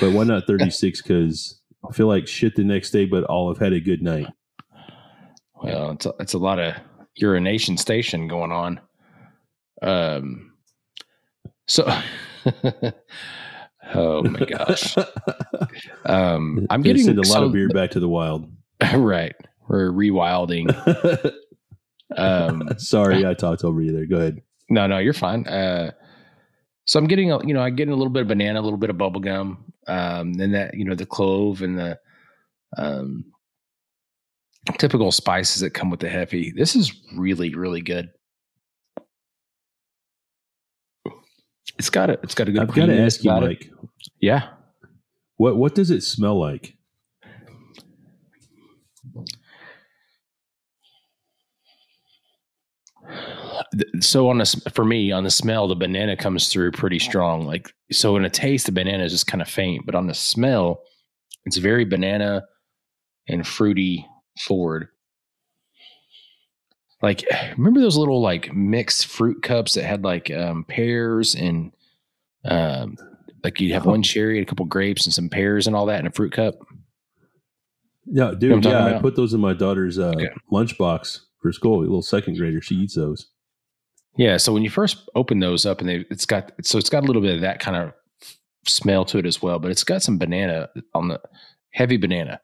But 0.00 0.12
why 0.12 0.24
not 0.24 0.46
thirty 0.48 0.70
six? 0.70 1.00
Because 1.02 1.60
I 1.88 1.92
feel 1.92 2.06
like 2.08 2.26
shit 2.26 2.56
the 2.56 2.64
next 2.64 2.90
day, 2.90 3.04
but 3.06 3.24
I'll 3.30 3.48
have 3.48 3.58
had 3.58 3.72
a 3.72 3.80
good 3.80 4.02
night. 4.02 4.26
Well, 5.62 5.92
it's 5.92 6.06
a, 6.06 6.14
it's 6.20 6.32
a 6.34 6.38
lot 6.38 6.58
of 6.58 6.74
urination 7.16 7.76
station 7.76 8.26
going 8.28 8.50
on. 8.52 8.80
Um, 9.82 10.52
so 11.68 11.86
Oh 13.94 14.22
my 14.22 14.40
gosh. 14.40 14.96
um, 16.06 16.66
I'm 16.70 16.82
getting 16.82 17.04
send 17.04 17.18
a 17.18 17.28
lot 17.28 17.42
of 17.42 17.52
beer 17.52 17.68
back 17.68 17.90
to 17.92 18.00
the 18.00 18.08
wild. 18.08 18.50
right. 18.94 19.34
We're 19.68 19.90
rewilding. 19.90 20.74
Um, 22.16 22.68
Sorry, 22.76 23.24
I 23.24 23.34
talked 23.34 23.62
over 23.62 23.80
you 23.80 23.92
there. 23.92 24.04
Go 24.04 24.16
ahead. 24.16 24.42
no, 24.68 24.88
no, 24.88 24.98
you're 24.98 25.12
fine. 25.12 25.46
Uh, 25.46 25.92
so 26.84 26.98
I'm 26.98 27.06
getting, 27.06 27.30
a, 27.30 27.46
you 27.46 27.54
know, 27.54 27.60
I'm 27.60 27.76
getting 27.76 27.94
a 27.94 27.96
little 27.96 28.12
bit 28.12 28.22
of 28.22 28.26
banana, 28.26 28.60
a 28.60 28.62
little 28.62 28.78
bit 28.78 28.90
of 28.90 28.98
bubble 28.98 29.20
gum, 29.20 29.72
um, 29.86 30.32
then 30.34 30.50
that, 30.50 30.74
you 30.74 30.84
know, 30.84 30.96
the 30.96 31.06
clove 31.06 31.62
and 31.62 31.78
the 31.78 32.00
um, 32.76 33.26
typical 34.78 35.12
spices 35.12 35.60
that 35.60 35.70
come 35.70 35.88
with 35.88 36.00
the 36.00 36.08
hefe. 36.08 36.52
This 36.56 36.74
is 36.74 36.92
really, 37.16 37.54
really 37.54 37.80
good. 37.80 38.10
It's 41.78 41.90
got 41.90 42.10
a, 42.10 42.14
it's 42.22 42.34
got 42.34 42.48
a 42.48 42.52
good. 42.52 42.62
I've 42.62 42.74
got 42.74 42.86
to 42.86 42.98
ask 43.00 43.24
you, 43.24 43.30
about 43.30 43.44
it. 43.44 43.48
Mike, 43.48 43.70
Yeah. 44.20 44.48
what 45.36 45.56
what 45.56 45.74
does 45.74 45.90
it 45.90 46.02
smell 46.02 46.38
like? 46.38 46.76
So 54.00 54.28
on 54.28 54.40
a 54.40 54.42
s 54.42 54.60
for 54.72 54.84
me 54.84 55.12
on 55.12 55.24
the 55.24 55.30
smell, 55.30 55.68
the 55.68 55.76
banana 55.76 56.16
comes 56.16 56.48
through 56.48 56.72
pretty 56.72 56.98
strong. 56.98 57.46
Like 57.46 57.72
so, 57.92 58.16
in 58.16 58.24
a 58.24 58.30
taste, 58.30 58.66
the 58.66 58.72
banana 58.72 59.04
is 59.04 59.12
just 59.12 59.26
kind 59.26 59.42
of 59.42 59.48
faint, 59.48 59.86
but 59.86 59.94
on 59.94 60.06
the 60.06 60.14
smell, 60.14 60.80
it's 61.44 61.56
very 61.56 61.84
banana 61.84 62.42
and 63.28 63.46
fruity 63.46 64.06
forward. 64.40 64.88
Like 67.02 67.24
remember 67.56 67.80
those 67.80 67.96
little 67.96 68.20
like 68.20 68.52
mixed 68.54 69.06
fruit 69.06 69.42
cups 69.42 69.74
that 69.74 69.84
had 69.84 70.04
like 70.04 70.30
um, 70.30 70.64
pears 70.64 71.34
and 71.34 71.72
um, 72.44 72.96
like 73.44 73.60
you'd 73.60 73.72
have 73.72 73.86
one 73.86 74.02
cherry, 74.02 74.38
and 74.38 74.46
a 74.46 74.48
couple 74.48 74.66
grapes, 74.66 75.06
and 75.06 75.14
some 75.14 75.28
pears 75.28 75.66
and 75.66 75.74
all 75.76 75.86
that 75.86 76.00
in 76.00 76.06
a 76.06 76.10
fruit 76.12 76.32
cup. 76.32 76.54
Yeah, 78.06 78.32
dude. 78.36 78.62
talking 78.62 78.70
Yeah, 78.70 78.96
I 78.96 79.00
put 79.00 79.14
those 79.16 79.34
in 79.34 79.40
my 79.40 79.52
daughter's 79.52 79.98
uh, 79.98 80.12
Okay. 80.16 80.30
lunchbox 80.52 81.20
for 81.40 81.52
school. 81.52 81.78
A 81.78 81.82
little 81.82 82.02
second 82.02 82.36
grader, 82.36 82.60
she 82.60 82.74
eats 82.74 82.94
those. 82.96 83.28
Yeah. 84.16 84.36
So 84.36 84.52
when 84.52 84.62
you 84.62 84.70
first 84.70 85.08
open 85.14 85.38
those 85.38 85.64
up, 85.64 85.80
and 85.80 85.88
they, 85.88 86.04
it's 86.10 86.26
got 86.26 86.52
so 86.62 86.76
it's 86.78 86.90
got 86.90 87.04
a 87.04 87.06
little 87.06 87.22
bit 87.22 87.34
of 87.36 87.40
that 87.42 87.60
kind 87.60 87.76
of 87.76 87.92
smell 88.66 89.04
to 89.06 89.18
it 89.18 89.26
as 89.26 89.40
well, 89.40 89.58
but 89.58 89.70
it's 89.70 89.84
got 89.84 90.02
some 90.02 90.18
banana 90.18 90.68
on 90.94 91.08
the 91.08 91.20
heavy 91.72 91.96
banana. 91.96 92.40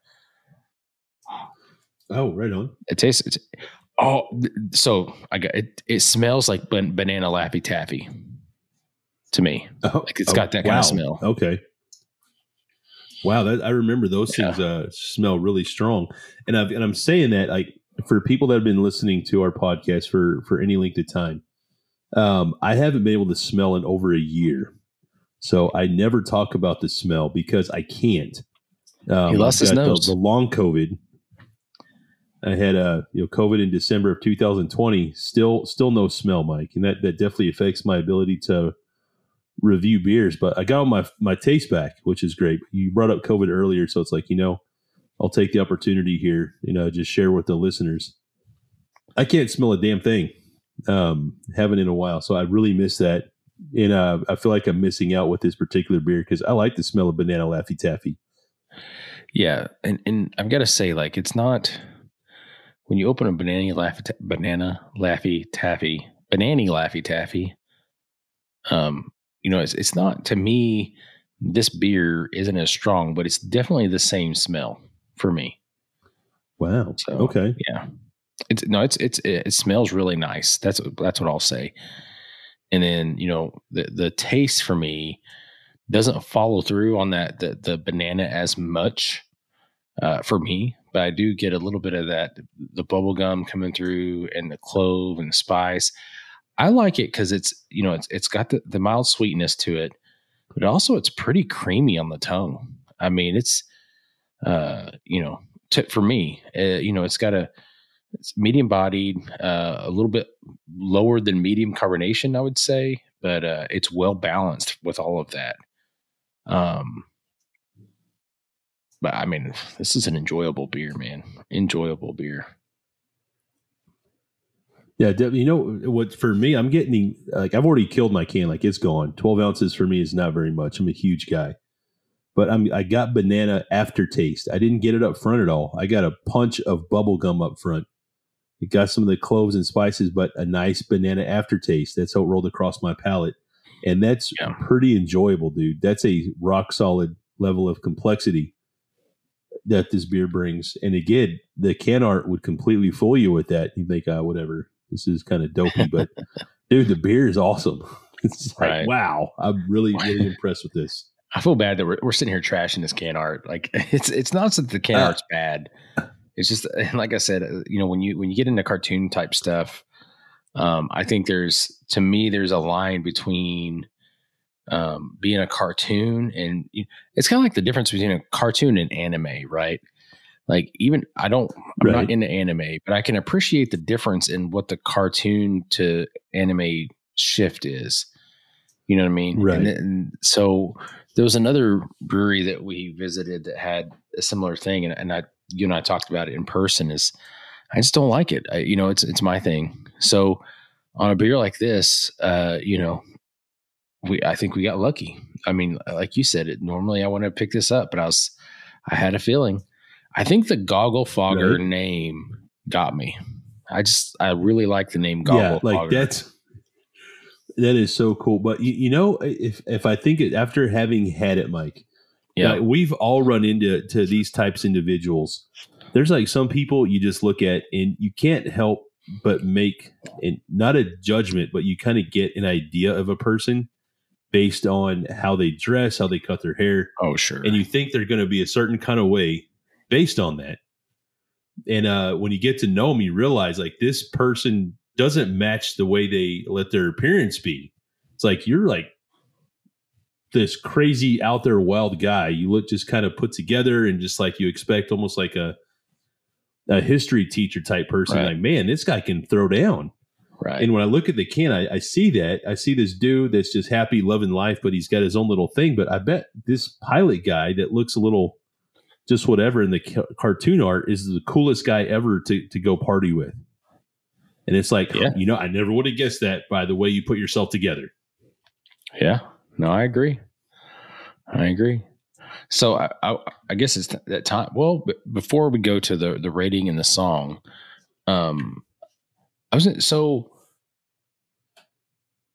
Oh, 2.10 2.32
right 2.32 2.52
on. 2.52 2.70
It 2.88 2.98
tastes. 2.98 3.38
Oh, 3.98 4.28
so 4.72 5.14
I 5.32 5.38
got 5.38 5.54
it. 5.54 5.82
It 5.86 6.00
smells 6.00 6.48
like 6.48 6.68
banana 6.68 7.28
laffy 7.28 7.62
taffy 7.62 8.08
to 9.32 9.42
me. 9.42 9.68
Oh, 9.84 10.02
Like, 10.06 10.20
it's 10.20 10.32
got 10.32 10.50
that 10.52 10.64
kind 10.64 10.78
of 10.78 10.84
smell. 10.84 11.18
Okay. 11.22 11.60
Wow, 13.24 13.42
that 13.44 13.64
I 13.64 13.70
remember 13.70 14.06
those 14.08 14.36
Yeah. 14.38 14.52
things 14.52 14.60
uh, 14.60 14.86
smell 14.90 15.38
really 15.38 15.64
strong, 15.64 16.08
and 16.46 16.56
I've 16.56 16.70
and 16.70 16.84
I'm 16.84 16.94
saying 16.94 17.30
that 17.30 17.48
like 17.48 17.74
for 18.06 18.20
people 18.20 18.46
that 18.48 18.54
have 18.54 18.64
been 18.64 18.82
listening 18.82 19.24
to 19.28 19.42
our 19.42 19.50
podcast 19.50 20.08
for 20.10 20.42
for 20.46 20.60
any 20.60 20.76
length 20.76 20.98
of 20.98 21.10
time, 21.12 21.42
um, 22.14 22.54
I 22.62 22.74
haven't 22.74 23.02
been 23.04 23.14
able 23.14 23.28
to 23.28 23.34
smell 23.34 23.74
in 23.76 23.84
over 23.84 24.14
a 24.14 24.18
year, 24.18 24.74
so 25.40 25.70
I 25.74 25.86
never 25.86 26.20
talk 26.22 26.54
about 26.54 26.80
the 26.82 26.88
smell 26.88 27.28
because 27.30 27.70
I 27.70 27.82
can't. 27.82 28.36
Um, 29.10 29.32
He 29.32 29.38
lost 29.38 29.60
his 29.60 29.70
got 29.70 29.76
the- 29.82 29.86
nose. 29.88 30.06
The, 30.06 30.14
long 30.14 30.50
COVID. 30.50 30.98
I 32.46 32.54
had 32.54 32.76
uh, 32.76 33.02
you 33.12 33.22
know 33.22 33.26
COVID 33.26 33.60
in 33.60 33.72
December 33.72 34.12
of 34.12 34.20
2020. 34.22 35.12
Still, 35.14 35.66
still 35.66 35.90
no 35.90 36.06
smell, 36.06 36.44
Mike, 36.44 36.70
and 36.76 36.84
that 36.84 37.02
that 37.02 37.18
definitely 37.18 37.50
affects 37.50 37.84
my 37.84 37.98
ability 37.98 38.38
to 38.44 38.72
review 39.60 40.00
beers, 40.00 40.36
but 40.36 40.56
I 40.56 40.64
got 40.64 40.84
my 40.84 41.06
my 41.20 41.34
taste 41.34 41.70
back, 41.70 41.96
which 42.04 42.22
is 42.22 42.34
great. 42.34 42.60
You 42.70 42.92
brought 42.92 43.10
up 43.10 43.22
COVID 43.22 43.48
earlier, 43.48 43.88
so 43.88 44.00
it's 44.00 44.12
like 44.12 44.30
you 44.30 44.36
know, 44.36 44.58
I'll 45.20 45.28
take 45.28 45.52
the 45.52 45.58
opportunity 45.58 46.18
here, 46.18 46.54
you 46.62 46.72
know, 46.72 46.88
just 46.88 47.10
share 47.10 47.32
with 47.32 47.46
the 47.46 47.56
listeners. 47.56 48.16
I 49.16 49.24
can't 49.24 49.50
smell 49.50 49.72
a 49.72 49.80
damn 49.80 50.00
thing, 50.00 50.30
um, 50.88 51.36
haven't 51.56 51.80
in 51.80 51.88
a 51.88 51.94
while, 51.94 52.20
so 52.20 52.36
I 52.36 52.42
really 52.42 52.74
miss 52.74 52.98
that, 52.98 53.30
and 53.76 53.92
uh, 53.92 54.18
I 54.28 54.36
feel 54.36 54.52
like 54.52 54.68
I'm 54.68 54.80
missing 54.80 55.14
out 55.14 55.28
with 55.28 55.40
this 55.40 55.56
particular 55.56 56.00
beer 56.00 56.20
because 56.20 56.42
I 56.42 56.52
like 56.52 56.76
the 56.76 56.84
smell 56.84 57.08
of 57.08 57.16
banana 57.16 57.44
laffy 57.44 57.76
taffy. 57.76 58.18
Yeah, 59.32 59.66
and 59.82 60.00
and 60.06 60.34
I've 60.38 60.48
got 60.48 60.58
to 60.58 60.66
say, 60.66 60.94
like, 60.94 61.18
it's 61.18 61.34
not 61.34 61.80
when 62.86 62.98
you 62.98 63.08
open 63.08 63.26
a 63.26 63.32
banana 63.32 63.74
laffy 63.74 64.04
ta- 64.04 64.14
banana 64.20 64.80
laffy 64.98 65.44
taffy 65.52 66.06
banana 66.30 66.62
laffy 66.62 67.02
taffy. 67.02 67.54
Um, 68.70 69.10
you 69.42 69.50
know, 69.50 69.60
it's 69.60 69.74
it's 69.74 69.94
not 69.94 70.24
to 70.26 70.36
me. 70.36 70.94
This 71.40 71.68
beer 71.68 72.28
isn't 72.32 72.56
as 72.56 72.70
strong, 72.70 73.14
but 73.14 73.26
it's 73.26 73.38
definitely 73.38 73.88
the 73.88 73.98
same 73.98 74.34
smell 74.34 74.80
for 75.16 75.30
me. 75.30 75.60
Wow. 76.58 76.94
So, 76.96 77.12
okay. 77.18 77.54
Yeah, 77.68 77.86
it's 78.48 78.66
no, 78.66 78.80
it's 78.80 78.96
it's 78.96 79.20
it 79.24 79.52
smells 79.52 79.92
really 79.92 80.16
nice. 80.16 80.58
That's 80.58 80.80
that's 80.96 81.20
what 81.20 81.28
I'll 81.28 81.40
say. 81.40 81.74
And 82.72 82.82
then 82.82 83.18
you 83.18 83.28
know 83.28 83.62
the 83.70 83.88
the 83.94 84.10
taste 84.10 84.62
for 84.62 84.74
me 84.74 85.20
doesn't 85.90 86.24
follow 86.24 86.62
through 86.62 86.98
on 86.98 87.10
that 87.10 87.38
the 87.38 87.58
the 87.60 87.78
banana 87.78 88.24
as 88.24 88.58
much 88.58 89.22
uh, 90.02 90.22
for 90.22 90.38
me, 90.38 90.76
but 90.92 91.02
I 91.02 91.10
do 91.10 91.34
get 91.34 91.52
a 91.52 91.58
little 91.58 91.80
bit 91.80 91.94
of 91.94 92.06
that 92.08 92.36
the 92.74 92.84
bubble 92.84 93.14
gum 93.14 93.44
coming 93.44 93.72
through 93.72 94.28
and 94.34 94.50
the 94.50 94.58
clove 94.58 95.18
and 95.18 95.28
the 95.28 95.32
spice. 95.36 95.92
I 96.58 96.68
like 96.68 96.98
it 96.98 97.08
because 97.08 97.32
it's 97.32 97.54
you 97.70 97.82
know 97.82 97.92
it's 97.92 98.08
it's 98.10 98.28
got 98.28 98.50
the, 98.50 98.62
the 98.66 98.78
mild 98.78 99.06
sweetness 99.06 99.56
to 99.56 99.76
it, 99.76 99.92
but 100.54 100.64
also 100.64 100.96
it's 100.96 101.10
pretty 101.10 101.44
creamy 101.44 101.98
on 101.98 102.08
the 102.08 102.18
tongue. 102.18 102.76
I 103.00 103.08
mean 103.08 103.36
it's 103.36 103.62
uh 104.44 104.90
you 105.04 105.22
know 105.22 105.40
for 105.88 106.02
me 106.02 106.42
uh, 106.56 106.78
you 106.78 106.92
know 106.92 107.04
it's 107.04 107.16
got 107.16 107.34
a 107.34 107.50
it's 108.12 108.36
medium 108.36 108.68
bodied 108.68 109.18
uh, 109.40 109.78
a 109.80 109.90
little 109.90 110.10
bit 110.10 110.28
lower 110.76 111.20
than 111.20 111.42
medium 111.42 111.74
carbonation 111.74 112.36
i 112.36 112.40
would 112.40 112.58
say 112.58 113.00
but 113.20 113.44
uh, 113.44 113.66
it's 113.70 113.92
well 113.92 114.14
balanced 114.14 114.78
with 114.82 114.98
all 114.98 115.20
of 115.20 115.30
that 115.30 115.56
um 116.46 117.04
but 119.02 119.14
i 119.14 119.24
mean 119.24 119.52
this 119.78 119.94
is 119.96 120.06
an 120.06 120.16
enjoyable 120.16 120.66
beer 120.66 120.94
man 120.96 121.22
enjoyable 121.50 122.12
beer 122.12 122.46
Yeah, 124.98 125.10
you 125.10 125.44
know 125.44 125.58
what? 125.90 126.14
For 126.14 126.34
me, 126.34 126.54
I'm 126.54 126.70
getting 126.70 127.16
like 127.28 127.52
I've 127.54 127.66
already 127.66 127.86
killed 127.86 128.12
my 128.14 128.24
can. 128.24 128.48
Like 128.48 128.64
it's 128.64 128.78
gone. 128.78 129.12
Twelve 129.12 129.38
ounces 129.40 129.74
for 129.74 129.86
me 129.86 130.00
is 130.00 130.14
not 130.14 130.32
very 130.32 130.50
much. 130.50 130.80
I'm 130.80 130.88
a 130.88 130.92
huge 130.92 131.26
guy, 131.30 131.56
but 132.34 132.48
I'm 132.48 132.72
I 132.72 132.82
got 132.82 133.12
banana 133.12 133.66
aftertaste. 133.70 134.48
I 134.50 134.56
didn't 134.58 134.80
get 134.80 134.94
it 134.94 135.02
up 135.02 135.18
front 135.18 135.42
at 135.42 135.50
all. 135.50 135.76
I 135.78 135.84
got 135.84 136.04
a 136.04 136.12
punch 136.26 136.60
of 136.62 136.88
bubble 136.88 137.18
gum 137.18 137.42
up 137.42 137.58
front. 137.60 137.86
It 138.62 138.70
got 138.70 138.88
some 138.88 139.04
of 139.04 139.08
the 139.08 139.18
cloves 139.18 139.54
and 139.54 139.66
spices, 139.66 140.08
but 140.08 140.30
a 140.34 140.46
nice 140.46 140.80
banana 140.80 141.24
aftertaste. 141.24 141.94
That's 141.94 142.14
how 142.14 142.22
it 142.22 142.26
rolled 142.28 142.46
across 142.46 142.82
my 142.82 142.94
palate, 142.94 143.34
and 143.84 144.02
that's 144.02 144.32
Yeah. 144.40 144.54
pretty 144.62 144.96
enjoyable, 144.96 145.50
dude. 145.50 145.82
That's 145.82 146.06
a 146.06 146.32
rock 146.40 146.72
solid 146.72 147.16
level 147.38 147.68
of 147.68 147.82
complexity 147.82 148.54
that 149.66 149.90
this 149.90 150.04
beer 150.04 150.26
brings. 150.28 150.76
And 150.82 150.94
again, 150.94 151.38
the 151.56 151.74
can 151.74 152.02
art 152.02 152.28
would 152.28 152.42
completely 152.42 152.90
fool 152.90 153.16
you 153.16 153.32
with 153.32 153.48
that. 153.48 153.72
You 153.76 153.84
think, 153.86 154.06
uh, 154.08 154.22
whatever, 154.22 154.70
this 154.90 155.06
is 155.08 155.22
kind 155.22 155.42
of 155.42 155.52
dopey, 155.54 155.86
but 155.90 156.08
dude, 156.70 156.88
the 156.88 156.96
beer 156.96 157.28
is 157.28 157.36
awesome. 157.36 157.82
It's 158.22 158.58
like, 158.58 158.70
Right. 158.70 158.86
wow, 158.88 159.32
I'm 159.38 159.70
really, 159.70 159.94
really 159.94 160.26
impressed 160.26 160.64
with 160.64 160.72
this. 160.72 161.10
i 161.34 161.40
feel 161.40 161.54
bad 161.54 161.76
that 161.76 161.84
we're, 161.86 161.98
we're 162.02 162.12
sitting 162.12 162.32
here 162.32 162.40
trashing 162.40 162.80
this 162.80 162.94
can 162.94 163.14
art 163.14 163.46
like 163.46 163.68
it's 163.92 164.08
it's 164.08 164.32
not 164.32 164.52
that 164.52 164.70
the 164.70 164.80
can 164.80 164.96
Uh, 164.96 165.04
art's 165.04 165.22
bad 165.30 165.68
it's 166.34 166.48
just 166.48 166.66
like 166.94 167.12
i 167.12 167.18
said 167.18 167.42
uh, 167.42 167.60
you 167.66 167.78
know 167.78 167.86
when 167.86 168.00
you 168.00 168.18
when 168.18 168.30
you 168.30 168.36
get 168.36 168.48
into 168.48 168.62
cartoon 168.64 169.10
type 169.10 169.34
stuff 169.34 169.84
um 170.54 170.88
i 170.92 171.04
think 171.04 171.26
there's 171.26 171.70
to 171.90 172.00
me 172.00 172.30
there's 172.30 172.52
a 172.52 172.58
line 172.58 173.02
between 173.02 173.86
um 174.70 175.16
being 175.20 175.38
a 175.40 175.46
cartoon 175.46 176.32
and 176.34 176.68
it's 177.14 177.28
kind 177.28 177.38
of 177.38 177.44
like 177.44 177.54
the 177.54 177.62
difference 177.62 177.90
between 177.90 178.10
a 178.10 178.20
cartoon 178.32 178.76
and 178.78 178.92
anime 178.92 179.48
right? 179.48 179.80
Like 180.48 180.70
even 180.78 181.04
i 181.16 181.28
don't 181.28 181.50
i'm 181.56 181.72
Right. 181.86 181.92
not 182.02 182.10
into 182.10 182.28
anime 182.28 182.78
but 182.86 182.94
i 182.94 183.02
can 183.02 183.16
appreciate 183.16 183.70
the 183.70 183.76
difference 183.76 184.28
in 184.28 184.50
what 184.50 184.68
the 184.68 184.76
cartoon 184.76 185.64
to 185.70 186.06
anime 186.34 186.88
shift 187.16 187.64
is. 187.64 188.06
You 188.88 188.96
know 188.96 189.02
what 189.04 189.10
i 189.10 189.14
mean? 189.14 189.40
Right. 189.40 189.56
and, 189.58 189.66
then, 189.66 190.12
so 190.22 190.74
there 191.16 191.24
was 191.24 191.34
another 191.36 191.82
brewery 192.00 192.42
that 192.44 192.62
we 192.62 192.92
visited 192.98 193.44
that 193.44 193.56
had 193.56 193.90
a 194.18 194.22
similar 194.22 194.54
thing 194.56 194.84
and, 194.84 194.96
and 194.98 195.12
i 195.12 195.22
you 195.50 195.64
and 195.66 195.74
i 195.74 195.80
talked 195.80 196.10
about 196.10 196.28
it 196.28 196.34
in 196.34 196.44
person 196.44 196.90
is 196.90 197.12
i 197.72 197.76
just 197.80 197.94
don't 197.94 198.08
like 198.08 198.32
it. 198.32 198.46
I, 198.52 198.58
you 198.58 198.76
know 198.76 198.88
it's 198.88 199.02
it's 199.04 199.22
my 199.22 199.38
thing. 199.40 199.76
So 200.00 200.40
on 200.94 201.10
a 201.10 201.16
beer 201.16 201.36
like 201.38 201.58
this 201.58 202.10
uh 202.20 202.58
you 202.62 202.78
know 202.78 203.02
we 204.08 204.20
i 204.24 204.34
think 204.34 204.54
we 204.54 204.62
got 204.62 204.78
lucky 204.78 205.18
i 205.46 205.52
mean 205.52 205.78
like 205.92 206.16
you 206.16 206.24
said 206.24 206.48
it 206.48 206.60
normally 206.62 207.02
i 207.02 207.06
want 207.06 207.24
to 207.24 207.30
pick 207.30 207.50
this 207.52 207.70
up 207.70 207.90
but 207.90 208.00
i 208.00 208.04
was 208.06 208.30
i 208.90 208.94
had 208.94 209.14
a 209.14 209.18
feeling 209.18 209.62
i 210.16 210.24
think 210.24 210.48
the 210.48 210.56
goggle 210.56 211.04
fogger 211.06 211.52
Right. 211.58 211.60
name 211.66 212.38
got 212.68 212.96
me 212.96 213.16
i 213.70 213.82
just 213.82 214.16
i 214.20 214.30
really 214.30 214.66
like 214.66 214.90
the 214.90 214.98
name 214.98 215.22
goggle 215.22 215.42
yeah, 215.42 215.58
like 215.62 215.74
fogger 215.76 215.90
that's 215.90 216.32
That 217.58 217.74
is 217.76 217.94
so 217.94 218.14
cool. 218.14 218.38
But 218.38 218.60
you, 218.60 218.72
you 218.74 218.90
know, 218.90 219.16
if 219.22 219.62
if 219.66 219.86
I 219.86 219.96
think 219.96 220.20
it 220.20 220.34
after 220.34 220.68
having 220.68 221.06
had 221.10 221.38
it, 221.38 221.48
Mike, 221.48 221.86
Yeah. 222.36 222.52
like, 222.52 222.62
we've 222.62 222.92
all 222.92 223.22
run 223.22 223.46
into 223.46 223.80
to 223.88 224.04
these 224.04 224.30
types 224.30 224.62
of 224.62 224.68
individuals. 224.68 225.46
There's 225.94 226.10
like 226.10 226.28
some 226.28 226.48
people 226.48 226.86
you 226.86 227.00
just 227.00 227.22
look 227.22 227.40
at 227.40 227.62
and 227.72 227.96
you 227.98 228.10
can't 228.12 228.46
help 228.46 228.82
but 229.24 229.42
make 229.42 229.92
and 230.22 230.38
not 230.50 230.76
a 230.76 230.84
judgment, 231.02 231.48
but 231.50 231.64
you 231.64 231.78
kind 231.78 231.96
of 231.98 232.10
get 232.10 232.36
an 232.36 232.44
idea 232.44 232.92
of 232.94 233.08
a 233.08 233.16
person 233.16 233.70
based 234.32 234.66
on 234.66 235.06
how 235.06 235.36
they 235.36 235.50
dress, 235.50 235.98
how 235.98 236.06
they 236.06 236.18
cut 236.18 236.42
their 236.42 236.54
hair, 236.54 236.90
oh, 237.02 237.16
sure. 237.16 237.42
and 237.42 237.56
you 237.56 237.64
think 237.64 237.92
they're 237.92 238.04
going 238.04 238.20
to 238.20 238.26
be 238.26 238.42
a 238.42 238.46
certain 238.46 238.78
kind 238.78 239.00
of 239.00 239.06
way 239.06 239.44
based 239.88 240.18
on 240.18 240.36
that. 240.36 240.58
And 241.68 241.86
uh, 241.86 242.16
when 242.16 242.32
you 242.32 242.38
get 242.38 242.58
to 242.58 242.66
know 242.66 242.92
them, 242.92 243.00
you 243.00 243.14
realize 243.14 243.58
like 243.58 243.76
this 243.80 244.08
person 244.08 244.76
doesn't 244.96 245.36
match 245.36 245.76
the 245.76 245.86
way 245.86 246.06
they 246.06 246.44
let 246.48 246.70
their 246.70 246.88
appearance 246.88 247.38
be. 247.38 247.72
It's 248.14 248.24
like 248.24 248.46
you're 248.46 248.66
like 248.66 248.88
this 250.32 250.56
crazy 250.56 251.22
out 251.22 251.44
there 251.44 251.60
wild 251.60 252.00
guy. 252.00 252.28
You 252.28 252.50
look 252.50 252.68
just 252.68 252.86
kind 252.86 253.06
of 253.06 253.16
put 253.16 253.32
together 253.32 253.86
and 253.86 254.00
just 254.00 254.20
like 254.20 254.40
you 254.40 254.48
expect, 254.48 254.92
almost 254.92 255.16
like 255.16 255.36
a 255.36 255.56
a 256.68 256.80
history 256.80 257.24
teacher 257.24 257.60
type 257.60 257.88
person. 257.88 258.16
Right. 258.16 258.26
Like, 258.26 258.38
man, 258.38 258.66
this 258.66 258.84
guy 258.84 259.00
can 259.00 259.24
throw 259.24 259.48
down. 259.48 259.92
Right. 260.40 260.62
And 260.62 260.72
when 260.72 260.82
I 260.82 260.86
look 260.86 261.08
at 261.08 261.16
the 261.16 261.24
can, 261.24 261.52
I, 261.52 261.74
I 261.74 261.78
see 261.78 262.10
that. 262.10 262.40
I 262.46 262.54
see 262.54 262.74
this 262.74 262.94
dude 262.94 263.32
that's 263.32 263.52
just 263.52 263.68
happy, 263.70 264.02
loving 264.02 264.30
life, 264.30 264.58
but 264.62 264.72
he's 264.72 264.88
got 264.88 265.02
his 265.02 265.16
own 265.16 265.28
little 265.28 265.48
thing. 265.48 265.76
But 265.76 265.90
I 265.90 265.98
bet 265.98 266.26
this 266.46 266.68
pilot 266.68 267.24
guy 267.24 267.52
that 267.54 267.72
looks 267.72 267.96
a 267.96 268.00
little 268.00 268.36
just 269.08 269.28
whatever 269.28 269.62
in 269.62 269.70
the 269.70 269.80
ca- 269.80 270.02
cartoon 270.18 270.60
art 270.60 270.90
is 270.90 271.06
the 271.06 271.20
coolest 271.26 271.64
guy 271.64 271.84
ever 271.84 272.20
to, 272.26 272.46
to 272.48 272.58
go 272.58 272.76
party 272.76 273.12
with. 273.12 273.34
And 274.48 274.56
it's 274.56 274.72
like, 274.72 274.94
Yeah. 274.94 275.10
you 275.16 275.26
know, 275.26 275.36
I 275.36 275.48
never 275.48 275.70
would 275.72 275.86
have 275.86 275.96
guessed 275.96 276.20
that 276.20 276.42
by 276.50 276.64
the 276.66 276.74
way 276.74 276.88
you 276.88 277.02
put 277.04 277.18
yourself 277.18 277.50
together. 277.50 277.92
Yeah, 279.00 279.20
no, 279.58 279.68
I 279.70 279.82
agree. 279.84 280.20
I 281.28 281.46
agree. 281.46 281.82
So 282.48 282.74
I, 282.76 282.90
I, 283.02 283.16
I 283.50 283.54
guess 283.54 283.76
it's 283.76 283.88
that 284.06 284.24
time. 284.24 284.50
Well, 284.54 284.84
before 285.12 285.48
we 285.50 285.58
go 285.58 285.80
to 285.80 285.96
the 285.96 286.18
the 286.18 286.30
rating 286.30 286.68
and 286.68 286.78
the 286.78 286.84
song, 286.84 287.40
um, 288.06 288.62
I 289.52 289.56
was 289.56 289.84
so. 289.84 290.30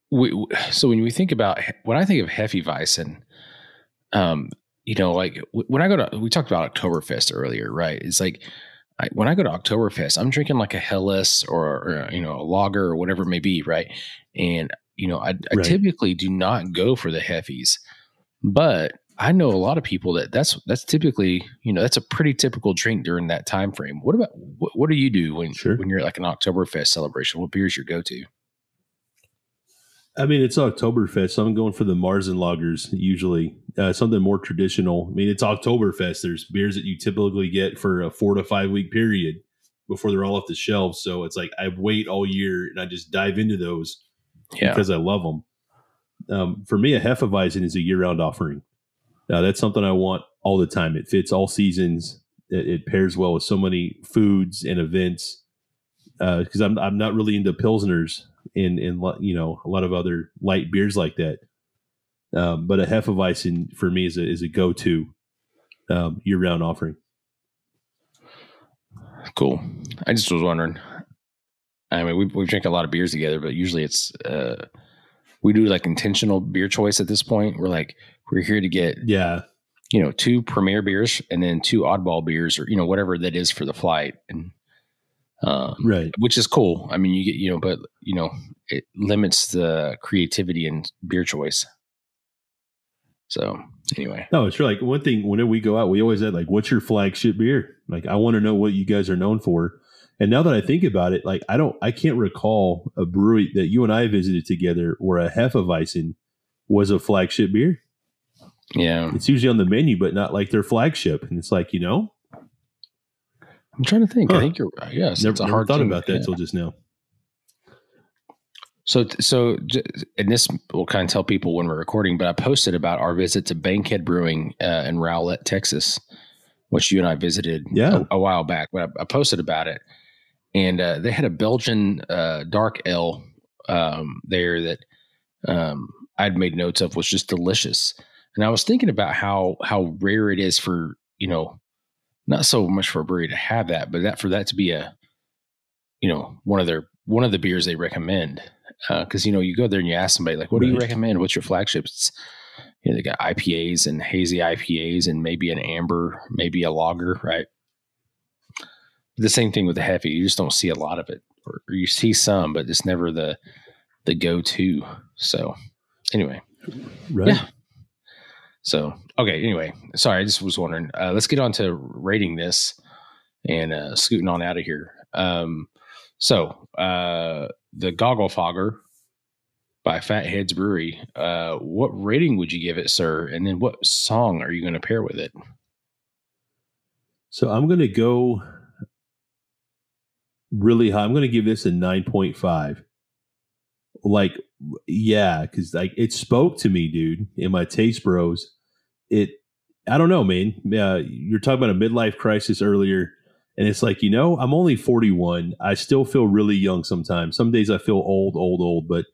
We, 0.09 0.45
so 0.71 0.89
when 0.89 1.01
we 1.01 1.11
think 1.11 1.31
about 1.31 1.59
when 1.83 1.97
I 1.97 2.03
think 2.05 2.21
of 2.21 2.29
Hefeweizen, 2.29 3.21
um, 4.11 4.49
you 4.83 4.95
know, 4.95 5.13
like 5.13 5.39
when 5.53 5.81
I 5.81 5.87
go 5.87 5.95
to 5.97 6.17
we 6.19 6.29
talked 6.29 6.51
about 6.51 6.75
Oktoberfest 6.75 7.31
earlier, 7.33 7.71
right? 7.71 8.01
It's 8.01 8.19
like 8.19 8.43
I, 8.99 9.07
when 9.13 9.27
I 9.29 9.35
go 9.35 9.43
to 9.43 9.49
Oktoberfest, 9.49 10.17
I'm 10.17 10.29
drinking 10.29 10.57
like 10.57 10.73
a 10.73 10.79
Helles 10.79 11.45
or, 11.47 11.65
or 11.83 12.09
you 12.11 12.21
know 12.21 12.39
a 12.39 12.43
lager 12.43 12.85
or 12.85 12.95
whatever 12.97 13.23
it 13.23 13.29
may 13.29 13.39
be, 13.39 13.61
right? 13.61 13.87
And 14.35 14.69
you 14.97 15.07
know, 15.07 15.19
I, 15.19 15.29
I 15.51 15.55
Right. 15.55 15.65
typically 15.65 16.13
do 16.13 16.29
not 16.29 16.73
go 16.73 16.95
for 16.95 17.09
the 17.09 17.19
heffies, 17.21 17.79
but 18.43 18.93
I 19.21 19.31
know 19.31 19.49
a 19.49 19.53
lot 19.55 19.77
of 19.77 19.83
people 19.83 20.13
that 20.13 20.31
that's 20.31 20.59
that's 20.65 20.83
typically 20.83 21.45
you 21.61 21.71
know 21.71 21.81
that's 21.81 21.95
a 21.95 22.01
pretty 22.01 22.33
typical 22.33 22.73
drink 22.73 23.05
during 23.05 23.27
that 23.27 23.45
time 23.45 23.71
frame. 23.71 24.01
What 24.01 24.15
about 24.15 24.29
what, 24.33 24.71
what 24.75 24.89
do 24.89 24.95
you 24.95 25.11
do 25.11 25.35
when 25.35 25.53
Sure. 25.53 25.77
when 25.77 25.89
you're 25.89 25.99
at 25.99 26.05
like 26.05 26.17
an 26.17 26.23
Oktoberfest 26.23 26.87
celebration? 26.87 27.39
What 27.39 27.51
beer's 27.51 27.77
your 27.77 27.85
go 27.85 28.01
to? 28.01 28.25
I 30.17 30.25
mean, 30.25 30.41
it's 30.41 30.57
Oktoberfest, 30.57 31.31
so 31.31 31.45
I'm 31.45 31.53
going 31.53 31.71
for 31.71 31.83
the 31.85 31.93
Marzen 31.93 32.35
lagers 32.35 32.89
usually. 32.91 33.55
Uh, 33.77 33.93
something 33.93 34.21
more 34.21 34.39
traditional. 34.39 35.07
I 35.09 35.13
mean, 35.15 35.29
it's 35.29 35.43
Oktoberfest. 35.43 36.21
There's 36.21 36.45
beers 36.45 36.75
that 36.75 36.83
you 36.83 36.97
typically 36.97 37.49
get 37.49 37.79
for 37.79 38.01
a 38.01 38.09
four 38.11 38.33
to 38.35 38.43
five 38.43 38.71
week 38.71 38.91
period 38.91 39.35
before 39.87 40.09
they're 40.11 40.25
all 40.25 40.35
off 40.35 40.47
the 40.47 40.55
shelves. 40.55 41.01
So 41.01 41.25
it's 41.25 41.37
like 41.37 41.51
I 41.59 41.67
wait 41.77 42.07
all 42.07 42.25
year 42.25 42.67
and 42.67 42.81
I 42.81 42.87
just 42.87 43.11
dive 43.11 43.37
into 43.37 43.55
those 43.55 44.03
Yeah, 44.59 44.69
because 44.69 44.89
I 44.89 44.97
love 44.97 45.21
them. 45.23 45.43
Um, 46.35 46.65
for 46.67 46.77
me, 46.77 46.93
a 46.95 46.99
Hefeweizen 46.99 47.63
is 47.63 47.75
a 47.75 47.81
year 47.81 47.99
round 47.99 48.19
offering. 48.19 48.63
Uh, 49.31 49.41
that's 49.41 49.59
something 49.59 49.83
I 49.83 49.91
want 49.91 50.23
all 50.43 50.57
the 50.57 50.67
time. 50.67 50.95
It 50.95 51.07
fits 51.07 51.31
all 51.31 51.47
seasons. 51.47 52.21
It, 52.49 52.67
it 52.67 52.85
pairs 52.85 53.15
well 53.15 53.33
with 53.33 53.43
so 53.43 53.57
many 53.57 53.97
foods 54.03 54.63
and 54.63 54.79
events. 54.79 55.43
Because 56.19 56.61
I'm 56.61 56.77
I'm 56.77 56.99
not 56.99 57.15
really 57.15 57.35
into 57.35 57.51
pilsners 57.51 58.21
and 58.55 58.77
and 58.77 59.01
you 59.19 59.33
know 59.33 59.61
a 59.65 59.69
lot 59.69 59.83
of 59.83 59.93
other 59.93 60.31
light 60.41 60.71
beers 60.71 60.95
like 60.95 61.15
that. 61.15 61.39
Um, 62.35 62.67
but 62.67 62.79
a 62.79 62.85
Hefeweizen 62.85 63.75
for 63.75 63.89
me 63.89 64.05
is 64.05 64.17
a 64.17 64.27
is 64.27 64.41
a 64.41 64.47
go 64.47 64.71
to 64.73 65.07
um, 65.89 66.21
year 66.23 66.39
round 66.39 66.63
offering. 66.63 66.95
cool. 69.35 69.61
I 70.07 70.13
just 70.13 70.31
was 70.31 70.41
wondering. 70.41 70.77
I 71.91 72.03
mean, 72.03 72.15
we 72.17 72.25
we 72.25 72.45
drink 72.45 72.65
a 72.65 72.69
lot 72.69 72.85
of 72.85 72.91
beers 72.91 73.11
together, 73.11 73.39
but 73.39 73.53
usually 73.53 73.83
it's 73.83 74.13
uh, 74.23 74.65
we 75.41 75.53
do 75.53 75.65
like 75.65 75.85
intentional 75.85 76.39
beer 76.39 76.69
choice 76.69 76.99
at 76.99 77.07
this 77.07 77.23
point. 77.23 77.57
We're 77.57 77.67
like 77.67 77.95
we're 78.31 78.41
here 78.41 78.61
to 78.61 78.69
get 78.69 78.97
Yeah, 79.03 79.43
you 79.91 80.01
know 80.01 80.11
two 80.11 80.41
premier 80.41 80.81
beers 80.81 81.21
and 81.29 81.43
then 81.43 81.61
two 81.61 81.81
oddball 81.81 82.25
beers 82.25 82.57
or 82.57 82.65
you 82.67 82.77
know 82.77 82.85
whatever 82.85 83.17
that 83.17 83.35
is 83.35 83.51
for 83.51 83.65
the 83.65 83.73
flight 83.73 84.15
and 84.29 84.51
um, 85.43 85.75
right. 85.83 86.11
which 86.19 86.37
is 86.37 86.47
cool. 86.47 86.87
I 86.91 86.97
mean, 86.97 87.13
you 87.13 87.25
get, 87.25 87.35
you 87.35 87.49
know, 87.49 87.59
but 87.59 87.79
you 88.01 88.13
know, 88.15 88.29
it 88.67 88.85
limits 88.95 89.47
the 89.47 89.97
creativity 90.01 90.67
and 90.67 90.89
beer 91.07 91.23
choice. 91.23 91.65
So 93.27 93.57
anyway, 93.97 94.27
No, 94.31 94.45
it's 94.45 94.59
really 94.59 94.75
like 94.75 94.83
one 94.83 95.01
thing. 95.01 95.27
Whenever 95.27 95.47
we 95.47 95.61
go 95.61 95.77
out, 95.77 95.89
we 95.89 96.01
always 96.01 96.21
add 96.21 96.33
like, 96.33 96.49
"What's 96.49 96.69
your 96.69 96.81
flagship 96.81 97.37
beer?" 97.37 97.77
Like, 97.87 98.05
I 98.05 98.15
want 98.15 98.35
to 98.35 98.41
know 98.41 98.53
what 98.53 98.73
you 98.73 98.85
guys 98.85 99.09
are 99.09 99.15
known 99.15 99.39
for. 99.39 99.79
And 100.19 100.29
now 100.29 100.43
that 100.43 100.53
I 100.53 100.61
think 100.61 100.83
about 100.83 101.13
it, 101.13 101.25
like 101.25 101.41
I 101.49 101.57
don't, 101.57 101.75
I 101.81 101.91
can't 101.91 102.17
recall 102.17 102.91
a 102.95 103.05
brewery 103.05 103.51
that 103.55 103.69
you 103.69 103.83
and 103.83 103.91
I 103.91 104.07
visited 104.07 104.45
together 104.45 104.95
where 104.99 105.17
a 105.17 105.31
Hefeweizen 105.31 106.15
was 106.67 106.91
a 106.91 106.99
flagship 106.99 107.51
beer. 107.51 107.79
Yeah, 108.75 109.11
It's 109.13 109.27
usually 109.29 109.49
on 109.49 109.57
the 109.57 109.65
menu, 109.65 109.97
but 109.97 110.13
not 110.13 110.33
like 110.33 110.49
their 110.49 110.63
flagship. 110.63 111.23
And 111.29 111.37
it's 111.37 111.51
like, 111.51 111.73
you 111.73 111.79
know, 111.79 112.13
I'm 112.33 113.83
trying 113.85 114.05
to 114.05 114.13
think. 114.13 114.31
I 114.33 114.39
think 114.39 114.57
you're 114.57 114.69
right. 114.79 114.93
Yes, 114.93 115.23
never, 115.23 115.31
it's 115.31 115.39
a 115.39 115.43
never 115.43 115.53
hard 115.55 115.67
thought 115.67 115.79
thing. 115.79 115.87
about 115.87 116.05
that 116.07 116.13
Yeah. 116.19 116.21
till 116.25 116.33
just 116.35 116.53
now. 116.53 116.73
So, 118.83 119.05
so, 119.19 119.57
and 120.17 120.29
this 120.31 120.47
will 120.73 120.85
kind 120.87 121.05
of 121.07 121.11
tell 121.11 121.23
people 121.23 121.55
when 121.55 121.67
we're 121.67 121.77
recording, 121.77 122.17
but 122.17 122.27
I 122.27 122.33
posted 122.33 122.73
about 122.75 122.99
our 122.99 123.13
visit 123.13 123.45
to 123.47 123.55
Bankhead 123.55 124.03
Brewing 124.03 124.53
uh, 124.59 124.83
in 124.87 124.97
Rowlett, 124.97 125.43
Texas, 125.45 125.99
which 126.69 126.91
you 126.91 126.99
and 126.99 127.07
I 127.07 127.15
visited 127.15 127.65
Yeah. 127.71 128.03
a, 128.11 128.15
a 128.15 128.19
while 128.19 128.43
back. 128.43 128.69
But 128.73 128.89
I, 128.97 129.01
I 129.01 129.05
posted 129.05 129.39
about 129.39 129.67
it, 129.67 129.81
and 130.55 130.81
uh, 130.81 130.99
they 130.99 131.11
had 131.11 131.25
a 131.25 131.29
Belgian 131.29 132.01
uh, 132.09 132.43
dark 132.49 132.81
ale 132.85 133.23
um, 133.69 134.19
there 134.25 134.61
that 134.61 134.79
um, 135.47 135.87
I'd 136.17 136.35
made 136.37 136.55
notes 136.57 136.81
of 136.81 136.95
was 136.95 137.07
just 137.07 137.29
delicious. 137.29 137.93
And 138.35 138.45
I 138.45 138.49
was 138.49 138.63
thinking 138.63 138.89
about 138.89 139.13
how 139.13 139.57
how 139.63 139.95
rare 139.99 140.31
it 140.31 140.39
is 140.39 140.57
for 140.59 140.97
you 141.17 141.27
know, 141.27 141.59
not 142.27 142.45
so 142.45 142.67
much 142.67 142.89
for 142.89 143.01
a 143.01 143.05
brewery 143.05 143.27
to 143.27 143.35
have 143.35 143.67
that, 143.67 143.91
but 143.91 144.01
that 144.01 144.19
for 144.19 144.29
that 144.29 144.47
to 144.47 144.55
be 144.55 144.71
a 144.71 144.95
you 146.01 146.09
know 146.09 146.39
one 146.43 146.59
of 146.59 146.67
their 146.67 146.87
one 147.05 147.23
of 147.23 147.31
the 147.31 147.39
beers 147.39 147.65
they 147.65 147.75
recommend 147.75 148.41
uh, 148.89 149.03
because 149.03 149.25
you 149.25 149.31
know 149.31 149.39
you 149.39 149.55
go 149.55 149.67
there 149.67 149.79
and 149.79 149.87
you 149.87 149.95
ask 149.95 150.15
somebody 150.15 150.37
like, 150.37 150.51
"What 150.51 150.61
do 150.61 150.67
you 150.67 150.77
recommend? 150.77 151.19
What's 151.19 151.35
your 151.35 151.43
flagships?" 151.43 151.91
It's, 151.91 152.11
you 152.83 152.91
know, 152.91 152.97
they 152.97 153.03
got 153.03 153.19
IPAs 153.19 153.85
and 153.85 154.01
hazy 154.01 154.37
IPAs 154.37 155.07
and 155.07 155.21
maybe 155.21 155.51
an 155.51 155.59
amber, 155.59 156.19
maybe 156.31 156.63
a 156.63 156.71
lager, 156.71 157.19
right? 157.23 157.45
The 159.17 159.29
same 159.29 159.51
thing 159.51 159.67
with 159.67 159.75
the 159.75 159.83
hefe. 159.83 160.05
You 160.05 160.23
just 160.23 160.37
don't 160.37 160.53
see 160.53 160.69
a 160.69 160.75
lot 160.75 160.97
of 160.97 161.09
it, 161.09 161.21
or, 161.45 161.61
or 161.69 161.75
you 161.75 161.85
see 161.85 162.13
some, 162.13 162.53
but 162.53 162.67
it's 162.67 162.85
never 162.85 163.11
the 163.11 163.37
the 164.05 164.15
go 164.15 164.41
to. 164.41 164.83
So 165.15 165.55
anyway, 166.13 166.41
Right. 167.11 167.29
Yeah. 167.29 167.47
So 168.61 168.93
okay. 169.17 169.43
Anyway, 169.43 169.73
sorry, 169.95 170.21
I 170.21 170.25
just 170.25 170.41
was 170.41 170.57
wondering. 170.57 170.89
Uh, 170.99 171.11
let's 171.13 171.27
get 171.27 171.39
on 171.39 171.51
to 171.53 171.73
rating 171.73 172.35
this 172.35 172.79
and 173.47 173.73
uh, 173.73 173.95
scooting 173.95 174.27
on 174.27 174.41
out 174.41 174.57
of 174.57 174.63
here. 174.63 174.93
Um, 175.13 175.67
so 176.17 176.67
uh, 176.77 177.47
the 177.73 177.91
Goggle 177.91 178.29
Fogger 178.29 178.79
by 179.83 179.99
Fatheads 179.99 180.53
Brewery. 180.53 181.01
Uh, 181.15 181.55
what 181.55 181.89
rating 181.89 182.37
would 182.37 182.51
you 182.51 182.61
give 182.61 182.77
it, 182.77 182.89
sir? 182.89 183.27
And 183.27 183.45
then 183.45 183.59
what 183.59 183.83
song 183.85 184.41
are 184.41 184.51
you 184.51 184.61
going 184.61 184.73
to 184.73 184.79
pair 184.79 185.01
with 185.01 185.17
it? 185.17 185.31
So 187.29 187.49
I'm 187.49 187.67
going 187.67 187.79
to 187.79 187.87
go 187.87 188.41
really 190.51 190.91
high. 190.91 191.03
I'm 191.03 191.13
going 191.13 191.21
to 191.23 191.27
give 191.27 191.45
this 191.45 191.65
a 191.65 191.71
9.5. 191.71 192.83
Like, 194.03 194.33
yeah, 194.87 195.41
because 195.41 195.73
like 195.73 195.93
it 195.97 196.13
spoke 196.13 196.57
to 196.59 196.69
me, 196.69 196.87
dude, 196.87 197.27
in 197.37 197.51
my 197.51 197.65
taste 197.65 198.03
bros. 198.03 198.55
It, 199.09 199.29
I 199.87 199.97
don't 199.97 200.09
know, 200.09 200.23
man. 200.23 200.55
Uh, 200.65 201.01
you're 201.07 201.39
talking 201.39 201.63
about 201.63 201.75
a 201.75 201.79
midlife 201.79 202.17
crisis 202.17 202.61
earlier, 202.61 203.11
and 203.57 203.67
it's 203.67 203.83
like, 203.83 204.01
you 204.01 204.09
know, 204.09 204.37
I'm 204.37 204.53
only 204.53 204.75
41. 204.75 205.53
I 205.59 205.73
still 205.73 206.05
feel 206.05 206.27
really 206.27 206.55
young 206.55 206.83
sometimes. 206.83 207.35
Some 207.35 207.51
days 207.51 207.69
I 207.69 207.77
feel 207.77 207.95
old, 207.95 208.35
old, 208.35 208.61
old, 208.61 208.87
but 208.87 209.05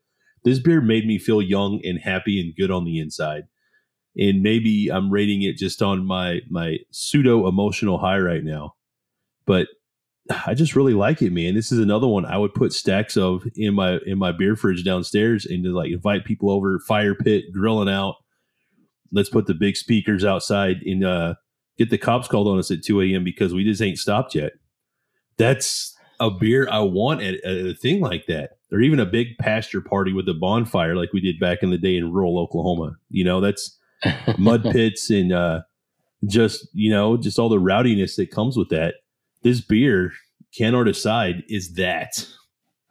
this 0.44 0.60
beer 0.60 0.82
made 0.82 1.08
me 1.08 1.18
feel 1.18 1.42
young 1.42 1.82
and 1.84 2.00
happy 2.00 2.40
and 2.40 2.56
good 2.56 2.72
on 2.72 2.86
the 2.86 3.00
inside 3.00 3.44
and 4.18 4.42
maybe 4.42 4.90
I'm 4.92 5.12
rating 5.12 5.44
it 5.44 5.58
just 5.58 5.82
on 5.82 6.06
my 6.06 6.42
my 6.50 6.78
pseudo 6.92 7.48
emotional 7.48 8.00
high 8.00 8.20
right 8.20 8.44
now. 8.44 8.76
But 9.46 9.68
I 10.46 10.54
just 10.54 10.76
really 10.76 10.94
like 10.94 11.22
it, 11.22 11.32
man. 11.32 11.56
This 11.56 11.72
is 11.72 11.80
another 11.80 12.08
one 12.08 12.26
I 12.26 12.38
would 12.38 12.54
put 12.54 12.74
stacks 12.74 13.18
of 13.18 13.44
in 13.56 13.74
my 13.76 14.00
in 14.06 14.18
my 14.18 14.32
beer 14.32 14.56
fridge 14.56 14.84
downstairs 14.84 15.46
and 15.46 15.64
to 15.64 15.72
like 15.72 15.92
invite 15.92 16.26
people 16.26 16.50
over, 16.50 16.80
fire 16.80 17.16
pit, 17.16 17.46
grilling 17.54 17.90
out. 17.90 18.16
Let's 19.12 19.30
put 19.30 19.46
the 19.46 19.54
big 19.54 19.78
speakers 19.78 20.26
outside 20.26 20.78
and 20.86 21.04
uh, 21.04 21.36
get 21.78 21.90
the 21.90 21.98
cops 21.98 22.28
called 22.28 22.48
on 22.48 22.60
us 22.60 22.72
at 22.72 22.84
2 22.84 23.02
a.m. 23.02 23.24
because 23.24 23.54
we 23.54 23.64
just 23.64 23.82
ain't 23.82 23.98
stopped 23.98 24.36
yet. 24.36 24.54
That's 25.38 25.96
a 26.20 26.30
beer 26.30 26.68
I 26.70 26.80
want 26.80 27.22
at, 27.22 27.36
at 27.44 27.66
a 27.66 27.74
thing 27.74 28.02
like 28.02 28.26
that. 28.28 28.52
Or 28.70 28.82
even 28.82 29.00
a 29.00 29.06
big 29.06 29.38
pasture 29.40 29.80
party 29.80 30.12
with 30.12 30.28
a 30.28 30.34
bonfire 30.34 30.96
like 30.96 31.14
we 31.14 31.22
did 31.22 31.40
back 31.40 31.64
in 31.64 31.70
the 31.70 31.78
day 31.78 31.96
in 31.96 32.12
rural 32.12 32.38
Oklahoma. 32.38 32.98
You 33.10 33.24
know, 33.24 33.40
that's 33.40 33.78
mud 34.38 34.64
pits 34.72 35.10
and 35.10 35.32
uh, 35.32 35.62
just, 36.26 36.68
you 36.74 36.92
know, 36.92 37.16
just 37.16 37.40
all 37.40 37.48
the 37.48 37.60
rowdiness 37.60 38.18
that 38.18 38.30
comes 38.30 38.58
with 38.58 38.68
that 38.70 38.96
this 39.48 39.62
beer, 39.62 40.12
Canort 40.58 40.90
aside, 40.90 41.44
is 41.48 41.76
that. 41.76 42.28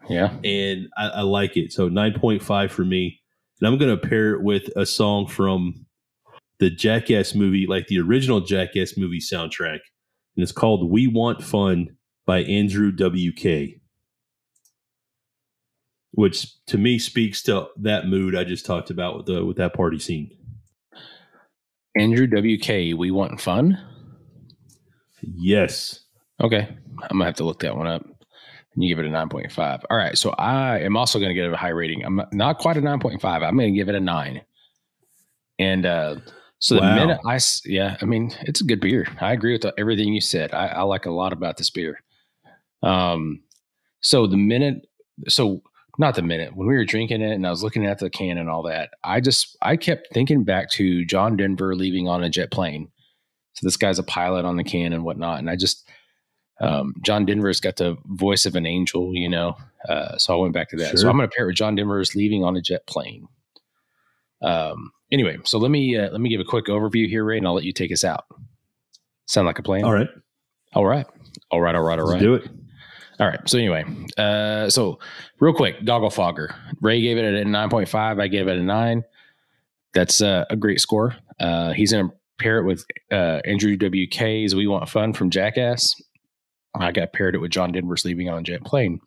Yeah. 0.09 0.39
And 0.43 0.89
I, 0.97 1.09
I 1.09 1.21
like 1.21 1.57
it. 1.57 1.71
So 1.73 1.91
9.5 1.91 2.71
for 2.71 2.85
me. 2.85 3.21
And 3.61 3.69
I'm 3.69 3.79
going 3.79 3.95
to 3.95 4.09
pair 4.09 4.35
it 4.35 4.43
with 4.43 4.69
a 4.75 4.87
song 4.87 5.27
from 5.27 5.87
the 6.59 6.71
Jackass 6.71 7.35
movie, 7.35 7.67
like 7.67 7.89
the 7.89 7.99
original 8.01 8.41
Jackass 8.41 8.97
movie 8.97 9.21
soundtrack. 9.21 9.81
And 10.37 10.43
it's 10.43 10.53
called 10.53 10.91
We 10.91 11.07
Want 11.07 11.43
Fun 11.43 11.97
by 12.25 12.43
Andrew 12.45 12.91
W.K., 12.91 13.81
which 16.13 16.65
to 16.67 16.79
me 16.79 16.99
speaks 16.99 17.43
to 17.43 17.69
that 17.77 18.07
mood 18.07 18.35
I 18.35 18.45
just 18.45 18.65
talked 18.65 18.89
about 18.89 19.17
with 19.19 19.27
the 19.27 19.45
with 19.45 19.59
that 19.59 19.75
party 19.75 19.99
scene. 19.99 20.31
Andrew 21.99 22.27
W.K., 22.27 22.95
We 22.95 23.11
Want 23.11 23.41
Fun? 23.41 23.79
Yes. 25.23 26.06
Okay. 26.43 26.69
I'm 27.03 27.19
gonna 27.19 27.25
have 27.25 27.35
to 27.37 27.45
look 27.45 27.61
that 27.61 27.77
one 27.77 27.87
up. 27.87 28.03
And 28.03 28.85
you 28.85 28.95
give 28.95 29.05
it 29.05 29.09
a 29.09 29.11
9.5. 29.11 29.85
All 29.91 29.97
right. 29.97 30.19
So 30.19 30.31
I 30.31 30.81
am 30.81 30.97
also 30.97 31.19
gonna 31.19 31.35
give 31.35 31.47
it 31.47 31.55
a 31.55 31.57
high 31.57 31.69
rating. 31.69 32.05
I'm 32.05 32.21
not 32.33 32.59
quite 32.59 32.77
a 32.77 32.81
9.5. 32.81 33.25
I'm 33.25 33.57
gonna 33.57 33.71
give 33.71 33.89
it 33.89 33.95
a 33.95 34.01
nine. 34.01 34.43
And 35.59 35.87
uh 35.87 36.17
so 36.59 36.81
wow. 36.81 36.89
the 36.89 37.01
minute 37.01 37.21
I 37.27 37.39
yeah, 37.65 37.97
I 38.01 38.05
mean 38.05 38.33
it's 38.43 38.61
a 38.61 38.65
good 38.65 38.81
beer. 38.81 39.07
I 39.21 39.33
agree 39.33 39.53
with 39.53 39.67
everything 39.79 40.13
you 40.13 40.21
said. 40.21 40.53
I, 40.55 40.67
I 40.69 40.83
like 40.83 41.07
a 41.07 41.11
lot 41.11 41.33
about 41.33 41.57
this 41.57 41.71
beer. 41.71 42.01
Um, 42.83 43.43
so 44.01 44.27
the 44.27 44.37
minute, 44.37 44.87
so 45.29 45.63
not 45.99 46.15
the 46.15 46.23
minute 46.23 46.55
when 46.55 46.69
we 46.69 46.75
were 46.75 46.85
drinking 46.85 47.23
it 47.23 47.33
and 47.33 47.47
I 47.47 47.51
was 47.51 47.63
looking 47.63 47.87
at 47.87 47.99
the 47.99 48.11
can 48.11 48.39
and 48.39 48.51
all 48.51 48.63
that, 48.65 48.91
I 49.03 49.21
just 49.21 49.57
I 49.63 49.77
kept 49.77 50.09
thinking 50.13 50.45
back 50.45 50.71
to 50.73 51.05
John 51.05 51.37
Denver 51.37 51.75
leaving 51.75 52.09
on 52.09 52.23
a 52.23 52.31
jet 52.31 52.51
plane. 52.51 52.89
So 53.55 53.67
this 53.67 53.77
guy's 53.77 53.99
a 53.99 54.03
pilot 54.03 54.45
on 54.45 54.57
the 54.57 54.65
can 54.65 54.93
and 54.93 55.05
whatnot, 55.05 55.39
and 55.39 55.49
I 55.49 55.57
just 55.57 55.89
um, 56.61 56.95
John 57.03 57.27
Denver's 57.27 57.61
got 57.61 57.77
the 57.77 57.97
voice 58.07 58.47
of 58.47 58.57
an 58.57 58.67
angel, 58.67 59.15
you 59.15 59.29
know. 59.29 59.57
Uh, 59.89 60.17
so 60.19 60.35
I 60.35 60.41
went 60.41 60.55
back 60.55 60.71
to 60.71 60.77
that. 60.77 60.91
Sure. 60.91 60.99
So 60.99 61.09
I'm 61.09 61.17
going 61.17 61.29
to 61.29 61.35
pair 61.35 61.47
it 61.47 61.49
with 61.49 61.57
John 61.57 61.75
Denver's 61.75 62.15
leaving 62.15 62.45
on 62.45 62.57
a 62.57 62.63
jet 62.63 62.87
plane. 62.87 63.29
Um, 64.43 64.93
anyway, 65.13 65.39
so 65.45 65.59
let 65.59 65.71
me 65.71 65.97
uh, 65.97 66.11
let 66.11 66.21
me 66.21 66.29
give 66.29 66.41
a 66.41 66.45
quick 66.45 66.67
overview 66.67 67.09
here, 67.09 67.25
Ray, 67.25 67.39
and 67.39 67.47
I'll 67.47 67.55
let 67.55 67.65
you 67.65 67.73
take 67.73 67.93
us 67.93 68.05
out. 68.05 68.25
Sound 69.27 69.47
like 69.47 69.59
a 69.59 69.63
plan? 69.63 69.85
All 69.85 69.93
right. 69.93 70.09
All 70.75 70.87
right. 70.87 71.07
All 71.51 71.61
right. 71.61 71.75
All 71.75 71.83
right. 71.83 71.99
All 71.99 72.09
right. 72.09 72.21
Do 72.21 72.35
it. 72.35 72.49
All 73.19 73.27
right. 73.27 73.41
So 73.49 73.59
anyway, 73.59 73.85
uh, 74.19 74.69
so 74.69 74.99
real 75.41 75.55
quick, 75.55 75.85
Goggle 75.85 76.11
Fogger. 76.11 76.55
Ray 76.81 77.01
gave 77.01 77.17
it 77.17 77.25
a 77.25 77.45
nine 77.45 77.71
point 77.71 77.89
five. 77.89 78.19
I 78.19 78.29
gave 78.29 78.47
it 78.49 78.59
a 78.59 78.63
nine. 78.63 79.05
That's 79.95 80.21
uh, 80.21 80.45
a 80.51 80.57
great 80.57 80.81
score. 80.81 81.17
Uh, 81.41 81.73
he's 81.73 81.93
going 81.93 82.09
to 82.09 82.15
pair 82.39 82.59
it 82.59 82.65
with 82.65 82.85
uh, 83.11 83.41
Andrew 83.45 83.77
WK's 83.77 84.55
"We 84.55 84.67
Want 84.67 84.89
Fun" 84.89 85.15
from 85.15 85.31
Jackass, 85.31 85.95
I 86.79 86.93
got 86.93 87.13
paired 87.13 87.35
it 87.35 87.39
with 87.39 87.51
John 87.51 87.73
Denver's 87.73 88.05
leaving 88.05 88.29
on 88.29 88.39
a 88.39 88.43
jet 88.43 88.65
plane. 88.65 89.01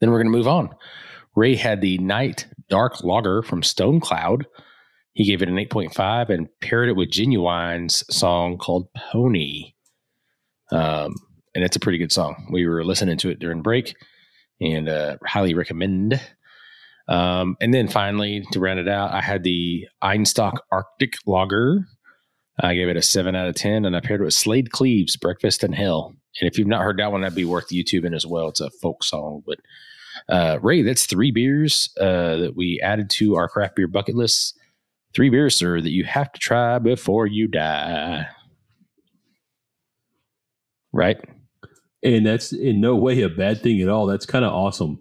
Then 0.00 0.10
we're 0.10 0.22
going 0.22 0.32
to 0.32 0.38
move 0.38 0.48
on. 0.48 0.70
Ray 1.36 1.56
had 1.56 1.80
the 1.80 1.98
Nite 1.98 2.46
Dark 2.68 3.02
Lager 3.02 3.42
from 3.42 3.62
Stone 3.62 4.00
Cloud. 4.00 4.46
He 5.12 5.24
gave 5.24 5.42
it 5.42 5.48
an 5.48 5.56
8.5 5.56 6.28
and 6.28 6.48
paired 6.60 6.88
it 6.88 6.96
with 6.96 7.10
Ginuwine's 7.10 8.04
song 8.14 8.58
called 8.58 8.88
Pony. 8.94 9.72
Um, 10.72 11.14
and 11.54 11.64
it's 11.64 11.76
a 11.76 11.80
pretty 11.80 11.98
good 11.98 12.12
song. 12.12 12.48
We 12.50 12.66
were 12.66 12.84
listening 12.84 13.18
to 13.18 13.30
it 13.30 13.38
during 13.38 13.62
break 13.62 13.94
and 14.60 14.88
uh, 14.88 15.16
highly 15.24 15.54
recommend. 15.54 16.20
Um, 17.08 17.56
and 17.60 17.72
then 17.72 17.88
finally, 17.88 18.44
to 18.52 18.60
round 18.60 18.80
it 18.80 18.88
out, 18.88 19.12
I 19.12 19.20
had 19.20 19.44
the 19.44 19.86
Einstök 20.02 20.56
Arctic 20.72 21.14
Lager 21.26 21.86
I 22.60 22.74
gave 22.74 22.88
it 22.88 22.96
a 22.96 23.02
seven 23.02 23.34
out 23.34 23.48
of 23.48 23.54
10 23.56 23.84
and 23.84 23.96
I 23.96 24.00
paired 24.00 24.20
it 24.20 24.24
with 24.24 24.34
Slaid 24.34 24.70
Cleaves, 24.70 25.16
Breakfast 25.16 25.64
in 25.64 25.72
Hell. 25.72 26.14
And 26.40 26.50
if 26.50 26.58
you've 26.58 26.68
not 26.68 26.82
heard 26.82 26.98
that 26.98 27.10
one, 27.10 27.22
that'd 27.22 27.34
be 27.34 27.44
worth 27.44 27.68
YouTubing 27.68 28.14
as 28.14 28.26
well. 28.26 28.48
It's 28.48 28.60
a 28.60 28.70
folk 28.70 29.02
song. 29.02 29.42
But 29.46 29.58
uh, 30.28 30.58
Ray, 30.62 30.82
that's 30.82 31.06
three 31.06 31.30
beers 31.30 31.88
uh, 32.00 32.36
that 32.36 32.52
we 32.56 32.80
added 32.82 33.10
to 33.10 33.36
our 33.36 33.48
craft 33.48 33.76
beer 33.76 33.88
bucket 33.88 34.14
list. 34.14 34.58
Three 35.14 35.30
beers, 35.30 35.56
sir, 35.56 35.80
that 35.80 35.90
you 35.90 36.04
have 36.04 36.32
to 36.32 36.40
try 36.40 36.78
before 36.78 37.26
you 37.26 37.48
die. 37.48 38.26
Right? 40.92 41.18
And 42.02 42.26
that's 42.26 42.52
in 42.52 42.80
no 42.80 42.94
way 42.96 43.22
a 43.22 43.28
bad 43.28 43.62
thing 43.62 43.80
at 43.80 43.88
all. 43.88 44.06
That's 44.06 44.26
kind 44.26 44.44
of 44.44 44.52
awesome. 44.52 45.00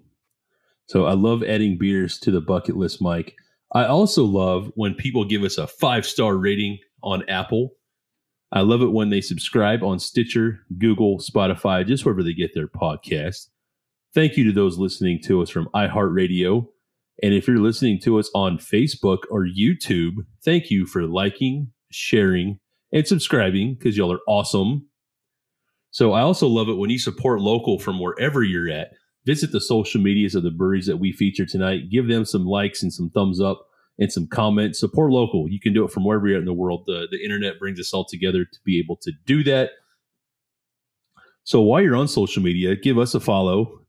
So 0.87 1.05
I 1.05 1.13
love 1.13 1.43
adding 1.43 1.77
beers 1.77 2.19
to 2.19 2.31
the 2.31 2.41
bucket 2.41 2.77
list, 2.77 3.01
Mike. 3.01 3.35
I 3.73 3.85
also 3.85 4.23
love 4.23 4.71
when 4.75 4.93
people 4.93 5.25
give 5.25 5.43
us 5.43 5.57
a 5.57 5.67
five 5.67 6.05
star 6.05 6.35
rating 6.35 6.79
on 7.03 7.27
Apple. 7.29 7.71
I 8.51 8.61
love 8.61 8.81
it 8.81 8.91
when 8.91 9.09
they 9.09 9.21
subscribe 9.21 9.83
on 9.83 9.99
Stitcher, 9.99 10.59
Google, 10.77 11.17
Spotify, 11.19 11.85
just 11.85 12.05
wherever 12.05 12.23
they 12.23 12.33
get 12.33 12.53
their 12.53 12.67
podcast. 12.67 13.47
Thank 14.13 14.37
you 14.37 14.43
to 14.45 14.51
those 14.51 14.77
listening 14.77 15.19
to 15.23 15.41
us 15.41 15.49
from 15.49 15.69
iHeartRadio. 15.73 16.67
And 17.21 17.33
if 17.33 17.47
you're 17.47 17.57
listening 17.57 17.99
to 18.01 18.19
us 18.19 18.29
on 18.35 18.57
Facebook 18.57 19.19
or 19.31 19.45
YouTube, 19.45 20.17
thank 20.45 20.69
you 20.69 20.85
for 20.85 21.03
liking, 21.03 21.71
sharing, 21.91 22.59
and 22.91 23.07
subscribing 23.07 23.73
because 23.73 23.97
y'all 23.97 24.13
are 24.13 24.19
awesome. 24.27 24.87
So 25.89 26.13
I 26.13 26.21
also 26.21 26.47
love 26.47 26.69
it 26.69 26.77
when 26.77 26.89
you 26.89 26.99
support 26.99 27.41
local 27.41 27.79
from 27.79 27.99
wherever 27.99 28.43
you're 28.43 28.69
at. 28.69 28.91
Visit 29.25 29.51
the 29.51 29.61
social 29.61 30.01
medias 30.01 30.35
of 30.35 30.43
the 30.43 30.51
breweries 30.51 30.87
that 30.87 30.97
we 30.97 31.11
feature 31.11 31.45
tonight. 31.45 31.89
Give 31.89 32.07
them 32.07 32.25
some 32.25 32.45
likes 32.45 32.83
and 32.83 32.93
some 32.93 33.09
thumbs 33.09 33.39
up 33.41 33.67
and 33.99 34.11
some 34.11 34.27
comments. 34.27 34.79
Support 34.79 35.11
local. 35.11 35.47
You 35.49 35.59
can 35.59 35.73
do 35.73 35.85
it 35.85 35.91
from 35.91 36.05
wherever 36.05 36.27
you're 36.27 36.37
at 36.37 36.41
in 36.41 36.45
the 36.45 36.53
world. 36.53 36.83
The, 36.87 37.07
the 37.09 37.23
internet 37.23 37.59
brings 37.59 37.79
us 37.79 37.93
all 37.93 38.05
together 38.05 38.45
to 38.45 38.59
be 38.65 38.79
able 38.79 38.97
to 38.97 39.11
do 39.25 39.43
that. 39.43 39.71
So 41.43 41.61
while 41.61 41.81
you're 41.81 41.95
on 41.95 42.07
social 42.07 42.41
media, 42.41 42.75
give 42.75 42.97
us 42.97 43.13
a 43.13 43.19
follow 43.19 43.81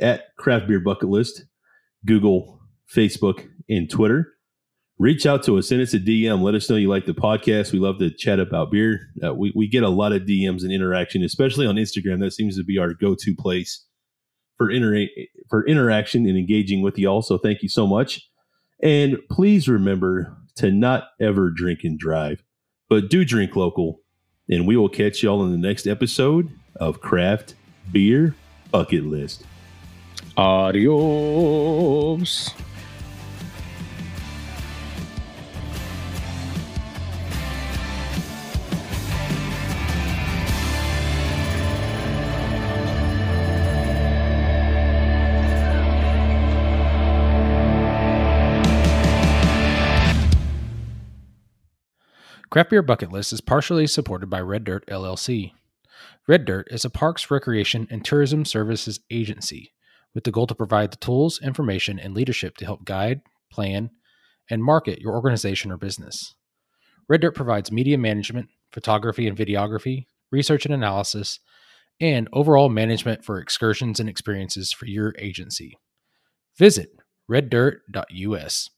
at 0.00 0.34
Craft 0.36 0.68
Beer 0.68 0.80
Bucket 0.80 1.08
List, 1.08 1.44
Google, 2.06 2.60
Facebook, 2.94 3.46
and 3.68 3.90
Twitter. 3.90 4.28
Reach 4.98 5.26
out 5.26 5.42
to 5.44 5.58
us, 5.58 5.68
send 5.68 5.82
us 5.82 5.94
a 5.94 5.98
DM. 5.98 6.42
Let 6.42 6.54
us 6.54 6.70
know 6.70 6.76
you 6.76 6.88
like 6.88 7.06
the 7.06 7.12
podcast. 7.12 7.72
We 7.72 7.78
love 7.78 7.98
to 7.98 8.10
chat 8.10 8.38
about 8.38 8.70
beer. 8.70 9.00
Uh, 9.22 9.34
we, 9.34 9.52
we 9.54 9.66
get 9.66 9.82
a 9.82 9.88
lot 9.88 10.12
of 10.12 10.22
DMs 10.22 10.62
and 10.62 10.72
interaction, 10.72 11.24
especially 11.24 11.66
on 11.66 11.76
Instagram. 11.76 12.20
That 12.20 12.32
seems 12.32 12.56
to 12.56 12.64
be 12.64 12.78
our 12.78 12.94
go 12.94 13.14
to 13.18 13.34
place 13.36 13.84
for, 14.56 14.70
inter- 14.70 15.08
for 15.48 15.66
interaction 15.66 16.26
and 16.26 16.38
engaging 16.38 16.82
with 16.82 16.98
you 16.98 17.08
all. 17.08 17.22
So 17.22 17.36
thank 17.36 17.62
you 17.62 17.68
so 17.68 17.86
much. 17.86 18.20
And 18.82 19.18
please 19.30 19.68
remember 19.68 20.36
to 20.56 20.70
not 20.70 21.08
ever 21.20 21.50
drink 21.50 21.80
and 21.84 21.98
drive, 21.98 22.42
but 22.88 23.08
do 23.08 23.24
drink 23.24 23.56
local. 23.56 24.00
And 24.48 24.66
we 24.66 24.76
will 24.76 24.88
catch 24.88 25.22
y'all 25.22 25.44
in 25.44 25.52
the 25.52 25.68
next 25.68 25.86
episode 25.86 26.50
of 26.76 27.00
Craft 27.00 27.54
Beer 27.92 28.34
Bucket 28.70 29.04
List. 29.04 29.44
Adios. 30.36 32.50
Craft 52.52 52.68
Beer 52.68 52.82
Bucket 52.82 53.10
List 53.10 53.32
is 53.32 53.40
partially 53.40 53.86
supported 53.86 54.28
by 54.28 54.38
Red 54.38 54.64
Dirt 54.64 54.86
LLC. 54.86 55.52
Red 56.28 56.44
Dirt 56.44 56.68
is 56.70 56.84
a 56.84 56.90
parks, 56.90 57.30
recreation, 57.30 57.88
and 57.90 58.04
tourism 58.04 58.44
services 58.44 59.00
agency 59.10 59.72
with 60.14 60.24
the 60.24 60.30
goal 60.30 60.46
to 60.46 60.54
provide 60.54 60.92
the 60.92 60.98
tools, 60.98 61.40
information, 61.40 61.98
and 61.98 62.12
leadership 62.12 62.58
to 62.58 62.66
help 62.66 62.84
guide, 62.84 63.22
plan, 63.50 63.88
and 64.50 64.62
market 64.62 65.00
your 65.00 65.14
organization 65.14 65.72
or 65.72 65.78
business. 65.78 66.34
Red 67.08 67.22
Dirt 67.22 67.34
provides 67.34 67.72
media 67.72 67.96
management, 67.96 68.50
photography 68.70 69.26
and 69.26 69.34
videography, 69.34 70.04
research 70.30 70.66
and 70.66 70.74
analysis, 70.74 71.40
and 72.02 72.28
overall 72.34 72.68
management 72.68 73.24
for 73.24 73.38
excursions 73.38 73.98
and 73.98 74.10
experiences 74.10 74.72
for 74.72 74.84
your 74.84 75.14
agency. 75.18 75.78
Visit 76.58 76.90
reddirt.us. 77.30 78.68